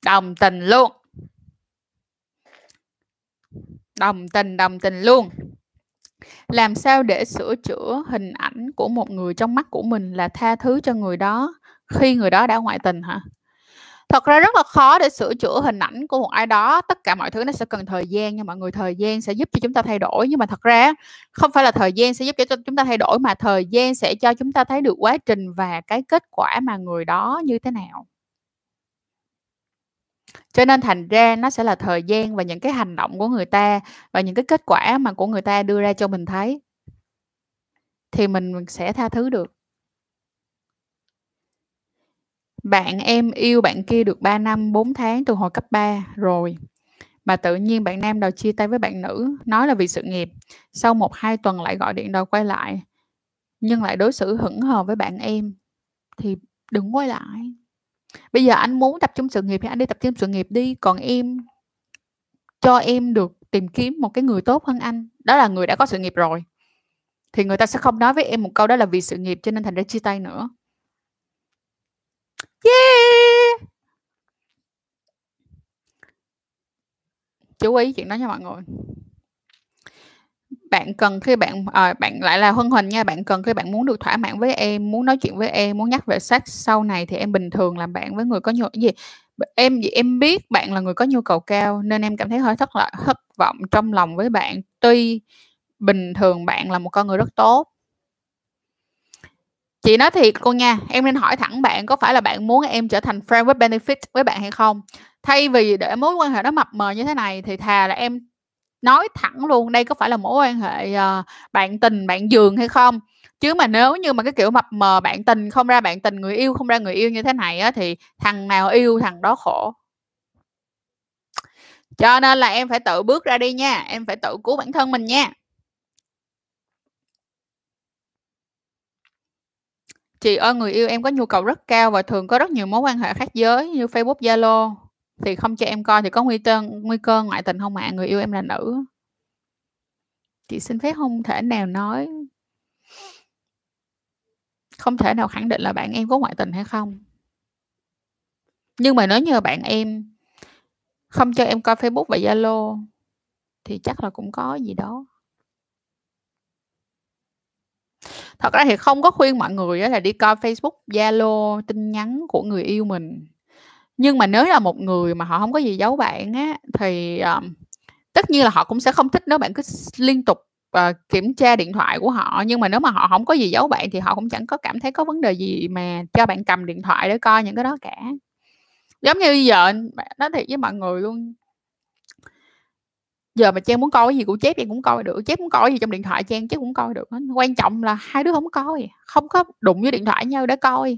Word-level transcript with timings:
Đồng 0.06 0.36
tình 0.36 0.60
luôn. 0.60 0.92
Đồng 4.00 4.30
tình, 4.30 4.58
đồng 4.58 4.80
tình 4.80 5.02
luôn. 5.02 5.30
Làm 6.48 6.76
sao 6.76 7.04
để 7.04 7.26
sửa 7.26 7.56
chữa 7.56 8.04
hình 8.08 8.34
ảnh 8.34 8.72
của 8.76 8.88
một 8.90 9.10
người 9.10 9.34
trong 9.34 9.56
mắt 9.56 9.68
của 9.70 9.84
mình 9.84 10.14
là 10.14 10.28
tha 10.28 10.56
thứ 10.56 10.80
cho 10.82 10.94
người 10.94 11.18
đó 11.18 11.54
khi 11.94 12.16
người 12.16 12.30
đó 12.30 12.48
đã 12.48 12.58
ngoại 12.58 12.80
tình 12.80 13.02
hả? 13.02 13.22
Thật 14.10 14.26
ra 14.26 14.40
rất 14.40 14.56
là 14.56 14.64
khó 14.64 15.00
để 15.00 15.10
sửa 15.10 15.34
chữa 15.36 15.62
hình 15.64 15.80
ảnh 15.80 16.08
của 16.08 16.20
một 16.20 16.30
ai 16.32 16.48
đó, 16.48 16.82
tất 16.82 17.00
cả 17.04 17.16
mọi 17.16 17.32
thứ 17.32 17.44
nó 17.44 17.52
sẽ 17.52 17.66
cần 17.66 17.86
thời 17.86 18.08
gian 18.08 18.36
nha 18.36 18.44
mọi 18.44 18.58
người, 18.58 18.72
thời 18.72 18.96
gian 18.96 19.22
sẽ 19.22 19.34
giúp 19.34 19.50
cho 19.54 19.60
chúng 19.64 19.74
ta 19.74 19.82
thay 19.82 20.00
đổi, 20.00 20.28
nhưng 20.28 20.40
mà 20.40 20.46
thật 20.46 20.62
ra 20.62 20.94
không 21.32 21.52
phải 21.52 21.64
là 21.64 21.72
thời 21.72 21.94
gian 21.94 22.14
sẽ 22.14 22.26
giúp 22.26 22.36
cho 22.38 22.56
chúng 22.66 22.76
ta 22.76 22.84
thay 22.86 22.98
đổi 22.98 23.20
mà 23.20 23.34
thời 23.36 23.66
gian 23.66 23.96
sẽ 23.96 24.16
cho 24.16 24.34
chúng 24.34 24.52
ta 24.52 24.64
thấy 24.64 24.82
được 24.82 24.96
quá 25.00 25.18
trình 25.18 25.54
và 25.58 25.82
cái 25.82 26.04
kết 26.08 26.24
quả 26.32 26.60
mà 26.64 26.78
người 26.78 27.06
đó 27.06 27.42
như 27.46 27.60
thế 27.60 27.72
nào. 27.72 28.08
Cho 30.54 30.66
nên 30.66 30.82
thành 30.82 31.08
ra 31.08 31.36
nó 31.36 31.50
sẽ 31.50 31.64
là 31.64 31.76
thời 31.76 32.04
gian 32.04 32.36
và 32.36 32.44
những 32.44 32.60
cái 32.60 32.72
hành 32.72 32.96
động 32.96 33.20
của 33.20 33.28
người 33.28 33.46
ta 33.46 33.80
và 34.12 34.22
những 34.22 34.36
cái 34.36 34.46
kết 34.46 34.62
quả 34.66 34.98
mà 34.98 35.14
của 35.14 35.28
người 35.28 35.42
ta 35.42 35.64
đưa 35.64 35.82
ra 35.82 35.94
cho 35.94 36.08
mình 36.08 36.26
thấy. 36.26 36.62
Thì 38.12 38.28
mình 38.28 38.54
sẽ 38.68 38.94
tha 38.94 39.10
thứ 39.10 39.30
được. 39.30 39.54
Bạn 42.64 43.00
em 43.00 43.32
yêu 43.32 43.62
bạn 43.62 43.84
kia 43.84 44.04
được 44.04 44.22
3 44.22 44.38
năm 44.38 44.72
4 44.72 44.94
tháng 44.94 45.26
từ 45.26 45.34
hồi 45.34 45.50
cấp 45.50 45.66
3 45.72 46.06
rồi, 46.16 46.58
mà 47.26 47.36
tự 47.36 47.56
nhiên 47.56 47.84
bạn 47.84 48.00
nam 48.00 48.20
đòi 48.20 48.32
chia 48.32 48.52
tay 48.52 48.68
với 48.68 48.80
bạn 48.80 49.02
nữ, 49.02 49.38
nói 49.46 49.68
là 49.68 49.74
vì 49.76 49.88
sự 49.88 50.04
nghiệp. 50.04 50.30
Sau 50.74 50.94
1-2 50.94 51.38
tuần 51.38 51.62
lại 51.62 51.78
gọi 51.78 51.94
điện 51.94 52.12
đòi 52.12 52.26
quay 52.26 52.46
lại, 52.46 52.82
nhưng 53.60 53.84
lại 53.84 53.98
đối 53.98 54.12
xử 54.12 54.38
hững 54.38 54.62
hờ 54.62 54.84
với 54.84 54.96
bạn 54.96 55.18
em, 55.18 55.54
thì 56.18 56.38
đừng 56.72 56.96
quay 56.96 57.08
lại. 57.08 57.54
Bây 58.34 58.44
giờ 58.46 58.54
anh 58.54 58.80
muốn 58.80 59.00
tập 59.00 59.12
trung 59.16 59.30
sự 59.30 59.42
nghiệp 59.42 59.60
thì 59.62 59.68
anh 59.68 59.78
đi 59.78 59.86
tập 59.86 59.98
trung 60.02 60.16
sự 60.16 60.28
nghiệp 60.28 60.48
đi, 60.50 60.76
còn 60.76 60.98
em 60.98 61.38
cho 62.62 62.78
em 62.78 63.14
được 63.14 63.32
tìm 63.52 63.68
kiếm 63.68 63.96
một 64.00 64.10
cái 64.10 64.24
người 64.24 64.42
tốt 64.42 64.66
hơn 64.66 64.80
anh, 64.80 65.08
đó 65.24 65.38
là 65.38 65.48
người 65.48 65.68
đã 65.68 65.76
có 65.76 65.86
sự 65.86 66.00
nghiệp 66.00 66.14
rồi. 66.16 66.44
Thì 67.32 67.44
người 67.44 67.58
ta 67.58 67.66
sẽ 67.66 67.80
không 67.80 68.00
nói 68.00 68.14
với 68.14 68.24
em 68.24 68.44
một 68.44 68.52
câu 68.56 68.68
đó 68.68 68.76
là 68.76 68.86
vì 68.86 69.02
sự 69.02 69.18
nghiệp 69.18 69.40
cho 69.44 69.52
nên 69.52 69.64
thành 69.64 69.76
ra 69.76 69.84
chia 69.84 70.00
tay 70.00 70.20
nữa. 70.20 70.50
Yeah! 72.64 73.72
Chú 77.60 77.76
ý 77.76 77.94
chuyện 77.94 78.10
đó 78.10 78.16
nha 78.16 78.28
mọi 78.28 78.40
người. 78.40 78.62
Bạn 80.72 80.94
cần 80.94 81.20
khi 81.20 81.36
bạn 81.36 81.66
à, 81.74 81.94
bạn 82.00 82.20
lại 82.22 82.40
là 82.40 82.52
Hân 82.52 82.70
Huỳnh 82.70 82.90
nha, 82.90 83.04
bạn 83.04 83.24
cần 83.24 83.44
khi 83.44 83.54
bạn 83.54 83.72
muốn 83.72 83.86
được 83.86 84.00
thỏa 84.00 84.18
mãn 84.18 84.40
với 84.40 84.54
em, 84.54 84.92
muốn 84.92 85.06
nói 85.06 85.18
chuyện 85.18 85.38
với 85.38 85.50
em, 85.50 85.78
muốn 85.78 85.90
nhắc 85.90 86.06
về 86.06 86.20
sex 86.20 86.42
sau 86.46 86.84
này 86.84 87.06
thì 87.06 87.18
em 87.18 87.32
bình 87.32 87.50
thường 87.50 87.78
làm 87.78 87.94
bạn 87.94 88.16
với 88.16 88.26
người 88.26 88.40
có 88.40 88.52
nhu 88.56 88.66
gì? 88.74 88.90
Em 89.56 89.82
em 89.94 90.20
biết 90.20 90.52
bạn 90.52 90.74
là 90.74 90.80
người 90.80 90.94
có 90.94 91.06
nhu 91.06 91.22
cầu 91.22 91.40
cao 91.40 91.82
nên 91.82 92.02
em 92.02 92.18
cảm 92.18 92.30
thấy 92.30 92.40
hơi 92.40 92.56
thất 92.58 92.76
lạc 92.76 92.92
thất 93.06 93.18
vọng 93.38 93.58
trong 93.72 93.94
lòng 93.94 94.16
với 94.16 94.30
bạn, 94.30 94.62
tuy 94.80 95.22
bình 95.80 96.14
thường 96.14 96.46
bạn 96.46 96.72
là 96.72 96.80
một 96.80 96.90
con 96.90 97.08
người 97.08 97.18
rất 97.18 97.36
tốt. 97.36 97.68
Chị 99.84 99.98
nói 99.98 100.12
thiệt 100.12 100.34
cô 100.42 100.54
nha, 100.54 100.78
em 100.90 101.06
nên 101.06 101.16
hỏi 101.16 101.36
thẳng 101.36 101.62
bạn 101.62 101.86
có 101.86 101.96
phải 101.96 102.14
là 102.14 102.22
bạn 102.22 102.48
muốn 102.48 102.62
em 102.68 102.88
trở 102.88 103.00
thành 103.00 103.20
friend 103.28 103.46
with 103.46 103.58
benefit 103.58 103.96
với 104.14 104.24
bạn 104.24 104.42
hay 104.42 104.52
không? 104.52 104.82
Thay 105.24 105.50
vì 105.50 105.78
để 105.78 105.96
mối 105.96 106.16
quan 106.16 106.32
hệ 106.32 106.44
nó 106.44 106.52
mập 106.52 106.68
mờ 106.74 106.92
như 106.92 107.04
thế 107.04 107.14
này 107.14 107.42
thì 107.42 107.58
thà 107.58 107.88
là 107.88 107.96
em 107.96 108.20
nói 108.82 109.08
thẳng 109.14 109.46
luôn 109.46 109.72
đây 109.72 109.86
có 109.86 109.96
phải 109.96 110.10
là 110.10 110.18
mối 110.18 110.46
quan 110.46 110.60
hệ, 110.60 110.98
uh, 110.98 111.26
bạn 111.54 111.80
tình, 111.80 112.08
bạn 112.08 112.32
giường 112.32 112.58
hay 112.58 112.68
không? 112.68 113.00
Chứ 113.40 113.54
mà 113.54 113.68
nếu 113.68 113.96
như 113.96 114.14
mà 114.14 114.24
cái 114.24 114.34
kiểu 114.34 114.52
mập 114.52 114.66
mờ 114.72 115.00
bạn 115.00 115.24
tình 115.24 115.50
không 115.50 115.68
ra 115.68 115.82
bạn 115.82 116.00
tình, 116.00 116.16
người 116.16 116.36
yêu 116.36 116.54
không 116.54 116.68
ra 116.68 116.78
người 116.78 116.94
yêu 116.94 117.10
như 117.10 117.24
thế 117.24 117.34
này 117.34 117.60
á 117.60 117.72
thì 117.72 117.96
thằng 118.20 118.48
nào 118.48 118.70
yêu 118.70 119.00
thằng 119.00 119.22
đó 119.22 119.36
khổ. 119.36 119.74
Cho 121.98 122.20
nên 122.20 122.38
là 122.38 122.48
em 122.48 122.68
phải 122.70 122.80
tự 122.80 123.04
bước 123.04 123.24
ra 123.24 123.38
đi 123.38 123.54
nha, 123.54 123.86
em 123.88 124.06
phải 124.06 124.16
tự 124.16 124.38
cứu 124.44 124.58
bản 124.58 124.72
thân 124.72 124.92
mình 124.92 125.06
nha. 125.06 125.32
Chị 130.20 130.36
ơi, 130.36 130.54
người 130.54 130.72
yêu 130.72 130.88
em 130.88 131.02
có 131.02 131.10
nhu 131.10 131.26
cầu 131.26 131.44
rất 131.44 131.68
cao 131.68 131.92
và 131.92 132.02
thường 132.02 132.28
có 132.28 132.40
rất 132.40 132.52
nhiều 132.52 132.66
mối 132.66 132.80
quan 132.80 132.98
hệ 132.98 133.14
khác 133.14 133.30
giới 133.34 133.70
như 133.70 133.86
Facebook, 133.86 134.16
Zalo, 134.20 134.76
thì 135.22 135.36
không 135.36 135.56
cho 135.56 135.66
em 135.66 135.84
coi 135.84 136.02
thì 136.02 136.10
có 136.10 136.24
nguy 136.24 136.38
cơ 136.38 136.62
nguy 136.62 136.98
cơ 136.98 137.24
ngoại 137.24 137.44
tình 137.44 137.60
không 137.60 137.76
ạ? 137.76 137.84
À? 137.86 137.92
Người 137.92 138.08
yêu 138.08 138.20
em 138.20 138.32
là 138.32 138.42
nữ. 138.42 138.84
Chị 140.48 140.60
xin 140.60 140.80
phép 140.80 140.96
không 140.96 141.24
thể 141.24 141.42
nào 141.42 141.66
nói 141.66 142.08
không 144.78 144.98
thể 144.98 145.14
nào 145.14 145.28
khẳng 145.28 145.50
định 145.50 145.62
là 145.62 145.74
bạn 145.74 145.92
em 145.92 146.08
có 146.08 146.20
ngoại 146.20 146.36
tình 146.38 146.52
hay 146.52 146.64
không. 146.64 147.00
Nhưng 148.80 148.96
mà 148.96 149.08
nếu 149.08 149.20
như 149.20 149.32
là 149.32 149.42
bạn 149.42 149.62
em 149.64 150.16
không 151.08 151.34
cho 151.34 151.44
em 151.44 151.62
coi 151.62 151.76
Facebook 151.76 152.06
và 152.08 152.18
Zalo 152.18 152.84
thì 153.64 153.80
chắc 153.84 154.04
là 154.04 154.10
cũng 154.10 154.32
có 154.32 154.56
gì 154.56 154.74
đó. 154.74 155.06
Thật 158.40 158.54
ra 158.54 158.66
thì 158.66 158.76
không 158.76 159.02
có 159.02 159.12
khuyên 159.12 159.38
mọi 159.38 159.54
người 159.54 159.80
là 159.80 160.00
đi 160.00 160.14
coi 160.14 160.36
Facebook, 160.36 160.72
Zalo, 160.88 161.62
tin 161.68 161.92
nhắn 161.92 162.22
của 162.30 162.44
người 162.44 162.64
yêu 162.64 162.86
mình. 162.86 163.28
Nhưng 164.02 164.18
mà 164.18 164.28
nếu 164.28 164.46
là 164.46 164.60
một 164.60 164.80
người 164.80 165.16
mà 165.16 165.26
họ 165.26 165.40
không 165.40 165.52
có 165.52 165.60
gì 165.60 165.78
giấu 165.78 165.96
bạn 165.96 166.34
á, 166.34 166.58
thì, 166.80 167.20
um, 167.20 167.54
tất 168.14 168.30
nhiên 168.30 168.44
là 168.44 168.50
họ 168.50 168.64
cũng 168.64 168.80
sẽ 168.80 168.92
không 168.92 169.10
thích 169.10 169.24
nếu 169.28 169.38
bạn 169.38 169.54
cứ 169.54 169.62
liên 169.98 170.26
tục, 170.26 170.38
uh, 170.78 170.96
kiểm 171.10 171.34
tra 171.34 171.56
điện 171.56 171.74
thoại 171.74 172.00
của 172.00 172.10
họ, 172.10 172.44
nhưng 172.48 172.60
mà 172.60 172.68
nếu 172.68 172.80
mà 172.80 172.92
họ 172.92 173.08
không 173.10 173.26
có 173.26 173.34
gì 173.34 173.50
giấu 173.50 173.68
bạn 173.68 173.90
thì 173.92 174.00
họ 174.00 174.16
cũng 174.16 174.30
chẳng 174.30 174.46
có 174.48 174.58
cảm 174.58 174.80
thấy 174.80 174.92
có 174.92 175.04
vấn 175.04 175.22
đề 175.22 175.32
gì 175.32 175.68
mà 175.68 176.04
cho 176.14 176.26
bạn 176.26 176.44
cầm 176.44 176.66
điện 176.66 176.82
thoại 176.82 177.10
để 177.10 177.18
coi 177.18 177.44
những 177.44 177.56
cái 177.56 177.64
đó 177.64 177.78
cả. 177.82 177.96
Giống 179.02 179.20
như 179.20 179.26
bây 179.28 179.46
giờ 179.46 179.74
nói 180.18 180.30
thiệt 180.34 180.46
với 180.48 180.58
mọi 180.58 180.74
người 180.74 181.02
luôn 181.02 181.34
giờ 183.36 183.52
mà 183.52 183.60
Trang 183.60 183.80
muốn 183.80 183.92
coi 183.92 184.08
cái 184.08 184.18
gì 184.18 184.24
của 184.24 184.38
Chép 184.42 184.58
Trang 184.58 184.70
cũng 184.70 184.82
coi 184.82 185.04
được, 185.04 185.22
Chép 185.26 185.40
muốn 185.40 185.50
coi 185.50 185.70
cái 185.70 185.72
gì 185.72 185.80
trong 185.80 185.92
điện 185.92 186.04
thoại 186.04 186.24
Trang, 186.24 186.48
Chép 186.48 186.58
cũng 186.58 186.74
coi 186.74 186.94
được 186.94 187.10
quan 187.36 187.56
trọng 187.56 187.84
là 187.84 187.98
hai 188.02 188.24
đứa 188.24 188.34
không 188.34 188.50
coi, 188.52 188.90
không 189.06 189.28
có 189.28 189.44
đụng 189.62 189.82
với 189.82 189.92
điện 189.92 190.06
thoại 190.06 190.26
nhau 190.26 190.46
để 190.46 190.56
coi. 190.56 190.98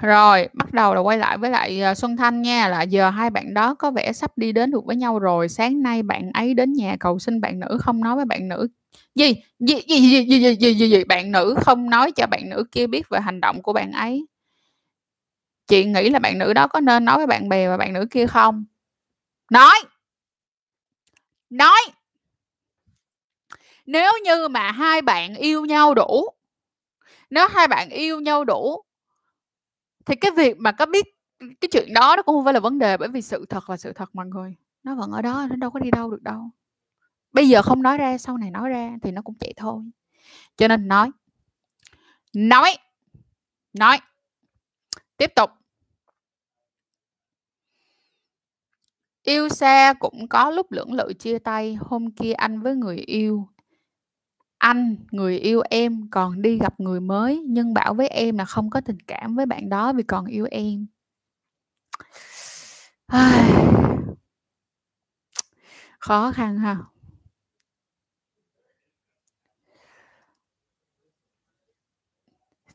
Rồi, 0.00 0.48
bắt 0.52 0.72
đầu 0.72 0.94
là 0.94 1.00
quay 1.00 1.18
lại 1.18 1.38
với 1.38 1.50
lại, 1.50 1.80
ờ, 1.80 1.94
Xuân 1.94 2.16
Thanh 2.16 2.42
nha, 2.42 2.68
là 2.68 2.82
giờ 2.82 3.10
hai 3.10 3.30
bạn 3.30 3.54
đó 3.54 3.74
có 3.74 3.90
vẻ 3.90 4.12
sắp 4.12 4.30
đi 4.38 4.52
đến 4.52 4.70
được 4.70 4.84
với 4.86 4.96
nhau 4.96 5.18
rồi, 5.18 5.48
sáng 5.48 5.82
nay 5.82 6.02
bạn 6.02 6.30
ấy 6.34 6.54
đến 6.54 6.72
nhà 6.72 6.96
cầu 7.00 7.18
xin 7.18 7.40
bạn 7.40 7.60
nữ 7.60 7.78
không 7.80 8.00
nói 8.00 8.16
với 8.16 8.24
bạn 8.24 8.48
nữ 8.48 8.68
gì? 9.14 9.34
Gì 9.58 9.74
gì 9.88 9.98
gì 10.00 10.24
gì 10.26 10.38
gì 10.38 10.56
gì 10.60 10.74
gì 10.74 10.90
gì? 10.90 11.04
Bạn 11.04 11.32
nữ 11.32 11.54
không 11.60 11.90
nói 11.90 12.12
cho 12.12 12.26
bạn 12.26 12.50
nữ 12.50 12.64
kia 12.72 12.86
biết 12.86 13.08
về 13.08 13.20
hành 13.20 13.40
động 13.40 13.62
của 13.62 13.72
bạn 13.72 13.92
ấy. 13.92 14.26
Chị 15.68 15.84
nghĩ 15.84 16.10
là 16.10 16.18
bạn 16.18 16.38
nữ 16.38 16.52
đó 16.52 16.66
có 16.68 16.80
nên 16.80 17.04
nói 17.04 17.16
với 17.16 17.26
bạn 17.26 17.48
bè 17.48 17.68
và 17.68 17.76
bạn 17.76 17.92
nữ 17.92 18.06
kia 18.10 18.26
không? 18.26 18.64
Nói! 19.52 19.76
Nói! 21.50 21.80
nếu 23.86 24.12
như 24.24 24.48
mà 24.48 24.70
hai 24.72 25.02
bạn 25.02 25.34
yêu 25.34 25.64
nhau 25.64 25.94
đủ 25.94 26.28
nếu 27.30 27.48
hai 27.48 27.68
bạn 27.68 27.90
yêu 27.90 28.20
nhau 28.20 28.44
đủ 28.44 28.82
thì 30.06 30.16
cái 30.16 30.30
việc 30.36 30.56
mà 30.58 30.72
có 30.72 30.86
biết 30.86 31.06
cái 31.38 31.68
chuyện 31.72 31.94
đó 31.94 32.16
nó 32.16 32.22
cũng 32.22 32.34
không 32.34 32.44
phải 32.44 32.54
là 32.54 32.60
vấn 32.60 32.78
đề 32.78 32.96
bởi 32.96 33.08
vì 33.08 33.22
sự 33.22 33.46
thật 33.48 33.70
là 33.70 33.76
sự 33.76 33.92
thật 33.92 34.10
mọi 34.12 34.26
người, 34.26 34.56
nó 34.82 34.94
vẫn 34.94 35.10
ở 35.12 35.22
đó, 35.22 35.46
nó 35.50 35.56
đâu 35.56 35.70
có 35.70 35.80
đi 35.80 35.90
đâu 35.90 36.10
được 36.10 36.22
đâu. 36.22 36.50
Bây 37.32 37.48
giờ 37.48 37.62
không 37.62 37.82
nói 37.82 37.98
ra, 37.98 38.18
sau 38.18 38.36
này 38.38 38.50
nói 38.50 38.68
ra 38.68 38.90
thì 39.02 39.10
nó 39.10 39.22
cũng 39.22 39.34
vậy 39.40 39.52
thôi. 39.56 39.82
Cho 40.56 40.68
nên 40.68 40.88
nói 40.88 41.10
nói 42.32 42.76
nói, 43.72 43.98
tiếp 45.16 45.32
tục. 45.36 45.50
Yêu 49.22 49.48
xa 49.48 49.94
cũng 49.98 50.28
có 50.28 50.50
lúc 50.50 50.72
lưỡng 50.72 50.92
lự 50.92 51.12
chia 51.18 51.38
tay, 51.38 51.74
hôm 51.74 52.10
kia 52.10 52.32
anh 52.32 52.60
với 52.60 52.74
người 52.74 52.96
yêu 52.96 53.48
anh, 54.62 54.96
người 55.10 55.38
yêu 55.38 55.62
em 55.70 56.08
còn 56.10 56.42
đi 56.42 56.58
gặp 56.58 56.80
người 56.80 57.00
mới, 57.00 57.42
nhưng 57.48 57.74
bảo 57.74 57.94
với 57.94 58.08
em 58.08 58.38
là 58.38 58.44
không 58.44 58.70
có 58.70 58.80
tình 58.80 58.98
cảm 59.06 59.34
với 59.36 59.46
bạn 59.46 59.68
đó 59.68 59.92
vì 59.92 60.02
còn 60.02 60.26
yêu 60.26 60.46
em. 60.50 60.86
Khó 65.98 66.32
khăn 66.32 66.58
ha. 66.58 66.76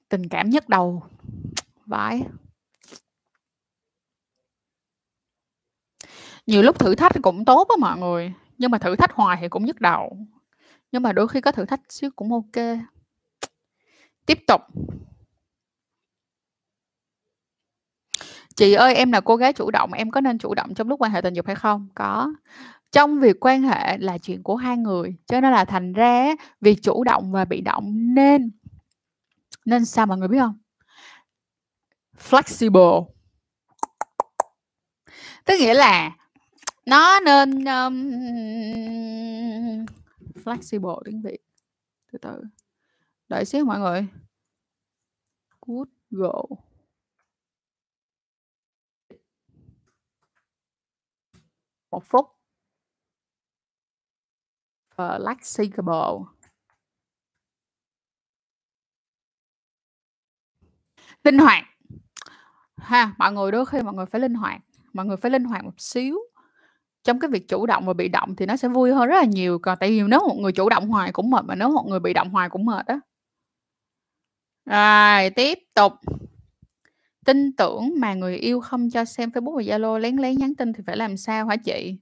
Tình 0.09 0.29
cảm 0.29 0.49
nhất 0.49 0.69
đầu, 0.69 1.03
vãi. 1.85 2.23
Nhiều 6.47 6.61
lúc 6.61 6.79
thử 6.79 6.95
thách 6.95 7.11
cũng 7.21 7.45
tốt 7.45 7.67
á 7.69 7.75
mọi 7.79 7.97
người, 7.97 8.33
nhưng 8.57 8.71
mà 8.71 8.77
thử 8.77 8.95
thách 8.95 9.11
hoài 9.11 9.37
thì 9.41 9.49
cũng 9.49 9.65
nhức 9.65 9.81
đầu 9.81 10.17
nhưng 10.91 11.03
mà 11.03 11.13
đôi 11.13 11.27
khi 11.27 11.41
có 11.41 11.51
thử 11.51 11.65
thách 11.65 11.81
xíu 11.89 12.09
cũng 12.15 12.33
ok. 12.33 12.65
Tiếp 14.25 14.39
tục. 14.47 14.61
Chị 18.55 18.73
ơi 18.73 18.95
em 18.95 19.11
là 19.11 19.21
cô 19.21 19.35
gái 19.35 19.53
chủ 19.53 19.71
động 19.71 19.93
em 19.93 20.11
có 20.11 20.21
nên 20.21 20.37
chủ 20.39 20.53
động 20.53 20.73
trong 20.73 20.87
lúc 20.87 21.01
quan 21.01 21.11
hệ 21.11 21.21
tình 21.21 21.33
dục 21.33 21.45
hay 21.47 21.55
không? 21.55 21.87
Có. 21.95 22.33
Trong 22.91 23.19
việc 23.19 23.45
quan 23.45 23.63
hệ 23.63 23.97
là 23.97 24.17
chuyện 24.17 24.43
của 24.43 24.55
hai 24.55 24.77
người 24.77 25.17
cho 25.27 25.41
nên 25.41 25.51
là 25.51 25.65
thành 25.65 25.93
ra 25.93 26.35
việc 26.61 26.79
chủ 26.81 27.03
động 27.03 27.31
và 27.31 27.45
bị 27.45 27.61
động 27.61 28.15
nên 28.15 28.51
nên 29.65 29.85
sao 29.85 30.05
mọi 30.05 30.17
người 30.17 30.27
biết 30.27 30.39
không? 30.39 30.57
Flexible. 32.29 33.05
Tức 35.45 35.55
nghĩa 35.59 35.73
là 35.73 36.11
nó 36.85 37.19
nên 37.19 37.65
um, 37.65 38.09
flexible 40.47 41.01
tiếng 41.05 41.21
việt. 41.21 41.39
Từ 42.11 42.19
từ. 42.21 42.43
Đợi 43.29 43.45
xíu 43.45 43.65
mọi 43.65 43.79
người. 43.79 44.07
Good 45.61 45.87
go. 46.09 46.43
Một 51.91 52.03
phút. 52.05 52.25
Flexible. 54.95 56.25
Linh 61.23 61.37
hoạt. 61.37 61.63
Ha, 62.77 63.15
mọi 63.17 63.31
người, 63.31 63.51
đôi 63.51 63.65
khi 63.65 63.81
mọi 63.83 63.93
người 63.93 64.05
phải 64.05 64.21
linh 64.21 64.33
hoạt. 64.33 64.61
Mọi 64.93 65.05
người 65.05 65.17
phải 65.17 65.31
linh 65.31 65.43
hoạt 65.43 65.63
một 65.63 65.81
xíu 65.81 66.17
trong 67.07 67.19
cái 67.19 67.29
việc 67.31 67.47
chủ 67.47 67.65
động 67.65 67.85
và 67.85 67.93
bị 67.93 68.07
động 68.07 68.35
thì 68.35 68.45
nó 68.45 68.57
sẽ 68.57 68.67
vui 68.67 68.93
hơn 68.93 69.07
rất 69.07 69.15
là 69.15 69.23
nhiều 69.25 69.59
còn 69.59 69.77
tại 69.79 69.89
vì 69.89 70.01
nếu 70.01 70.19
một 70.27 70.35
người 70.39 70.51
chủ 70.51 70.69
động 70.69 70.89
hoài 70.89 71.11
cũng 71.11 71.29
mệt 71.29 71.45
mà 71.45 71.55
nếu 71.55 71.69
một 71.69 71.85
người 71.87 71.99
bị 71.99 72.13
động 72.13 72.29
hoài 72.29 72.49
cũng 72.49 72.65
mệt 72.65 72.85
á 72.85 72.99
rồi 74.65 75.29
tiếp 75.29 75.59
tục 75.73 75.93
tin 77.25 77.55
tưởng 77.55 77.89
mà 77.99 78.13
người 78.13 78.37
yêu 78.37 78.61
không 78.61 78.89
cho 78.89 79.05
xem 79.05 79.29
Facebook 79.29 79.55
và 79.55 79.61
Zalo 79.61 79.97
lén 79.97 80.17
lén 80.17 80.35
nhắn 80.37 80.55
tin 80.55 80.73
thì 80.73 80.83
phải 80.87 80.97
làm 80.97 81.17
sao 81.17 81.47
hả 81.47 81.55
chị? 81.55 81.97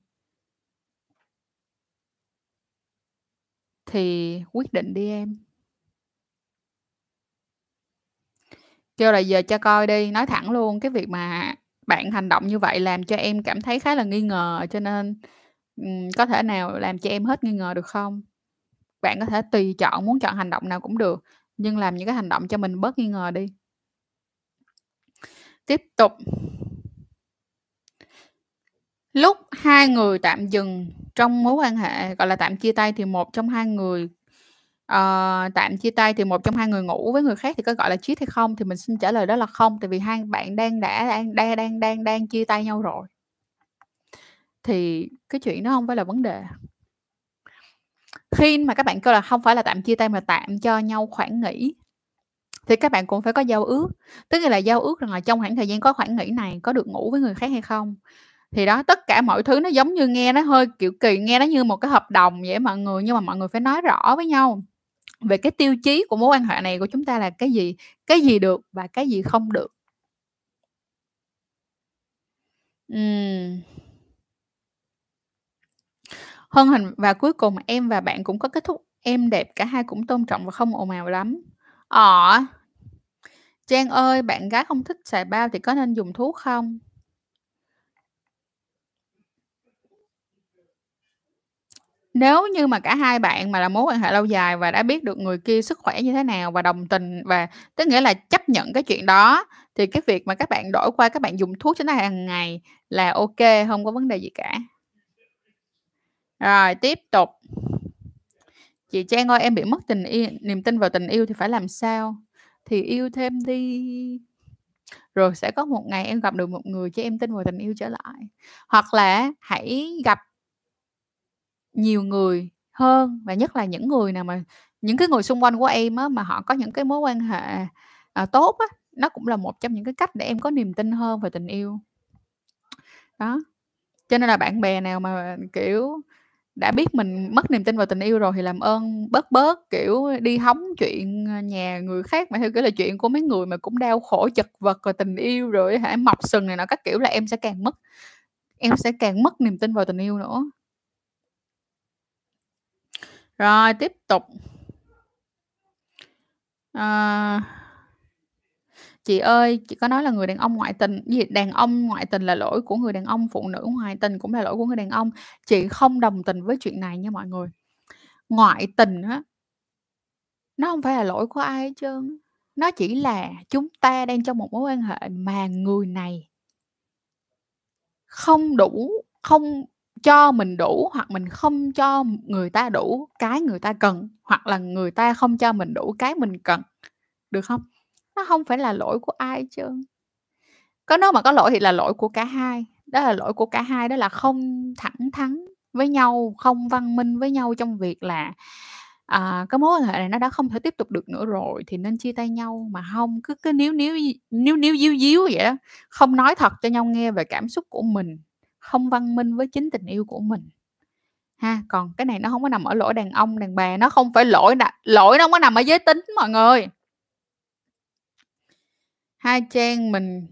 Thì 3.85 4.41
quyết 4.51 4.73
định 4.73 4.93
đi 4.93 5.09
em. 5.09 5.37
Kêu 8.97 9.11
là 9.11 9.19
giờ 9.19 9.41
cho 9.41 9.57
coi 9.57 9.87
đi, 9.87 10.11
nói 10.11 10.25
thẳng 10.25 10.51
luôn 10.51 10.79
cái 10.79 10.91
việc 10.91 11.09
mà 11.09 11.55
bạn 11.87 12.11
hành 12.11 12.29
động 12.29 12.47
như 12.47 12.59
vậy 12.59 12.79
làm 12.79 13.03
cho 13.03 13.15
em 13.15 13.43
cảm 13.43 13.61
thấy 13.61 13.79
khá 13.79 13.95
là 13.95 14.03
nghi 14.03 14.21
ngờ 14.21 14.65
cho 14.69 14.79
nên 14.79 15.15
ừm, 15.77 16.09
có 16.17 16.25
thể 16.25 16.43
nào 16.43 16.79
làm 16.79 16.97
cho 16.99 17.09
em 17.09 17.25
hết 17.25 17.43
nghi 17.43 17.51
ngờ 17.51 17.73
được 17.73 17.85
không? 17.85 18.21
Bạn 19.01 19.19
có 19.19 19.25
thể 19.25 19.41
tùy 19.51 19.75
chọn 19.79 20.05
muốn 20.05 20.19
chọn 20.19 20.35
hành 20.35 20.49
động 20.49 20.69
nào 20.69 20.81
cũng 20.81 20.97
được, 20.97 21.23
nhưng 21.57 21.77
làm 21.77 21.95
những 21.95 22.05
cái 22.07 22.15
hành 22.15 22.29
động 22.29 22.47
cho 22.47 22.57
mình 22.57 22.81
bớt 22.81 22.99
nghi 22.99 23.07
ngờ 23.07 23.31
đi. 23.31 23.45
Tiếp 25.65 25.81
tục. 25.95 26.11
Lúc 29.13 29.37
hai 29.51 29.87
người 29.87 30.19
tạm 30.19 30.47
dừng 30.47 30.87
trong 31.15 31.43
mối 31.43 31.53
quan 31.53 31.77
hệ, 31.77 32.15
gọi 32.15 32.27
là, 32.27 32.35
tạm 32.35 32.57
chia 32.57 32.71
tay 32.71 32.93
thì 32.93 33.05
một 33.05 33.33
trong 33.33 33.49
hai 33.49 33.65
người 33.65 34.09
uh, 34.91 35.53
tạm 35.55 35.77
chia 35.81 35.91
tay 35.91 36.13
thì 36.13 36.23
một 36.23 36.43
trong 36.43 36.55
hai 36.55 36.67
người 36.67 36.83
ngủ 36.83 37.11
với 37.13 37.23
người 37.23 37.35
khác 37.35 37.55
thì 37.57 37.63
có 37.63 37.73
gọi 37.73 37.89
là 37.89 37.97
cheat 37.97 38.19
hay 38.19 38.27
không? 38.27 38.55
Thì 38.55 38.65
mình 38.65 38.77
xin 38.77 38.97
trả 38.97 39.11
lời 39.11 39.25
đó 39.25 39.35
là 39.35 39.45
không, 39.45 39.77
tại 39.81 39.87
vì 39.87 39.99
hai 39.99 40.23
bạn 40.23 40.55
đang 40.55 40.79
đã 40.79 41.05
đang 41.05 41.35
đang 41.35 41.55
đang 41.55 41.79
đang 41.79 42.03
đang 42.03 42.27
chia 42.27 42.45
tay 42.45 42.65
nhau 42.65 42.81
rồi. 42.81 43.07
Thì 44.63 45.09
cái 45.29 45.39
chuyện 45.39 45.63
đó 45.63 45.71
không 45.71 45.87
phải 45.87 45.95
là 45.95 46.03
vấn 46.03 46.21
đề. 46.21 46.43
Khi 48.35 48.57
mà 48.57 48.73
các 48.73 48.85
bạn 48.85 49.01
kêu 49.01 49.13
là 49.13 49.21
không 49.21 49.43
phải 49.43 49.55
là 49.55 49.63
tạm 49.63 49.81
chia 49.81 49.95
tay 49.95 50.09
mà 50.09 50.19
tạm 50.19 50.59
cho 50.59 50.79
nhau 50.79 51.07
khoảng 51.11 51.41
nghỉ 51.41 51.75
thì 52.67 52.75
các 52.75 52.91
bạn 52.91 53.07
cũng 53.07 53.21
phải 53.21 53.33
có 53.33 53.41
giao 53.41 53.65
ước, 53.65 53.87
tức 54.29 54.39
là 54.39 54.57
giao 54.57 54.81
ước 54.81 54.99
rằng 54.99 55.11
là 55.11 55.19
trong 55.19 55.39
khoảng 55.39 55.55
thời 55.55 55.67
gian 55.67 55.79
có 55.79 55.93
khoảng 55.93 56.15
nghỉ 56.15 56.31
này 56.31 56.59
có 56.63 56.73
được 56.73 56.87
ngủ 56.87 57.11
với 57.11 57.21
người 57.21 57.33
khác 57.33 57.51
hay 57.51 57.61
không. 57.61 57.95
Thì 58.51 58.65
đó, 58.65 58.83
tất 58.83 59.07
cả 59.07 59.21
mọi 59.21 59.43
thứ 59.43 59.59
nó 59.59 59.69
giống 59.69 59.93
như 59.93 60.07
nghe 60.07 60.33
nó 60.33 60.41
hơi, 60.41 60.65
kiểu, 60.79 60.91
kỳ, 60.99 61.17
nghe 61.17 61.39
nó 61.39 61.45
như 61.45 61.63
một 61.63 61.77
cái 61.77 61.91
hợp 61.91 62.11
đồng 62.11 62.41
vậy 62.41 62.59
mọi 62.59 62.77
người, 62.77 63.03
nhưng 63.03 63.15
mà 63.15 63.21
mọi 63.21 63.37
người 63.37 63.47
phải 63.47 63.61
nói 63.61 63.81
rõ 63.81 64.15
với 64.15 64.25
nhau 64.25 64.63
về 65.29 65.37
cái 65.37 65.51
tiêu 65.51 65.75
chí 65.83 66.05
của 66.09 66.17
mối 66.17 66.29
quan 66.29 66.45
hệ 66.45 66.61
này 66.61 66.79
của 66.79 66.87
chúng 66.87 67.05
ta 67.05 67.19
là 67.19 67.29
cái 67.29 67.51
gì, 67.51 67.75
cái 68.07 68.21
gì 68.21 68.39
được 68.39 68.61
và 68.73 68.87
cái 68.87 69.09
gì 69.09 69.21
không 69.21 69.51
được. 69.53 69.73
uhm. 72.89 73.63
Hơn 76.49 76.67
hình 76.67 76.91
và 76.97 77.13
cuối 77.13 77.33
cùng 77.33 77.55
em 77.67 77.89
và 77.89 78.01
bạn 78.01 78.23
cũng 78.23 78.39
có 78.39 78.49
kết 78.49 78.63
thúc 78.63 78.85
em 79.01 79.29
đẹp, 79.29 79.51
cả 79.55 79.65
hai 79.65 79.83
cũng 79.83 80.07
tôn 80.07 80.25
trọng 80.25 80.45
và 80.45 80.51
không 80.51 80.75
ồn 80.75 80.89
ào 80.89 81.09
lắm. 81.09 81.41
Ờ. 81.87 82.39
Trang 83.67 83.89
ơi, 83.89 84.21
bạn 84.21 84.49
gái 84.49 84.65
không 84.67 84.83
thích 84.83 84.97
xài 85.05 85.25
bao 85.25 85.49
thì 85.49 85.59
có 85.59 85.73
nên 85.73 85.93
dùng 85.93 86.13
thuốc 86.13 86.35
không? 86.35 86.79
Nếu 92.15 92.47
như 92.47 92.67
mà 92.67 92.79
cả 92.79 92.95
hai 92.95 93.19
bạn 93.19 93.51
mà 93.51 93.59
là 93.59 93.69
mối 93.69 93.83
quan 93.83 93.99
hệ 93.99 94.11
lâu 94.11 94.25
dài 94.25 94.57
và 94.57 94.71
đã 94.71 94.83
biết 94.83 95.03
được 95.03 95.17
người 95.17 95.37
kia 95.37 95.61
sức 95.61 95.79
khỏe 95.79 96.01
như 96.01 96.13
thế 96.13 96.23
nào 96.23 96.51
và 96.51 96.61
đồng 96.61 96.87
tình 96.87 97.23
và 97.25 97.47
tức 97.75 97.87
nghĩa 97.87 98.01
là 98.01 98.13
chấp 98.13 98.49
nhận 98.49 98.73
cái 98.73 98.83
chuyện 98.83 99.05
đó, 99.05 99.45
thì 99.75 99.85
cái 99.87 100.01
việc 100.07 100.27
mà 100.27 100.35
các 100.35 100.49
bạn 100.49 100.71
đổi 100.71 100.91
qua 100.97 101.09
các 101.09 101.21
bạn 101.21 101.39
dùng 101.39 101.53
thuốc 101.59 101.77
cho 101.77 101.83
nó 101.83 101.93
hàng 101.93 102.25
ngày 102.25 102.61
là 102.89 103.11
ok 103.11 103.67
không 103.67 103.85
có 103.85 103.91
vấn 103.91 104.07
đề 104.07 104.17
gì 104.17 104.29
cả. 104.33 104.59
Rồi, 106.39 106.75
tiếp 106.75 106.99
tục. 107.11 107.29
Chị 108.89 109.03
Trang 109.03 109.27
ơi, 109.27 109.39
em 109.39 109.55
bị 109.55 109.63
mất 109.63 109.87
tình 109.87 110.03
yêu 110.03 110.27
niềm 110.41 110.63
tin 110.63 110.79
vào 110.79 110.89
tình 110.89 111.07
yêu 111.07 111.25
thì 111.25 111.33
phải 111.37 111.49
làm 111.49 111.67
sao? 111.67 112.15
Thì 112.65 112.81
yêu 112.81 113.09
thêm 113.09 113.43
đi. 113.45 114.19
Rồi 115.15 115.35
sẽ 115.35 115.51
có 115.51 115.65
một 115.65 115.83
ngày 115.87 116.05
em 116.05 116.19
gặp 116.19 116.33
được 116.33 116.49
một 116.49 116.65
người 116.65 116.89
cho 116.89 117.03
em 117.03 117.19
tin 117.19 117.33
vào 117.33 117.43
tình 117.43 117.57
yêu 117.57 117.73
trở 117.77 117.89
lại. 117.89 118.21
Hoặc 118.67 118.93
là 118.93 119.31
hãy 119.39 119.91
gặp 120.05 120.19
nhiều 121.75 122.03
người 122.03 122.49
hơn 122.71 123.21
và 123.25 123.33
nhất 123.33 123.55
là 123.55 123.65
những 123.65 123.87
người 123.87 124.11
nào 124.11 124.23
mà 124.23 124.43
những 124.81 124.97
cái 124.97 125.07
người 125.07 125.23
xung 125.23 125.43
quanh 125.43 125.57
của 125.57 125.65
em 125.65 125.95
á, 125.95 126.09
mà 126.09 126.23
họ 126.23 126.41
có 126.41 126.53
những 126.53 126.71
cái 126.71 126.85
mối 126.85 126.99
quan 126.99 127.19
hệ, 127.19 127.65
à, 128.13 128.25
tốt 128.25 128.55
á, 128.59 128.65
nó 128.91 129.09
cũng 129.09 129.27
là 129.27 129.37
một 129.37 129.59
trong 129.59 129.73
những 129.73 129.83
cái 129.85 129.93
cách 129.93 130.15
để 130.15 130.25
em 130.25 130.39
có 130.39 130.51
niềm 130.51 130.73
tin 130.73 130.91
hơn 130.91 131.19
về 131.19 131.29
tình 131.29 131.47
yêu. 131.47 131.79
Đó. 133.19 133.39
Cho 134.09 134.17
nên 134.17 134.27
là 134.27 134.37
bạn 134.37 134.61
bè 134.61 134.81
nào 134.81 134.99
mà, 134.99 135.37
kiểu, 135.53 136.01
đã 136.55 136.71
biết 136.71 136.95
mình 136.95 137.35
mất 137.35 137.51
niềm 137.51 137.63
tin 137.63 137.77
vào 137.77 137.85
tình 137.85 137.99
yêu 137.99 138.19
rồi 138.19 138.31
thì 138.35 138.41
làm 138.41 138.59
ơn 138.59 139.07
bớt 139.11 139.31
bớt, 139.31 139.69
kiểu, 139.69 140.05
đi 140.21 140.37
hóng 140.37 140.63
chuyện, 140.77 141.23
nhà 141.47 141.79
người 141.79 142.03
khác 142.03 142.31
mà 142.31 142.39
theo 142.39 142.51
kiểu 142.51 142.63
là 142.63 142.69
chuyện 142.69 142.97
của 142.97 143.09
mấy 143.09 143.21
người 143.21 143.45
mà 143.45 143.57
cũng 143.57 143.79
đau 143.79 143.99
khổ 143.99 144.29
chật 144.35 144.47
vật 144.59 144.83
rồi 144.83 144.93
tình 144.93 145.15
yêu 145.15 145.49
rồi 145.51 145.79
hãy 145.79 145.91
hả, 145.91 145.97
mọc 145.97 146.23
sừng 146.23 146.47
này 146.47 146.57
nọ 146.57 146.65
các 146.65 146.83
kiểu 146.83 146.99
là 146.99 147.09
em 147.09 147.27
sẽ 147.27 147.37
càng 147.37 147.63
mất 147.63 147.75
em 148.57 148.77
sẽ 148.77 148.91
càng 148.99 149.23
mất 149.23 149.41
niềm 149.41 149.57
tin 149.57 149.73
vào 149.73 149.85
tình 149.85 149.97
yêu 149.97 150.17
nữa. 150.17 150.43
Rồi, 153.37 153.73
tiếp 153.73 153.91
tục. 154.07 154.23
À, 156.73 157.41
Chị 159.03 159.19
ơi, 159.19 159.59
chị 159.67 159.75
có 159.75 159.87
nói 159.87 160.03
là 160.03 160.11
người 160.11 160.27
đàn 160.27 160.37
ông 160.37 160.53
ngoại 160.55 160.73
tình 160.73 161.01
gì, 161.05 161.23
đàn 161.29 161.51
ông 161.51 161.85
ngoại 161.87 162.05
tình 162.05 162.21
là 162.25 162.35
lỗi 162.35 162.61
của 162.61 162.75
người 162.75 162.93
đàn 162.93 163.05
ông, 163.05 163.27
phụ 163.31 163.47
nữ 163.47 163.65
ngoại 163.67 163.95
tình 164.01 164.19
cũng 164.19 164.33
là 164.33 164.41
lỗi 164.43 164.55
của 164.55 164.65
người 164.65 164.75
đàn 164.75 164.89
ông. 164.89 165.09
Chị 165.45 165.67
không 165.67 165.99
đồng 165.99 166.23
tình 166.23 166.43
với 166.43 166.57
chuyện 166.59 166.79
này 166.79 166.97
nha 166.97 167.09
mọi 167.09 167.27
người. 167.27 167.47
ngoại 168.29 168.67
tình 168.77 169.01
á 169.01 169.23
nó 170.57 170.71
không 170.71 170.81
phải 170.81 170.95
là 170.95 171.03
lỗi 171.03 171.27
của 171.27 171.39
ai 171.39 171.63
hết 171.67 171.73
trơn 171.77 172.17
nó 172.55 172.71
chỉ 172.71 172.95
là 172.95 173.31
chúng 173.49 173.67
ta 173.81 174.05
đang 174.05 174.23
trong 174.23 174.37
một 174.37 174.53
mối 174.53 174.71
quan 174.71 174.81
hệ 174.81 175.09
mà 175.09 175.47
người 175.47 175.87
này 175.87 176.27
không 178.05 178.57
đủ 178.57 178.91
không 179.21 179.65
cho 180.05 180.33
mình 180.33 180.57
đủ 180.57 180.89
hoặc 180.93 181.11
mình 181.11 181.29
không 181.29 181.73
cho 181.73 182.05
người 182.27 182.51
ta 182.51 182.69
đủ 182.69 183.09
cái 183.19 183.41
người 183.41 183.59
ta 183.59 183.73
cần, 183.73 184.09
hoặc 184.23 184.47
là 184.47 184.59
người 184.59 184.91
ta 184.91 185.15
không 185.15 185.37
cho 185.39 185.53
mình 185.53 185.75
đủ 185.75 185.95
cái 185.99 186.15
mình 186.15 186.39
cần, 186.39 186.63
được 187.31 187.41
không? 187.45 187.61
Nó 188.17 188.25
không 188.29 188.45
phải 188.45 188.59
là 188.59 188.73
lỗi 188.73 188.99
của 189.01 189.13
ai 189.19 189.39
hết 189.41 189.47
trơn. 189.51 189.83
Có 190.87 190.97
nếu 190.97 191.11
mà 191.11 191.21
có 191.21 191.31
lỗi 191.31 191.51
thì 191.51 191.59
là 191.59 191.71
lỗi 191.71 191.93
của 191.93 192.09
cả 192.09 192.25
hai, 192.25 192.65
đó 192.87 193.01
là 193.01 193.13
lỗi 193.13 193.33
của 193.33 193.45
cả 193.45 193.61
hai, 193.61 193.89
đó 193.89 193.95
là 193.95 194.09
không 194.09 194.73
thẳng 194.77 195.11
thắn 195.13 195.45
với 195.73 195.89
nhau, 195.89 196.35
không 196.37 196.67
văn 196.69 196.95
minh 196.95 197.19
với 197.19 197.31
nhau 197.31 197.53
trong 197.57 197.77
việc 197.77 198.03
là, 198.03 198.33
à, 199.07 199.45
cái 199.49 199.59
mối 199.59 199.79
quan 199.79 199.83
hệ 199.89 199.93
này 199.93 200.09
nó 200.09 200.19
đã 200.19 200.29
không 200.29 200.49
thể 200.49 200.59
tiếp 200.59 200.75
tục 200.77 200.91
được 200.91 201.09
nữa 201.09 201.25
rồi 201.25 201.63
thì 201.67 201.77
nên 201.77 201.97
chia 201.97 202.11
tay 202.13 202.29
nhau, 202.29 202.67
mà 202.71 202.83
không 202.93 203.19
cứ 203.23 203.35
cứ 203.43 203.53
níu 203.53 203.73
níu 203.73 203.95
níu 204.31 204.57
níu, 204.57 204.75
díu 204.77 204.97
díu 204.97 205.23
vậy 205.23 205.43
đó, 205.45 205.57
không 205.89 206.15
nói 206.15 206.35
thật 206.35 206.53
cho 206.61 206.69
nhau 206.69 206.85
nghe 206.85 207.11
về 207.11 207.23
cảm 207.23 207.49
xúc 207.49 207.65
của 207.69 207.81
mình, 207.83 208.17
không 208.65 208.89
văn 208.89 209.15
minh 209.15 209.35
với 209.35 209.47
chính 209.47 209.69
tình 209.69 209.85
yêu 209.85 210.05
của 210.05 210.19
mình. 210.19 210.49
Ha, 211.37 211.63
còn 211.67 211.91
cái 211.97 212.05
này 212.05 212.19
nó 212.19 212.29
không 212.29 212.43
có 212.43 212.49
nằm 212.49 212.63
ở 212.63 212.73
lỗi 212.73 212.93
đàn 212.93 213.09
ông, 213.09 213.39
đàn 213.39 213.55
bà, 213.55 213.77
nó 213.77 213.89
không 213.89 214.13
phải 214.13 214.25
lỗi 214.25 214.55
nè 214.55 214.71
lỗi 214.83 215.17
nó 215.17 215.23
không 215.23 215.31
có 215.31 215.39
nằm 215.39 215.55
ở 215.55 215.61
giới 215.61 215.79
tính 215.79 216.01
mọi 216.15 216.29
người. 216.29 216.67
Hai 219.17 219.41
Trang 219.49 219.91
mình 219.91 220.27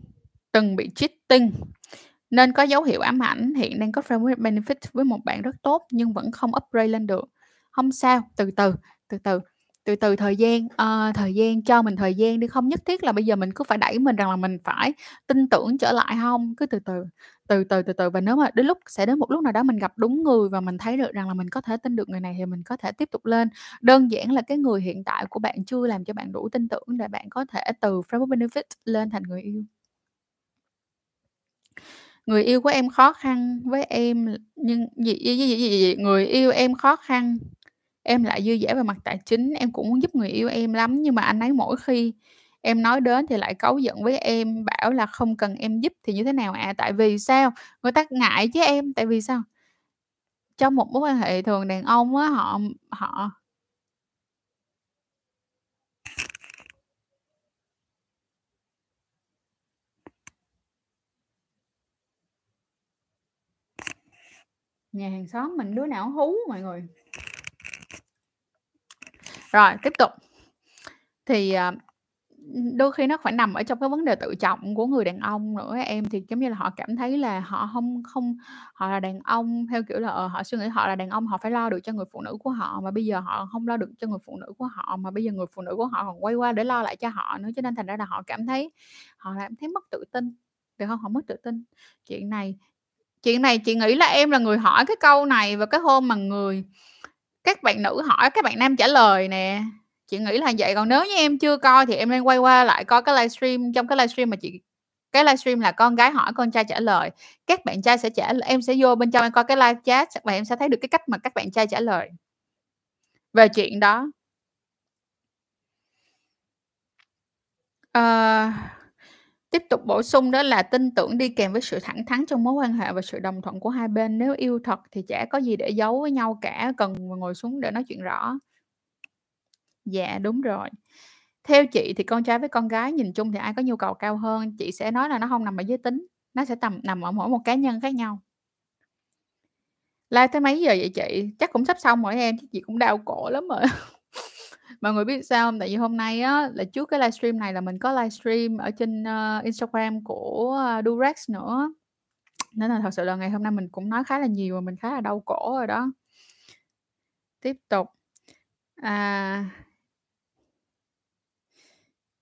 từng 0.52 0.76
bị 0.76 0.90
cheating 0.96 1.52
nên 2.30 2.52
có 2.52 2.64
dấu 2.64 2.84
hiệu 2.84 3.02
ám 3.02 3.20
ảnh, 3.24 3.54
hiện 3.54 3.80
đang 3.80 3.92
có 3.92 4.02
framework 4.02 4.36
benefit 4.36 4.76
với 4.94 5.06
một 5.06 5.20
bạn 5.26 5.42
rất 5.42 5.56
tốt 5.62 5.88
nhưng 5.92 6.14
vẫn 6.14 6.32
không 6.32 6.52
upgrade 6.56 6.88
lên 6.88 7.08
được. 7.08 7.26
không 7.72 7.92
sao, 7.92 8.22
từ 8.36 8.52
từ, 8.52 8.76
từ 9.08 9.18
từ, 9.18 9.40
từ 9.86 9.96
từ 9.96 10.16
thời 10.16 10.36
gian, 10.36 10.68
ờ, 10.78 11.12
thời 11.16 11.34
gian, 11.36 11.62
cho 11.64 11.82
mình 11.82 11.96
thời 11.96 12.14
gian 12.16 12.40
đi, 12.40 12.48
không 12.48 12.70
nhất 12.70 12.80
thiết 12.86 13.04
là 13.04 13.12
bây 13.12 13.26
giờ 13.26 13.36
mình 13.36 13.54
cứ 13.54 13.64
phải 13.64 13.78
đẩy 13.78 14.00
mình 14.00 14.16
rằng 14.16 14.30
là 14.30 14.36
mình 14.36 14.58
phải 14.64 14.94
tin 15.28 15.48
tưởng 15.50 15.78
trở 15.78 15.92
lại 15.92 16.16
hông, 16.16 16.54
cứ 16.58 16.66
từ 16.66 16.80
từ, 16.80 16.94
từ 17.48 17.64
từ, 17.64 17.82
từ 17.82 17.94
từ. 17.94 18.10
Và 18.10 18.22
nếu 18.22 18.36
mà 18.36 18.50
đến 18.54 18.66
lúc 18.66 18.78
sẽ 18.88 19.06
đến 19.06 19.20
một 19.20 19.32
lúc 19.32 19.44
nào 19.44 19.54
đó 19.54 19.64
mình 19.64 19.78
gặp 19.78 19.94
đúng 19.98 20.24
người 20.24 20.50
và 20.50 20.62
mình 20.62 20.78
thấy 20.78 20.98
được 20.98 21.12
rằng 21.14 21.28
là 21.28 21.34
mình 21.34 21.50
có 21.50 21.62
thể 21.62 21.78
tin 21.78 21.96
được 21.96 22.10
người 22.10 22.20
này 22.20 22.36
thì 22.38 22.46
mình 22.46 22.64
có 22.64 22.78
thể 22.78 22.92
tiếp 22.92 23.10
tục 23.12 23.26
lên. 23.26 23.50
Đơn 23.82 24.12
giản 24.12 24.32
là 24.32 24.42
cái 24.42 24.58
người 24.58 24.82
hiện 24.82 25.04
tại 25.04 25.26
của 25.30 25.40
bạn 25.40 25.66
chưa 25.66 25.88
làm 25.88 26.04
cho 26.06 26.14
bạn 26.14 26.32
đủ 26.32 26.50
tin 26.52 26.68
tưởng 26.68 26.84
để 26.98 27.08
bạn 27.08 27.26
có 27.30 27.46
thể 27.54 27.62
từ 27.82 28.02
friend 28.02 28.26
with 28.28 28.38
benefit 28.40 28.64
lên 28.86 29.10
thành 29.10 29.24
người 29.24 29.42
yêu. 29.42 29.64
Người 32.26 32.44
yêu 32.44 32.62
của 32.62 32.70
em 32.70 32.90
khó 32.90 33.14
khăn 33.14 33.62
với 33.66 33.84
em 33.84 34.36
nhưng 34.56 34.88
gì 34.98 35.14
gì 35.26 35.38
gì 35.38 35.58
gì 35.58 35.70
gì? 35.70 35.96
Người 35.98 36.26
yêu 36.28 36.52
em 36.52 36.74
khó 36.74 36.96
khăn, 36.96 37.38
em 38.04 38.24
lại 38.24 38.43
dư 38.43 38.58
dả 38.68 38.74
về 38.74 38.84
mặt 38.84 38.97
tài 39.04 39.20
chính, 39.26 39.54
em 39.54 39.72
cũng 39.72 39.89
muốn 39.89 40.01
giúp 40.01 40.16
người 40.16 40.30
yêu 40.30 40.49
em 40.49 40.74
lắm 40.74 41.01
nhưng 41.01 41.16
mà 41.16 41.22
anh 41.22 41.39
ấy 41.39 41.51
mỗi 41.54 41.78
khi 41.78 42.14
em 42.62 42.82
nói 42.82 43.01
đến 43.01 43.28
thì 43.28 43.38
lại 43.38 43.54
cáu 43.54 43.78
giận 43.78 44.04
với 44.04 44.18
em, 44.18 44.66
bảo 44.66 44.91
là 44.91 45.06
không 45.06 45.38
cần 45.38 45.56
em 45.56 45.80
giúp 45.82 45.93
thì 46.04 46.14
như 46.14 46.24
thế 46.24 46.34
nào 46.34 46.54
à 46.54 46.74
Tại 46.78 46.93
vì 46.93 47.20
sao? 47.20 47.51
Người 47.84 47.91
ta 47.91 48.06
ngại 48.10 48.47
chứ 48.54 48.62
em, 48.62 48.93
tại 48.93 49.06
vì 49.06 49.22
sao? 49.22 49.41
Trong 50.58 50.76
một 50.76 50.88
mối 50.91 51.01
quan 51.01 51.18
hệ 51.18 51.41
thường 51.41 51.68
đàn 51.68 51.84
ông 51.84 52.16
á, 52.16 52.28
họ 52.28 52.60
họ 52.91 53.32
Nhà 64.91 65.10
hàng 65.10 65.28
xóm 65.28 65.58
mình 65.58 65.76
đứa 65.76 65.86
nào 65.86 66.10
hú 66.12 66.34
mọi 66.49 66.62
người. 66.62 66.88
Rồi, 69.54 69.72
tiếp 69.84 69.93
tục. 69.99 70.12
Thì, 71.26 71.54
ờ, 71.54 71.72
đôi 72.78 72.91
khi 72.91 73.08
nó 73.08 73.18
phải 73.24 73.34
nằm 73.34 73.54
ở 73.54 73.64
trong 73.64 73.80
cái 73.80 73.89
vấn 73.89 74.06
đề 74.06 74.16
tự 74.16 74.36
trọng 74.36 74.76
của 74.76 74.88
người 74.88 75.06
đàn 75.06 75.20
ông 75.20 75.56
nữa 75.58 75.76
em, 75.86 76.06
thì 76.06 76.24
giống 76.30 76.39
như 76.39 76.49
là 76.49 76.56
họ 76.56 76.70
cảm 76.78 76.95
thấy 76.95 77.18
là 77.18 77.39
họ 77.39 77.70
không 77.74 78.04
không 78.04 78.38
họ 78.74 78.89
là 78.89 78.99
đàn 78.99 79.20
ông 79.24 79.66
theo 79.72 79.84
kiểu 79.89 79.99
là, 79.99 80.10
ờ, 80.10 80.28
họ 80.28 80.43
suy 80.43 80.58
nghĩ 80.58 80.68
họ 80.68 80.88
là 80.88 80.95
đàn 80.95 81.10
ông, 81.10 81.28
họ 81.28 81.38
phải 81.38 81.51
lo 81.51 81.70
được 81.70 81.80
cho 81.84 81.93
người 81.93 82.06
phụ 82.12 82.22
nữ 82.22 82.38
của 82.39 82.49
họ, 82.49 82.82
mà 82.84 82.91
bây 82.91 83.06
giờ 83.06 83.20
họ 83.20 83.45
không 83.51 83.68
lo 83.68 83.78
được 83.78 83.89
cho 83.99 84.08
người 84.08 84.20
phụ 84.26 84.38
nữ 84.38 84.54
của 84.58 84.66
họ, 84.66 84.95
mà 84.97 85.12
bây 85.12 85.24
giờ 85.24 85.32
người 85.32 85.45
phụ 85.56 85.62
nữ 85.62 85.76
của 85.78 85.86
họ 85.86 86.04
còn 86.06 86.24
quay 86.26 86.36
qua 86.36 86.51
để 86.51 86.64
lo 86.64 86.82
lại 86.84 86.95
cho 86.95 87.10
họ 87.10 87.38
nữa, 87.41 87.49
cho 87.56 87.62
nên 87.62 87.76
thành 87.76 87.86
ra 87.86 87.97
là 87.97 88.06
họ 88.06 88.24
cảm 88.28 88.47
thấy 88.47 88.72
họ 89.18 89.34
cảm 89.39 89.56
thấy 89.62 89.70
mất 89.70 89.84
tự 89.91 90.04
tin, 90.14 90.36
được 90.78 90.86
không 90.88 90.99
Họ 90.99 91.10
mất 91.10 91.22
tự 91.28 91.36
tin. 91.43 91.64
Chuyện 92.10 92.30
này 92.30 92.58
chuyện 93.24 93.41
này 93.41 93.58
chị 93.60 93.76
nghĩ 93.76 93.95
là 93.95 94.06
em 94.08 94.32
là 94.32 94.38
người 94.39 94.58
hỏi 94.58 94.86
cái 94.88 94.95
câu 94.99 95.26
này 95.26 95.58
và 95.58 95.66
cái 95.66 95.82
hôm 95.82 96.08
mà 96.08 96.16
người 96.16 96.64
các 97.44 97.64
bạn 97.64 97.82
nữ 97.84 98.02
hỏi, 98.08 98.30
các 98.30 98.44
bạn 98.44 98.60
nam 98.60 98.76
trả 98.76 98.88
lời 98.88 99.28
nè, 99.28 99.62
chị 100.08 100.18
nghĩ 100.20 100.38
là 100.38 100.52
vậy. 100.58 100.76
Còn 100.76 100.89
nếu 100.89 101.06
như 101.06 101.16
em 101.16 101.39
chưa 101.39 101.58
coi 101.58 101.86
thì 101.86 101.96
em 101.96 102.10
nên 102.10 102.22
quay 102.24 102.38
qua 102.38 102.64
lại 102.64 102.86
coi 102.86 103.02
cái 103.04 103.16
livestream, 103.16 103.74
trong 103.76 103.88
cái 103.88 103.98
livestream 103.98 104.30
mà 104.30 104.36
chị 104.41 104.62
cái 105.12 105.24
livestream 105.24 105.60
là 105.60 105.72
con 105.72 105.96
gái 105.96 106.12
hỏi, 106.12 106.32
con 106.36 106.52
trai 106.52 106.64
trả 106.70 106.80
lời, 106.80 107.12
các 107.48 107.66
bạn 107.66 107.82
trai 107.82 107.98
sẽ 107.98 108.10
trả 108.10 108.34
em 108.46 108.62
sẽ 108.62 108.74
vô 108.80 108.96
bên 108.96 109.12
trong 109.12 109.24
em 109.24 109.32
coi 109.32 109.44
cái 109.44 109.58
live 109.58 109.80
chat 109.84 110.10
và 110.24 110.34
em 110.34 110.46
sẽ 110.46 110.56
thấy 110.56 110.70
được 110.70 110.78
cái 110.82 110.89
cách 110.89 111.10
mà 111.10 111.18
các 111.18 111.34
bạn 111.36 111.52
trai 111.52 111.68
trả 111.68 111.80
lời 111.80 112.10
về 113.34 113.48
chuyện 113.48 113.80
đó. 113.80 114.08
à, 117.94 118.54
tiếp 119.54 119.64
tục 119.70 119.86
bổ 119.86 120.04
sung 120.04 120.32
đó 120.32 120.43
là 120.43 120.64
tin 120.64 120.91
tưởng 120.95 121.18
đi 121.18 121.30
kèm 121.30 121.51
với 121.51 121.62
sự 121.62 121.80
thẳng 121.84 122.06
thắn 122.06 122.26
trong 122.26 122.43
mối 122.43 122.54
quan 122.54 122.74
hệ 122.74 122.93
và 122.93 123.01
sự 123.01 123.20
đồng 123.20 123.41
thuận 123.41 123.60
của 123.60 123.70
hai 123.70 123.88
bên. 123.88 124.18
Nếu 124.18 124.34
yêu 124.38 124.60
thật 124.64 124.80
thì 124.91 125.01
chả 125.08 125.26
có 125.30 125.38
gì 125.38 125.56
để 125.56 125.70
giấu 125.70 126.01
với 126.01 126.12
nhau 126.12 126.39
cả, 126.41 126.74
cần 126.78 126.95
ngồi 127.08 127.36
xuống 127.36 127.62
để 127.62 127.72
nói 127.72 127.84
chuyện 127.88 128.01
rõ. 128.01 128.39
Dạ, 129.86 130.20
đúng 130.20 130.41
rồi. 130.41 130.70
Theo 131.43 131.66
chị 131.66 131.93
thì 131.97 132.04
con 132.04 132.24
trai 132.24 132.39
với 132.39 132.49
con 132.49 132.68
gái 132.68 132.91
nhìn 132.91 133.14
chung 133.14 133.32
thì 133.32 133.39
ai 133.39 133.54
có 133.58 133.62
nhu 133.62 133.76
cầu 133.78 133.93
cao 133.93 134.18
hơn, 134.18 134.58
chị 134.58 134.72
sẽ 134.72 134.91
nói 134.91 135.10
là 135.10 135.20
nó 135.20 135.28
không 135.28 135.45
nằm 135.45 135.58
ở 135.58 135.64
giới 135.68 135.78
tính, 135.78 136.08
nó 136.34 136.45
sẽ 136.45 136.56
tầm 136.62 136.80
nằm 136.84 137.01
ở 137.01 137.12
mỗi 137.12 137.30
một 137.30 137.39
cá 137.45 137.56
nhân 137.56 137.82
khác 137.82 137.95
nhau. 137.95 138.20
Live 140.10 140.28
tới 140.28 140.41
mấy 140.41 140.62
giờ 140.62 140.76
vậy 140.78 140.91
chị? 140.95 141.30
Chắc 141.39 141.54
cũng 141.54 141.66
sắp 141.66 141.78
xong 141.80 142.04
rồi 142.04 142.16
em, 142.16 142.38
chứ 142.41 142.47
chị 142.51 142.62
cũng 142.62 142.80
đau 142.80 142.97
cổ 143.06 143.30
lắm 143.30 143.47
rồi. 143.47 143.62
Mọi 144.82 144.93
người 144.93 145.05
biết 145.05 145.26
sao 145.26 145.47
không? 145.47 145.59
Tại 145.59 145.69
vì 145.69 145.76
hôm 145.76 145.97
nay 145.97 146.21
á 146.21 146.49
là 146.53 146.63
trước 146.63 146.86
cái 146.89 146.99
livestream 146.99 147.38
này 147.39 147.53
là 147.53 147.61
mình 147.61 147.80
có 147.80 147.91
livestream 147.91 148.57
ở 148.57 148.71
trên, 148.71 149.03
uh, 149.03 149.43
Instagram 149.43 150.03
của, 150.03 150.57
uh, 150.80 150.86
Durex 150.86 151.30
nữa, 151.30 151.74
nên 152.53 152.71
là 152.71 152.80
thật 152.82 152.91
sự 152.93 153.03
là 153.03 153.15
ngày 153.15 153.30
hôm 153.30 153.43
nay 153.43 153.51
mình 153.51 153.69
cũng 153.69 153.89
nói 153.89 154.03
khá 154.03 154.19
là 154.19 154.28
nhiều 154.28 154.55
và 154.55 154.61
mình 154.61 154.76
khá 154.78 154.93
là 154.93 155.01
đau 155.01 155.24
cổ 155.26 155.57
rồi 155.57 155.67
đó. 155.67 155.91
Tiếp 157.41 157.55
tục. 157.69 157.88
À 158.76 159.45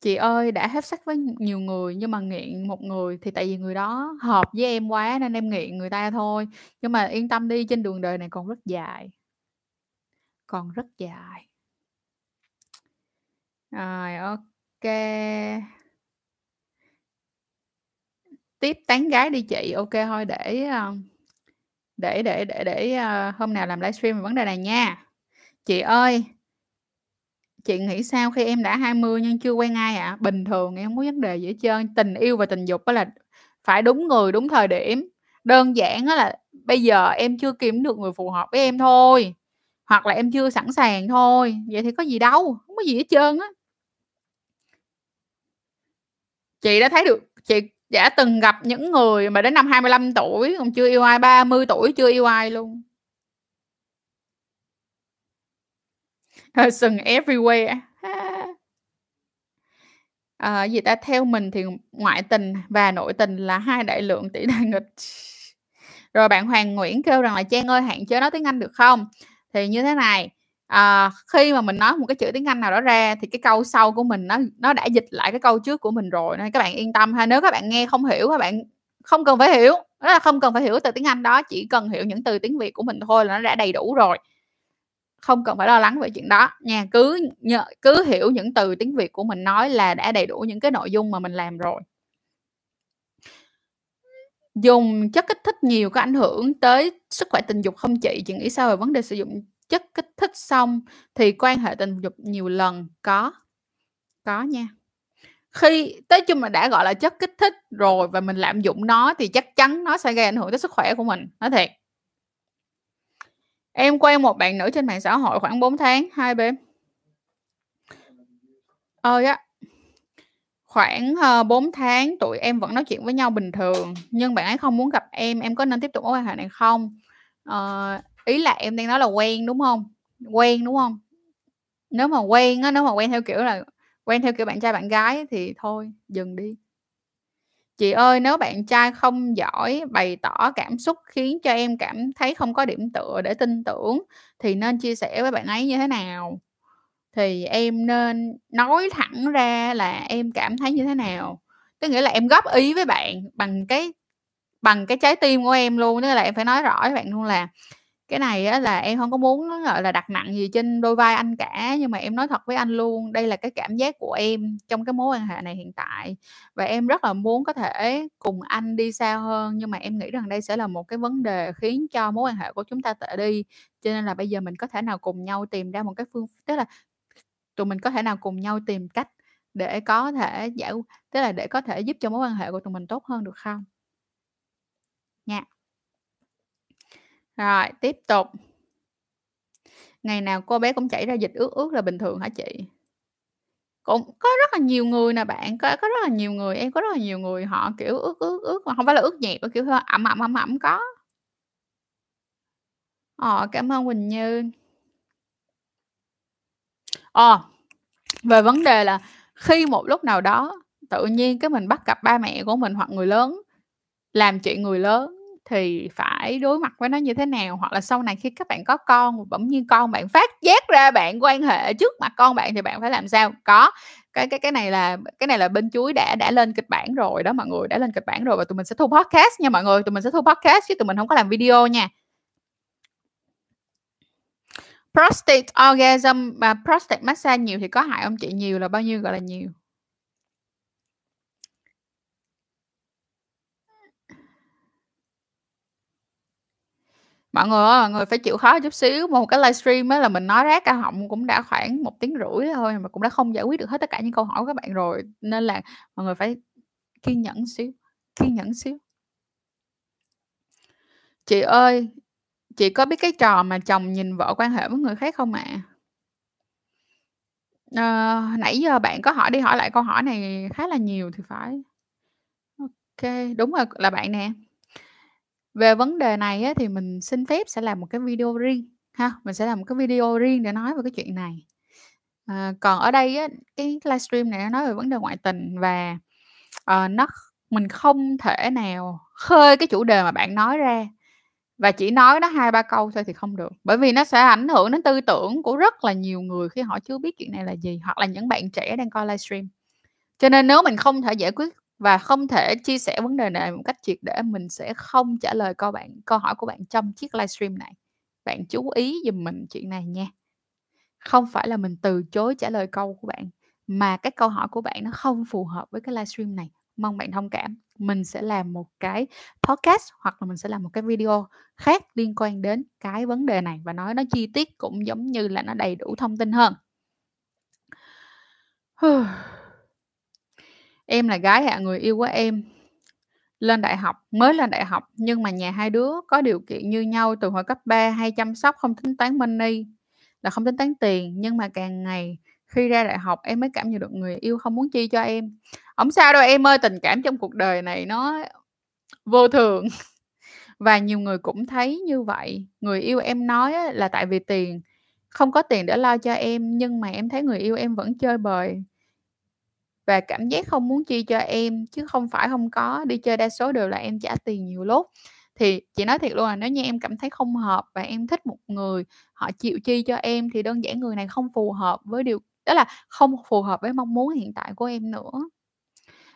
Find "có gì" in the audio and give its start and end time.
41.91-42.19, 42.75-42.95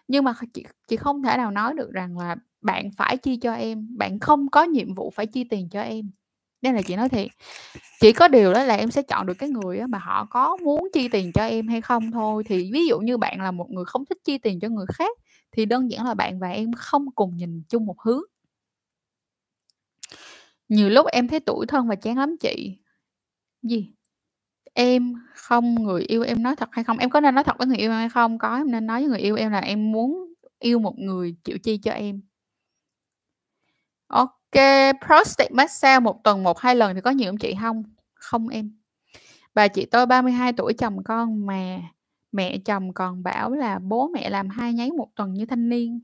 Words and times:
Nhưng 0.08 0.24
mà 0.24 0.34
chị 0.54 0.66
chị 0.88 0.96
không 0.98 1.24
thể 1.24 1.38
nào 1.38 1.52
nói 1.52 1.74
được 1.74 1.92
rằng 1.94 2.18
là 2.18 2.36
bạn 2.62 2.90
phải 2.98 3.18
chi 3.18 3.38
cho 3.38 3.54
em, 3.54 3.88
bạn 3.98 4.20
không 4.20 4.50
có 4.50 4.64
nhiệm 4.64 4.94
vụ 4.96 5.12
phải 5.16 5.26
chi 5.28 5.44
tiền 5.44 5.70
cho 5.70 5.82
em 5.82 6.12
đây 6.66 6.74
là 6.74 6.82
chị 6.82 6.96
nói 6.96 7.10
thiệt, 7.10 7.28
chỉ 8.00 8.14
có 8.14 8.28
điều 8.28 8.54
đó 8.54 8.64
là 8.64 8.76
em 8.76 8.92
sẽ 8.92 9.02
chọn 9.02 9.26
được 9.26 9.34
cái 9.34 9.50
người 9.50 9.88
mà 9.88 9.98
họ 9.98 10.28
có 10.30 10.58
muốn 10.58 10.88
chi 10.94 11.08
tiền 11.08 11.32
cho 11.34 11.46
em 11.46 11.68
hay 11.68 11.82
không 11.82 12.12
thôi. 12.12 12.44
Thì 12.48 12.72
ví 12.74 12.88
dụ 12.88 13.00
như 13.00 13.18
bạn 13.18 13.42
là 13.42 13.52
một 13.52 13.72
người 13.72 13.86
không 13.86 14.06
thích 14.06 14.18
chi 14.24 14.38
tiền 14.38 14.60
cho 14.60 14.70
người 14.70 14.86
khác, 14.94 15.18
thì 15.52 15.66
đơn 15.66 15.92
giản 15.92 16.06
là 16.06 16.14
bạn 16.14 16.40
và 16.40 16.50
em 16.50 16.74
không 16.74 17.12
cùng 17.12 17.38
nhìn 17.38 17.64
chung 17.70 17.86
một 17.86 18.02
hướng. 18.02 18.22
Nhiều 20.70 20.90
lúc 20.90 21.06
em 21.06 21.28
thấy 21.28 21.40
tủi 21.40 21.66
thân 21.66 21.88
và 21.88 21.96
chán 21.96 22.18
lắm 22.18 22.38
chị. 22.38 22.78
Gì? 23.62 23.92
Em 24.74 25.14
không, 25.36 25.76
người 25.76 26.02
yêu 26.04 26.24
em 26.24 26.44
nói 26.44 26.56
thật 26.56 26.70
hay 26.72 26.84
không? 26.84 26.98
Em 26.98 27.10
có 27.10 27.20
nên 27.22 27.36
nói 27.36 27.44
thật 27.44 27.58
với 27.58 27.68
người 27.68 27.78
yêu 27.78 27.92
em 27.92 27.98
hay 27.98 28.10
không? 28.10 28.38
Có, 28.38 28.58
em 28.58 28.72
nên 28.72 28.88
nói 28.88 29.02
với 29.02 29.10
người 29.10 29.20
yêu 29.20 29.36
em 29.36 29.52
là 29.52 29.60
em 29.60 29.92
muốn 29.92 30.34
yêu 30.60 30.80
một 30.80 31.00
người 31.00 31.36
chịu 31.44 31.58
chi 31.58 31.78
cho 31.78 31.92
em. 31.92 32.22
Ok 34.08 34.45
prostate 35.06 35.50
massage 35.52 36.00
một 36.00 36.24
tuần 36.24 36.44
một 36.44 36.60
hai 36.60 36.76
lần 36.76 36.96
thì 36.96 37.02
có 37.02 37.12
nhiều 37.12 37.32
không 37.32 37.38
chị 37.38 37.56
không? 37.62 37.84
Không 38.14 38.48
em. 38.48 38.72
Bà 39.54 39.68
chị 39.68 39.86
tôi 39.86 40.06
32 40.06 40.54
tuổi 40.54 40.74
chồng 40.74 41.04
con 41.04 41.46
mà. 41.46 41.80
Mẹ 42.32 42.58
chồng 42.58 42.94
còn 42.94 43.24
bảo 43.24 43.52
là 43.52 43.80
bố 43.80 44.08
mẹ 44.14 44.30
làm 44.30 44.50
hai 44.50 44.74
nháy 44.74 44.92
một 44.92 45.08
tuần 45.16 45.34
như 45.34 45.46
thanh 45.46 45.70
niên. 45.70 46.00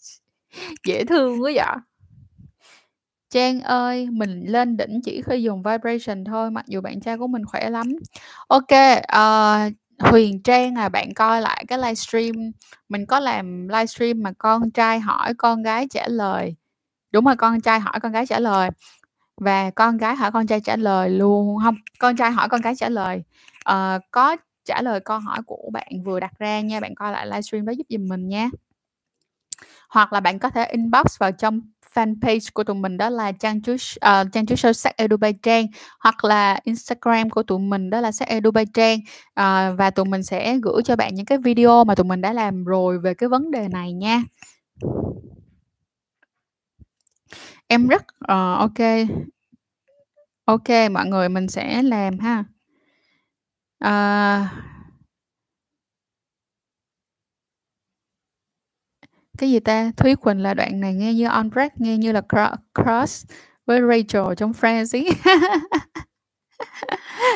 Dễ 0.86 1.04
thương 1.04 1.42
quá 1.42 1.50
vậy. 1.54 1.76
Trang 3.30 3.60
ơi, 3.60 4.08
mình 4.10 4.44
lên 4.46 4.76
đỉnh 4.76 5.00
chỉ 5.04 5.22
khi 5.22 5.42
dùng 5.42 5.62
vibration 5.62 6.24
thôi, 6.24 6.50
mặc 6.50 6.64
dù 6.68 6.80
bạn 6.80 7.00
trai 7.00 7.18
của 7.18 7.26
mình 7.26 7.44
khỏe 7.44 7.70
lắm. 7.70 7.92
Ok, 8.48 8.72
uh, 9.16 9.72
Huyền 9.98 10.42
Trang 10.42 10.74
à, 10.74 10.88
bạn 10.88 11.14
coi 11.14 11.40
lại 11.40 11.64
cái 11.68 11.78
livestream, 11.78 12.34
mình 12.88 13.06
có 13.06 13.20
làm 13.20 13.68
livestream 13.68 14.22
mà 14.22 14.32
con 14.38 14.70
trai 14.70 15.00
hỏi, 15.00 15.34
con 15.34 15.62
gái 15.62 15.86
trả 15.90 16.08
lời. 16.08 16.54
Đúng 17.16 17.24
rồi, 17.24 17.36
con 17.36 17.60
trai 17.60 17.80
hỏi, 17.80 18.00
con 18.02 18.12
gái 18.12 18.26
trả 18.26 18.38
lời. 18.38 18.70
Và 19.36 19.70
con 19.70 19.96
gái 19.96 20.16
hỏi, 20.16 20.32
con 20.32 20.46
trai 20.46 20.60
trả 20.60 20.76
lời 20.76 21.10
luôn 21.10 21.58
không 21.64 21.74
con 21.98 22.16
trai 22.16 22.30
hỏi, 22.30 22.48
con 22.48 22.60
gái 22.60 22.74
trả 22.74 22.88
lời. 22.88 23.22
uh, 23.70 24.02
có 24.10 24.36
trả 24.64 24.82
lời 24.82 25.00
câu 25.00 25.18
hỏi 25.18 25.38
của 25.46 25.70
bạn 25.72 25.88
vừa 26.04 26.20
đặt 26.20 26.38
ra 26.38 26.60
nha, 26.60 26.80
bạn 26.80 26.94
coi 26.94 27.12
lại 27.12 27.26
livestream 27.26 27.66
đó 27.66 27.70
giúp 27.70 27.86
giùm 27.88 28.08
mình 28.08 28.28
nha. 28.28 28.50
Hoặc 29.88 30.12
là 30.12 30.20
bạn 30.20 30.38
có 30.38 30.50
thể 30.50 30.64
inbox 30.64 31.18
vào 31.18 31.32
trong 31.32 31.60
fanpage 31.94 32.50
của 32.54 32.64
tụi 32.64 32.76
mình 32.76 32.96
đó 32.96 33.10
là 33.10 33.32
trang 33.32 33.62
chú 33.62 33.72
uh, 33.72 33.80
ờ, 34.00 34.24
trang 34.32 34.46
chú 34.46 34.56
sâu 34.56 34.72
sắc 34.72 34.96
edu 34.96 35.16
trang 35.42 35.66
hoặc 36.00 36.24
là 36.24 36.60
instagram 36.64 37.30
của 37.30 37.42
tụi 37.42 37.58
mình 37.58 37.90
đó 37.90 38.00
là 38.00 38.12
sắc 38.12 38.28
edubay 38.28 38.66
trang 38.74 38.98
uh, 39.30 39.78
và 39.78 39.90
tụi 39.94 40.04
mình 40.04 40.22
sẽ 40.22 40.58
gửi 40.62 40.82
cho 40.84 40.96
bạn 40.96 41.14
những 41.14 41.26
cái 41.26 41.38
video 41.38 41.84
mà 41.84 41.94
tụi 41.94 42.04
mình 42.04 42.20
đã 42.20 42.32
làm 42.32 42.64
rồi 42.64 42.98
về 42.98 43.14
cái 43.14 43.28
vấn 43.28 43.50
đề 43.50 43.68
này 43.68 43.92
nha 43.92 44.22
em 47.68 47.88
rất 47.88 48.02
uh, 48.02 48.58
ok. 48.58 49.06
Ok 50.44 50.90
mọi 50.90 51.06
người 51.06 51.28
mình 51.28 51.48
sẽ 51.48 51.82
làm 51.82 52.18
ha. 52.18 52.44
Uh, 53.84 54.48
cái 59.38 59.50
gì 59.50 59.60
ta? 59.60 59.92
Thúy 59.96 60.16
Quỳnh 60.16 60.42
là 60.42 60.54
đoạn 60.54 60.80
này 60.80 60.94
nghe 60.94 61.14
như 61.14 61.26
on 61.26 61.50
break 61.50 61.80
nghe 61.80 61.96
như 61.96 62.12
là 62.12 62.22
cross 62.74 63.26
với 63.66 63.80
Rachel 63.80 64.34
trong 64.36 64.52
Friends 64.52 64.98
ý 64.98 65.08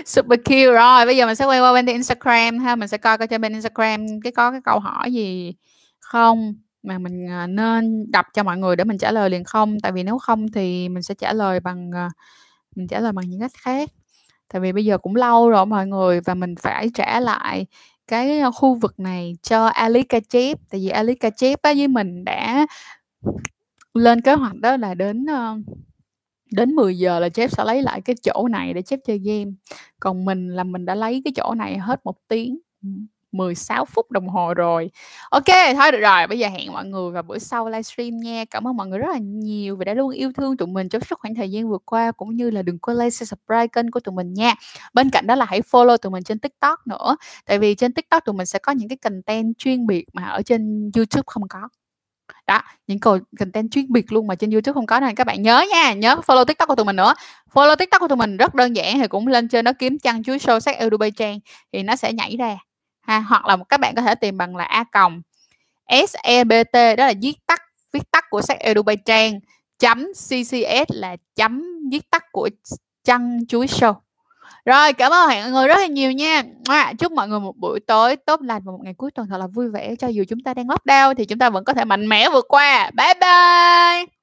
super 0.06 0.38
cute 0.44 0.72
rồi. 0.72 1.06
Bây 1.06 1.16
giờ 1.16 1.26
mình 1.26 1.36
sẽ 1.36 1.44
quay 1.46 1.60
qua 1.60 1.72
bên 1.72 1.86
Instagram 1.86 2.58
ha. 2.58 2.76
Mình 2.76 2.88
sẽ 2.88 2.98
coi 2.98 3.18
coi 3.18 3.28
trên 3.28 3.40
bên 3.40 3.52
Instagram 3.52 4.20
cái 4.24 4.32
có 4.32 4.50
cái 4.50 4.60
câu 4.64 4.78
hỏi 4.78 5.12
gì 5.12 5.54
không? 6.00 6.54
Mà 6.82 6.98
mình 6.98 7.26
à, 7.28 7.46
nên 7.46 8.06
đọc 8.12 8.26
cho 8.34 8.42
mọi 8.42 8.58
người 8.58 8.76
để 8.76 8.84
mình 8.84 8.98
trả 8.98 9.12
lời 9.12 9.30
liền 9.30 9.44
không? 9.44 9.80
Tại 9.80 9.92
vì 9.92 10.02
nếu 10.02 10.18
không 10.18 10.52
thì 10.52 10.88
mình 10.88 11.02
sẽ 11.02 11.14
trả 11.14 11.32
lời 11.32 11.60
bằng 11.60 11.90
à, 11.94 12.10
mình 12.76 12.88
trả 12.88 13.00
lời 13.00 13.12
bằng 13.12 13.30
những 13.30 13.40
cách 13.40 13.52
khác. 13.60 13.90
Tại 14.52 14.60
vì 14.60 14.72
bây 14.72 14.84
giờ 14.84 14.98
cũng 14.98 15.16
lâu 15.16 15.50
rồi 15.50 15.66
mọi 15.66 15.86
người 15.86 16.20
và 16.20 16.34
mình 16.34 16.54
phải 16.56 16.90
trả 16.94 17.20
lại 17.20 17.66
cái 18.06 18.40
ờ, 18.40 18.50
khu 18.50 18.74
vực 18.74 19.00
này 19.00 19.36
cho 19.42 19.66
Ali 19.66 20.02
Kachip 20.02 20.58
tại 20.70 20.80
vì 20.80 20.88
Ali 20.88 21.14
Kachip 21.14 21.60
với 21.62 21.88
mình 21.88 22.24
đã 22.24 22.66
lên 23.94 24.20
kế 24.20 24.34
hoạch 24.34 24.54
đó 24.56 24.76
là 24.76 24.94
đến 24.94 25.26
đến 26.50 26.70
10 26.74 26.98
giờ 26.98 27.20
là 27.20 27.28
chép 27.28 27.50
sẽ 27.50 27.64
lấy 27.64 27.82
lại 27.82 28.00
cái 28.00 28.16
chỗ 28.22 28.48
này 28.48 28.74
để 28.74 28.82
chép 28.82 28.98
chơi 29.06 29.18
game. 29.18 29.50
Còn 30.00 30.24
mình 30.24 30.48
là 30.48 30.64
mình 30.64 30.84
đã 30.84 30.94
lấy 30.94 31.22
cái 31.24 31.32
chỗ 31.36 31.54
này 31.54 31.78
hết 31.78 32.00
một 32.04 32.16
tiếng. 32.28 32.58
16 33.32 33.84
phút 33.84 34.10
đồng 34.10 34.28
hồ 34.28 34.54
rồi. 34.54 34.90
Ok, 35.30 35.44
thôi 35.74 35.92
được 35.92 36.00
rồi, 36.00 36.26
bây 36.26 36.38
giờ 36.38 36.48
hẹn 36.48 36.72
mọi 36.72 36.84
người 36.84 37.10
vào 37.10 37.22
buổi 37.22 37.38
sau 37.38 37.68
livestream 37.68 38.16
nha. 38.16 38.44
Cảm 38.50 38.66
ơn 38.66 38.76
mọi 38.76 38.86
người 38.86 38.98
rất 38.98 39.08
là 39.12 39.18
nhiều 39.18 39.76
vì 39.76 39.84
đã 39.84 39.94
luôn 39.94 40.10
yêu 40.10 40.32
thương 40.36 40.56
tụi 40.56 40.68
mình 40.68 40.88
trong 40.88 41.02
suốt 41.02 41.18
khoảng 41.18 41.34
thời 41.34 41.50
gian 41.50 41.68
vừa 41.68 41.78
qua, 41.84 42.12
cũng 42.12 42.36
như 42.36 42.50
là 42.50 42.62
đừng 42.62 42.78
quên 42.78 42.96
like 42.96 43.10
subscribe 43.10 43.66
kênh 43.66 43.90
của 43.90 44.00
tụi 44.00 44.14
mình 44.14 44.34
nha. 44.34 44.54
Bên 44.94 45.10
cạnh 45.10 45.26
đó 45.26 45.34
là 45.34 45.44
hãy 45.44 45.60
follow 45.60 45.96
tụi 45.96 46.12
mình 46.12 46.22
trên 46.24 46.38
tiktok 46.38 46.86
nữa, 46.86 47.16
tại 47.46 47.58
vì 47.58 47.74
trên 47.74 47.92
tiktok 47.92 48.24
tụi 48.24 48.34
mình 48.34 48.46
sẽ 48.46 48.58
có 48.58 48.72
những 48.72 48.88
cái 48.88 48.96
content 48.96 49.58
chuyên 49.58 49.86
biệt 49.86 50.04
mà 50.12 50.24
ở 50.24 50.42
trên 50.42 50.90
youtube 50.96 51.24
không 51.26 51.48
có. 51.48 51.68
Đó, 52.46 52.62
những 52.86 53.00
câu 53.00 53.18
content 53.38 53.70
chuyên 53.70 53.92
biệt 53.92 54.12
luôn 54.12 54.26
mà 54.26 54.34
trên 54.34 54.50
youtube 54.50 54.74
không 54.74 54.86
có 54.86 55.00
nên 55.00 55.14
các 55.14 55.26
bạn 55.26 55.42
nhớ 55.42 55.64
nha, 55.70 55.92
nhớ 55.92 56.16
follow 56.26 56.44
tiktok 56.44 56.68
của 56.68 56.74
tụi 56.74 56.86
mình 56.86 56.96
nữa. 56.96 57.14
Follow 57.54 57.76
tiktok 57.76 58.00
của 58.00 58.08
tụi 58.08 58.16
mình 58.16 58.36
rất 58.36 58.54
đơn 58.54 58.76
giản 58.76 58.98
thì 58.98 59.08
cũng 59.08 59.26
lên 59.26 59.48
trên 59.48 59.64
nó 59.64 59.72
kiếm 59.72 59.98
chăn 59.98 60.22
chuối 60.22 60.38
show 60.38 60.60
sắc 60.60 60.76
Dubai 60.90 61.10
trang 61.10 61.38
thì 61.72 61.82
nó 61.82 61.96
sẽ 61.96 62.12
nhảy 62.12 62.36
ra 62.36 62.69
ha? 63.02 63.18
Hoặc 63.18 63.46
là 63.46 63.56
các 63.68 63.80
bạn 63.80 63.94
có 63.94 64.02
thể 64.02 64.14
tìm 64.14 64.38
bằng 64.38 64.56
là 64.56 64.64
a 64.64 64.84
còng 64.84 65.22
sebt 65.90 66.72
đó 66.72 67.06
là 67.06 67.12
viết 67.22 67.34
tắt 67.46 67.62
viết 67.92 68.10
tắt 68.10 68.24
của 68.30 68.42
sách 68.42 68.58
edubay 68.58 68.96
trang 68.96 69.40
chấm 69.78 70.06
ccs 70.12 70.88
là 70.88 71.16
chấm 71.36 71.64
viết 71.90 72.10
tắt 72.10 72.24
của 72.32 72.48
chăn 73.04 73.40
chuối 73.48 73.66
show 73.66 73.94
rồi, 74.64 74.92
cảm 74.92 75.12
ơn 75.12 75.28
mọi 75.28 75.50
người 75.50 75.68
rất 75.68 75.78
là 75.78 75.86
nhiều 75.86 76.12
nha. 76.12 76.42
Chúc 76.98 77.12
mọi 77.12 77.28
người 77.28 77.40
một 77.40 77.56
buổi 77.56 77.80
tối 77.80 78.16
tốt 78.16 78.40
lành 78.42 78.62
và 78.64 78.72
một 78.72 78.78
ngày 78.82 78.94
cuối 78.94 79.10
tuần 79.10 79.28
thật 79.30 79.38
là 79.38 79.46
vui 79.46 79.68
vẻ 79.68 79.96
cho 79.96 80.08
dù 80.08 80.24
chúng 80.28 80.40
ta 80.40 80.54
đang 80.54 80.66
lockdown 80.66 81.14
thì 81.14 81.24
chúng 81.24 81.38
ta 81.38 81.50
vẫn 81.50 81.64
có 81.64 81.72
thể 81.72 81.84
mạnh 81.84 82.08
mẽ 82.08 82.30
vượt 82.30 82.46
qua. 82.48 82.90
Bye 82.96 83.14
bye! 83.14 84.19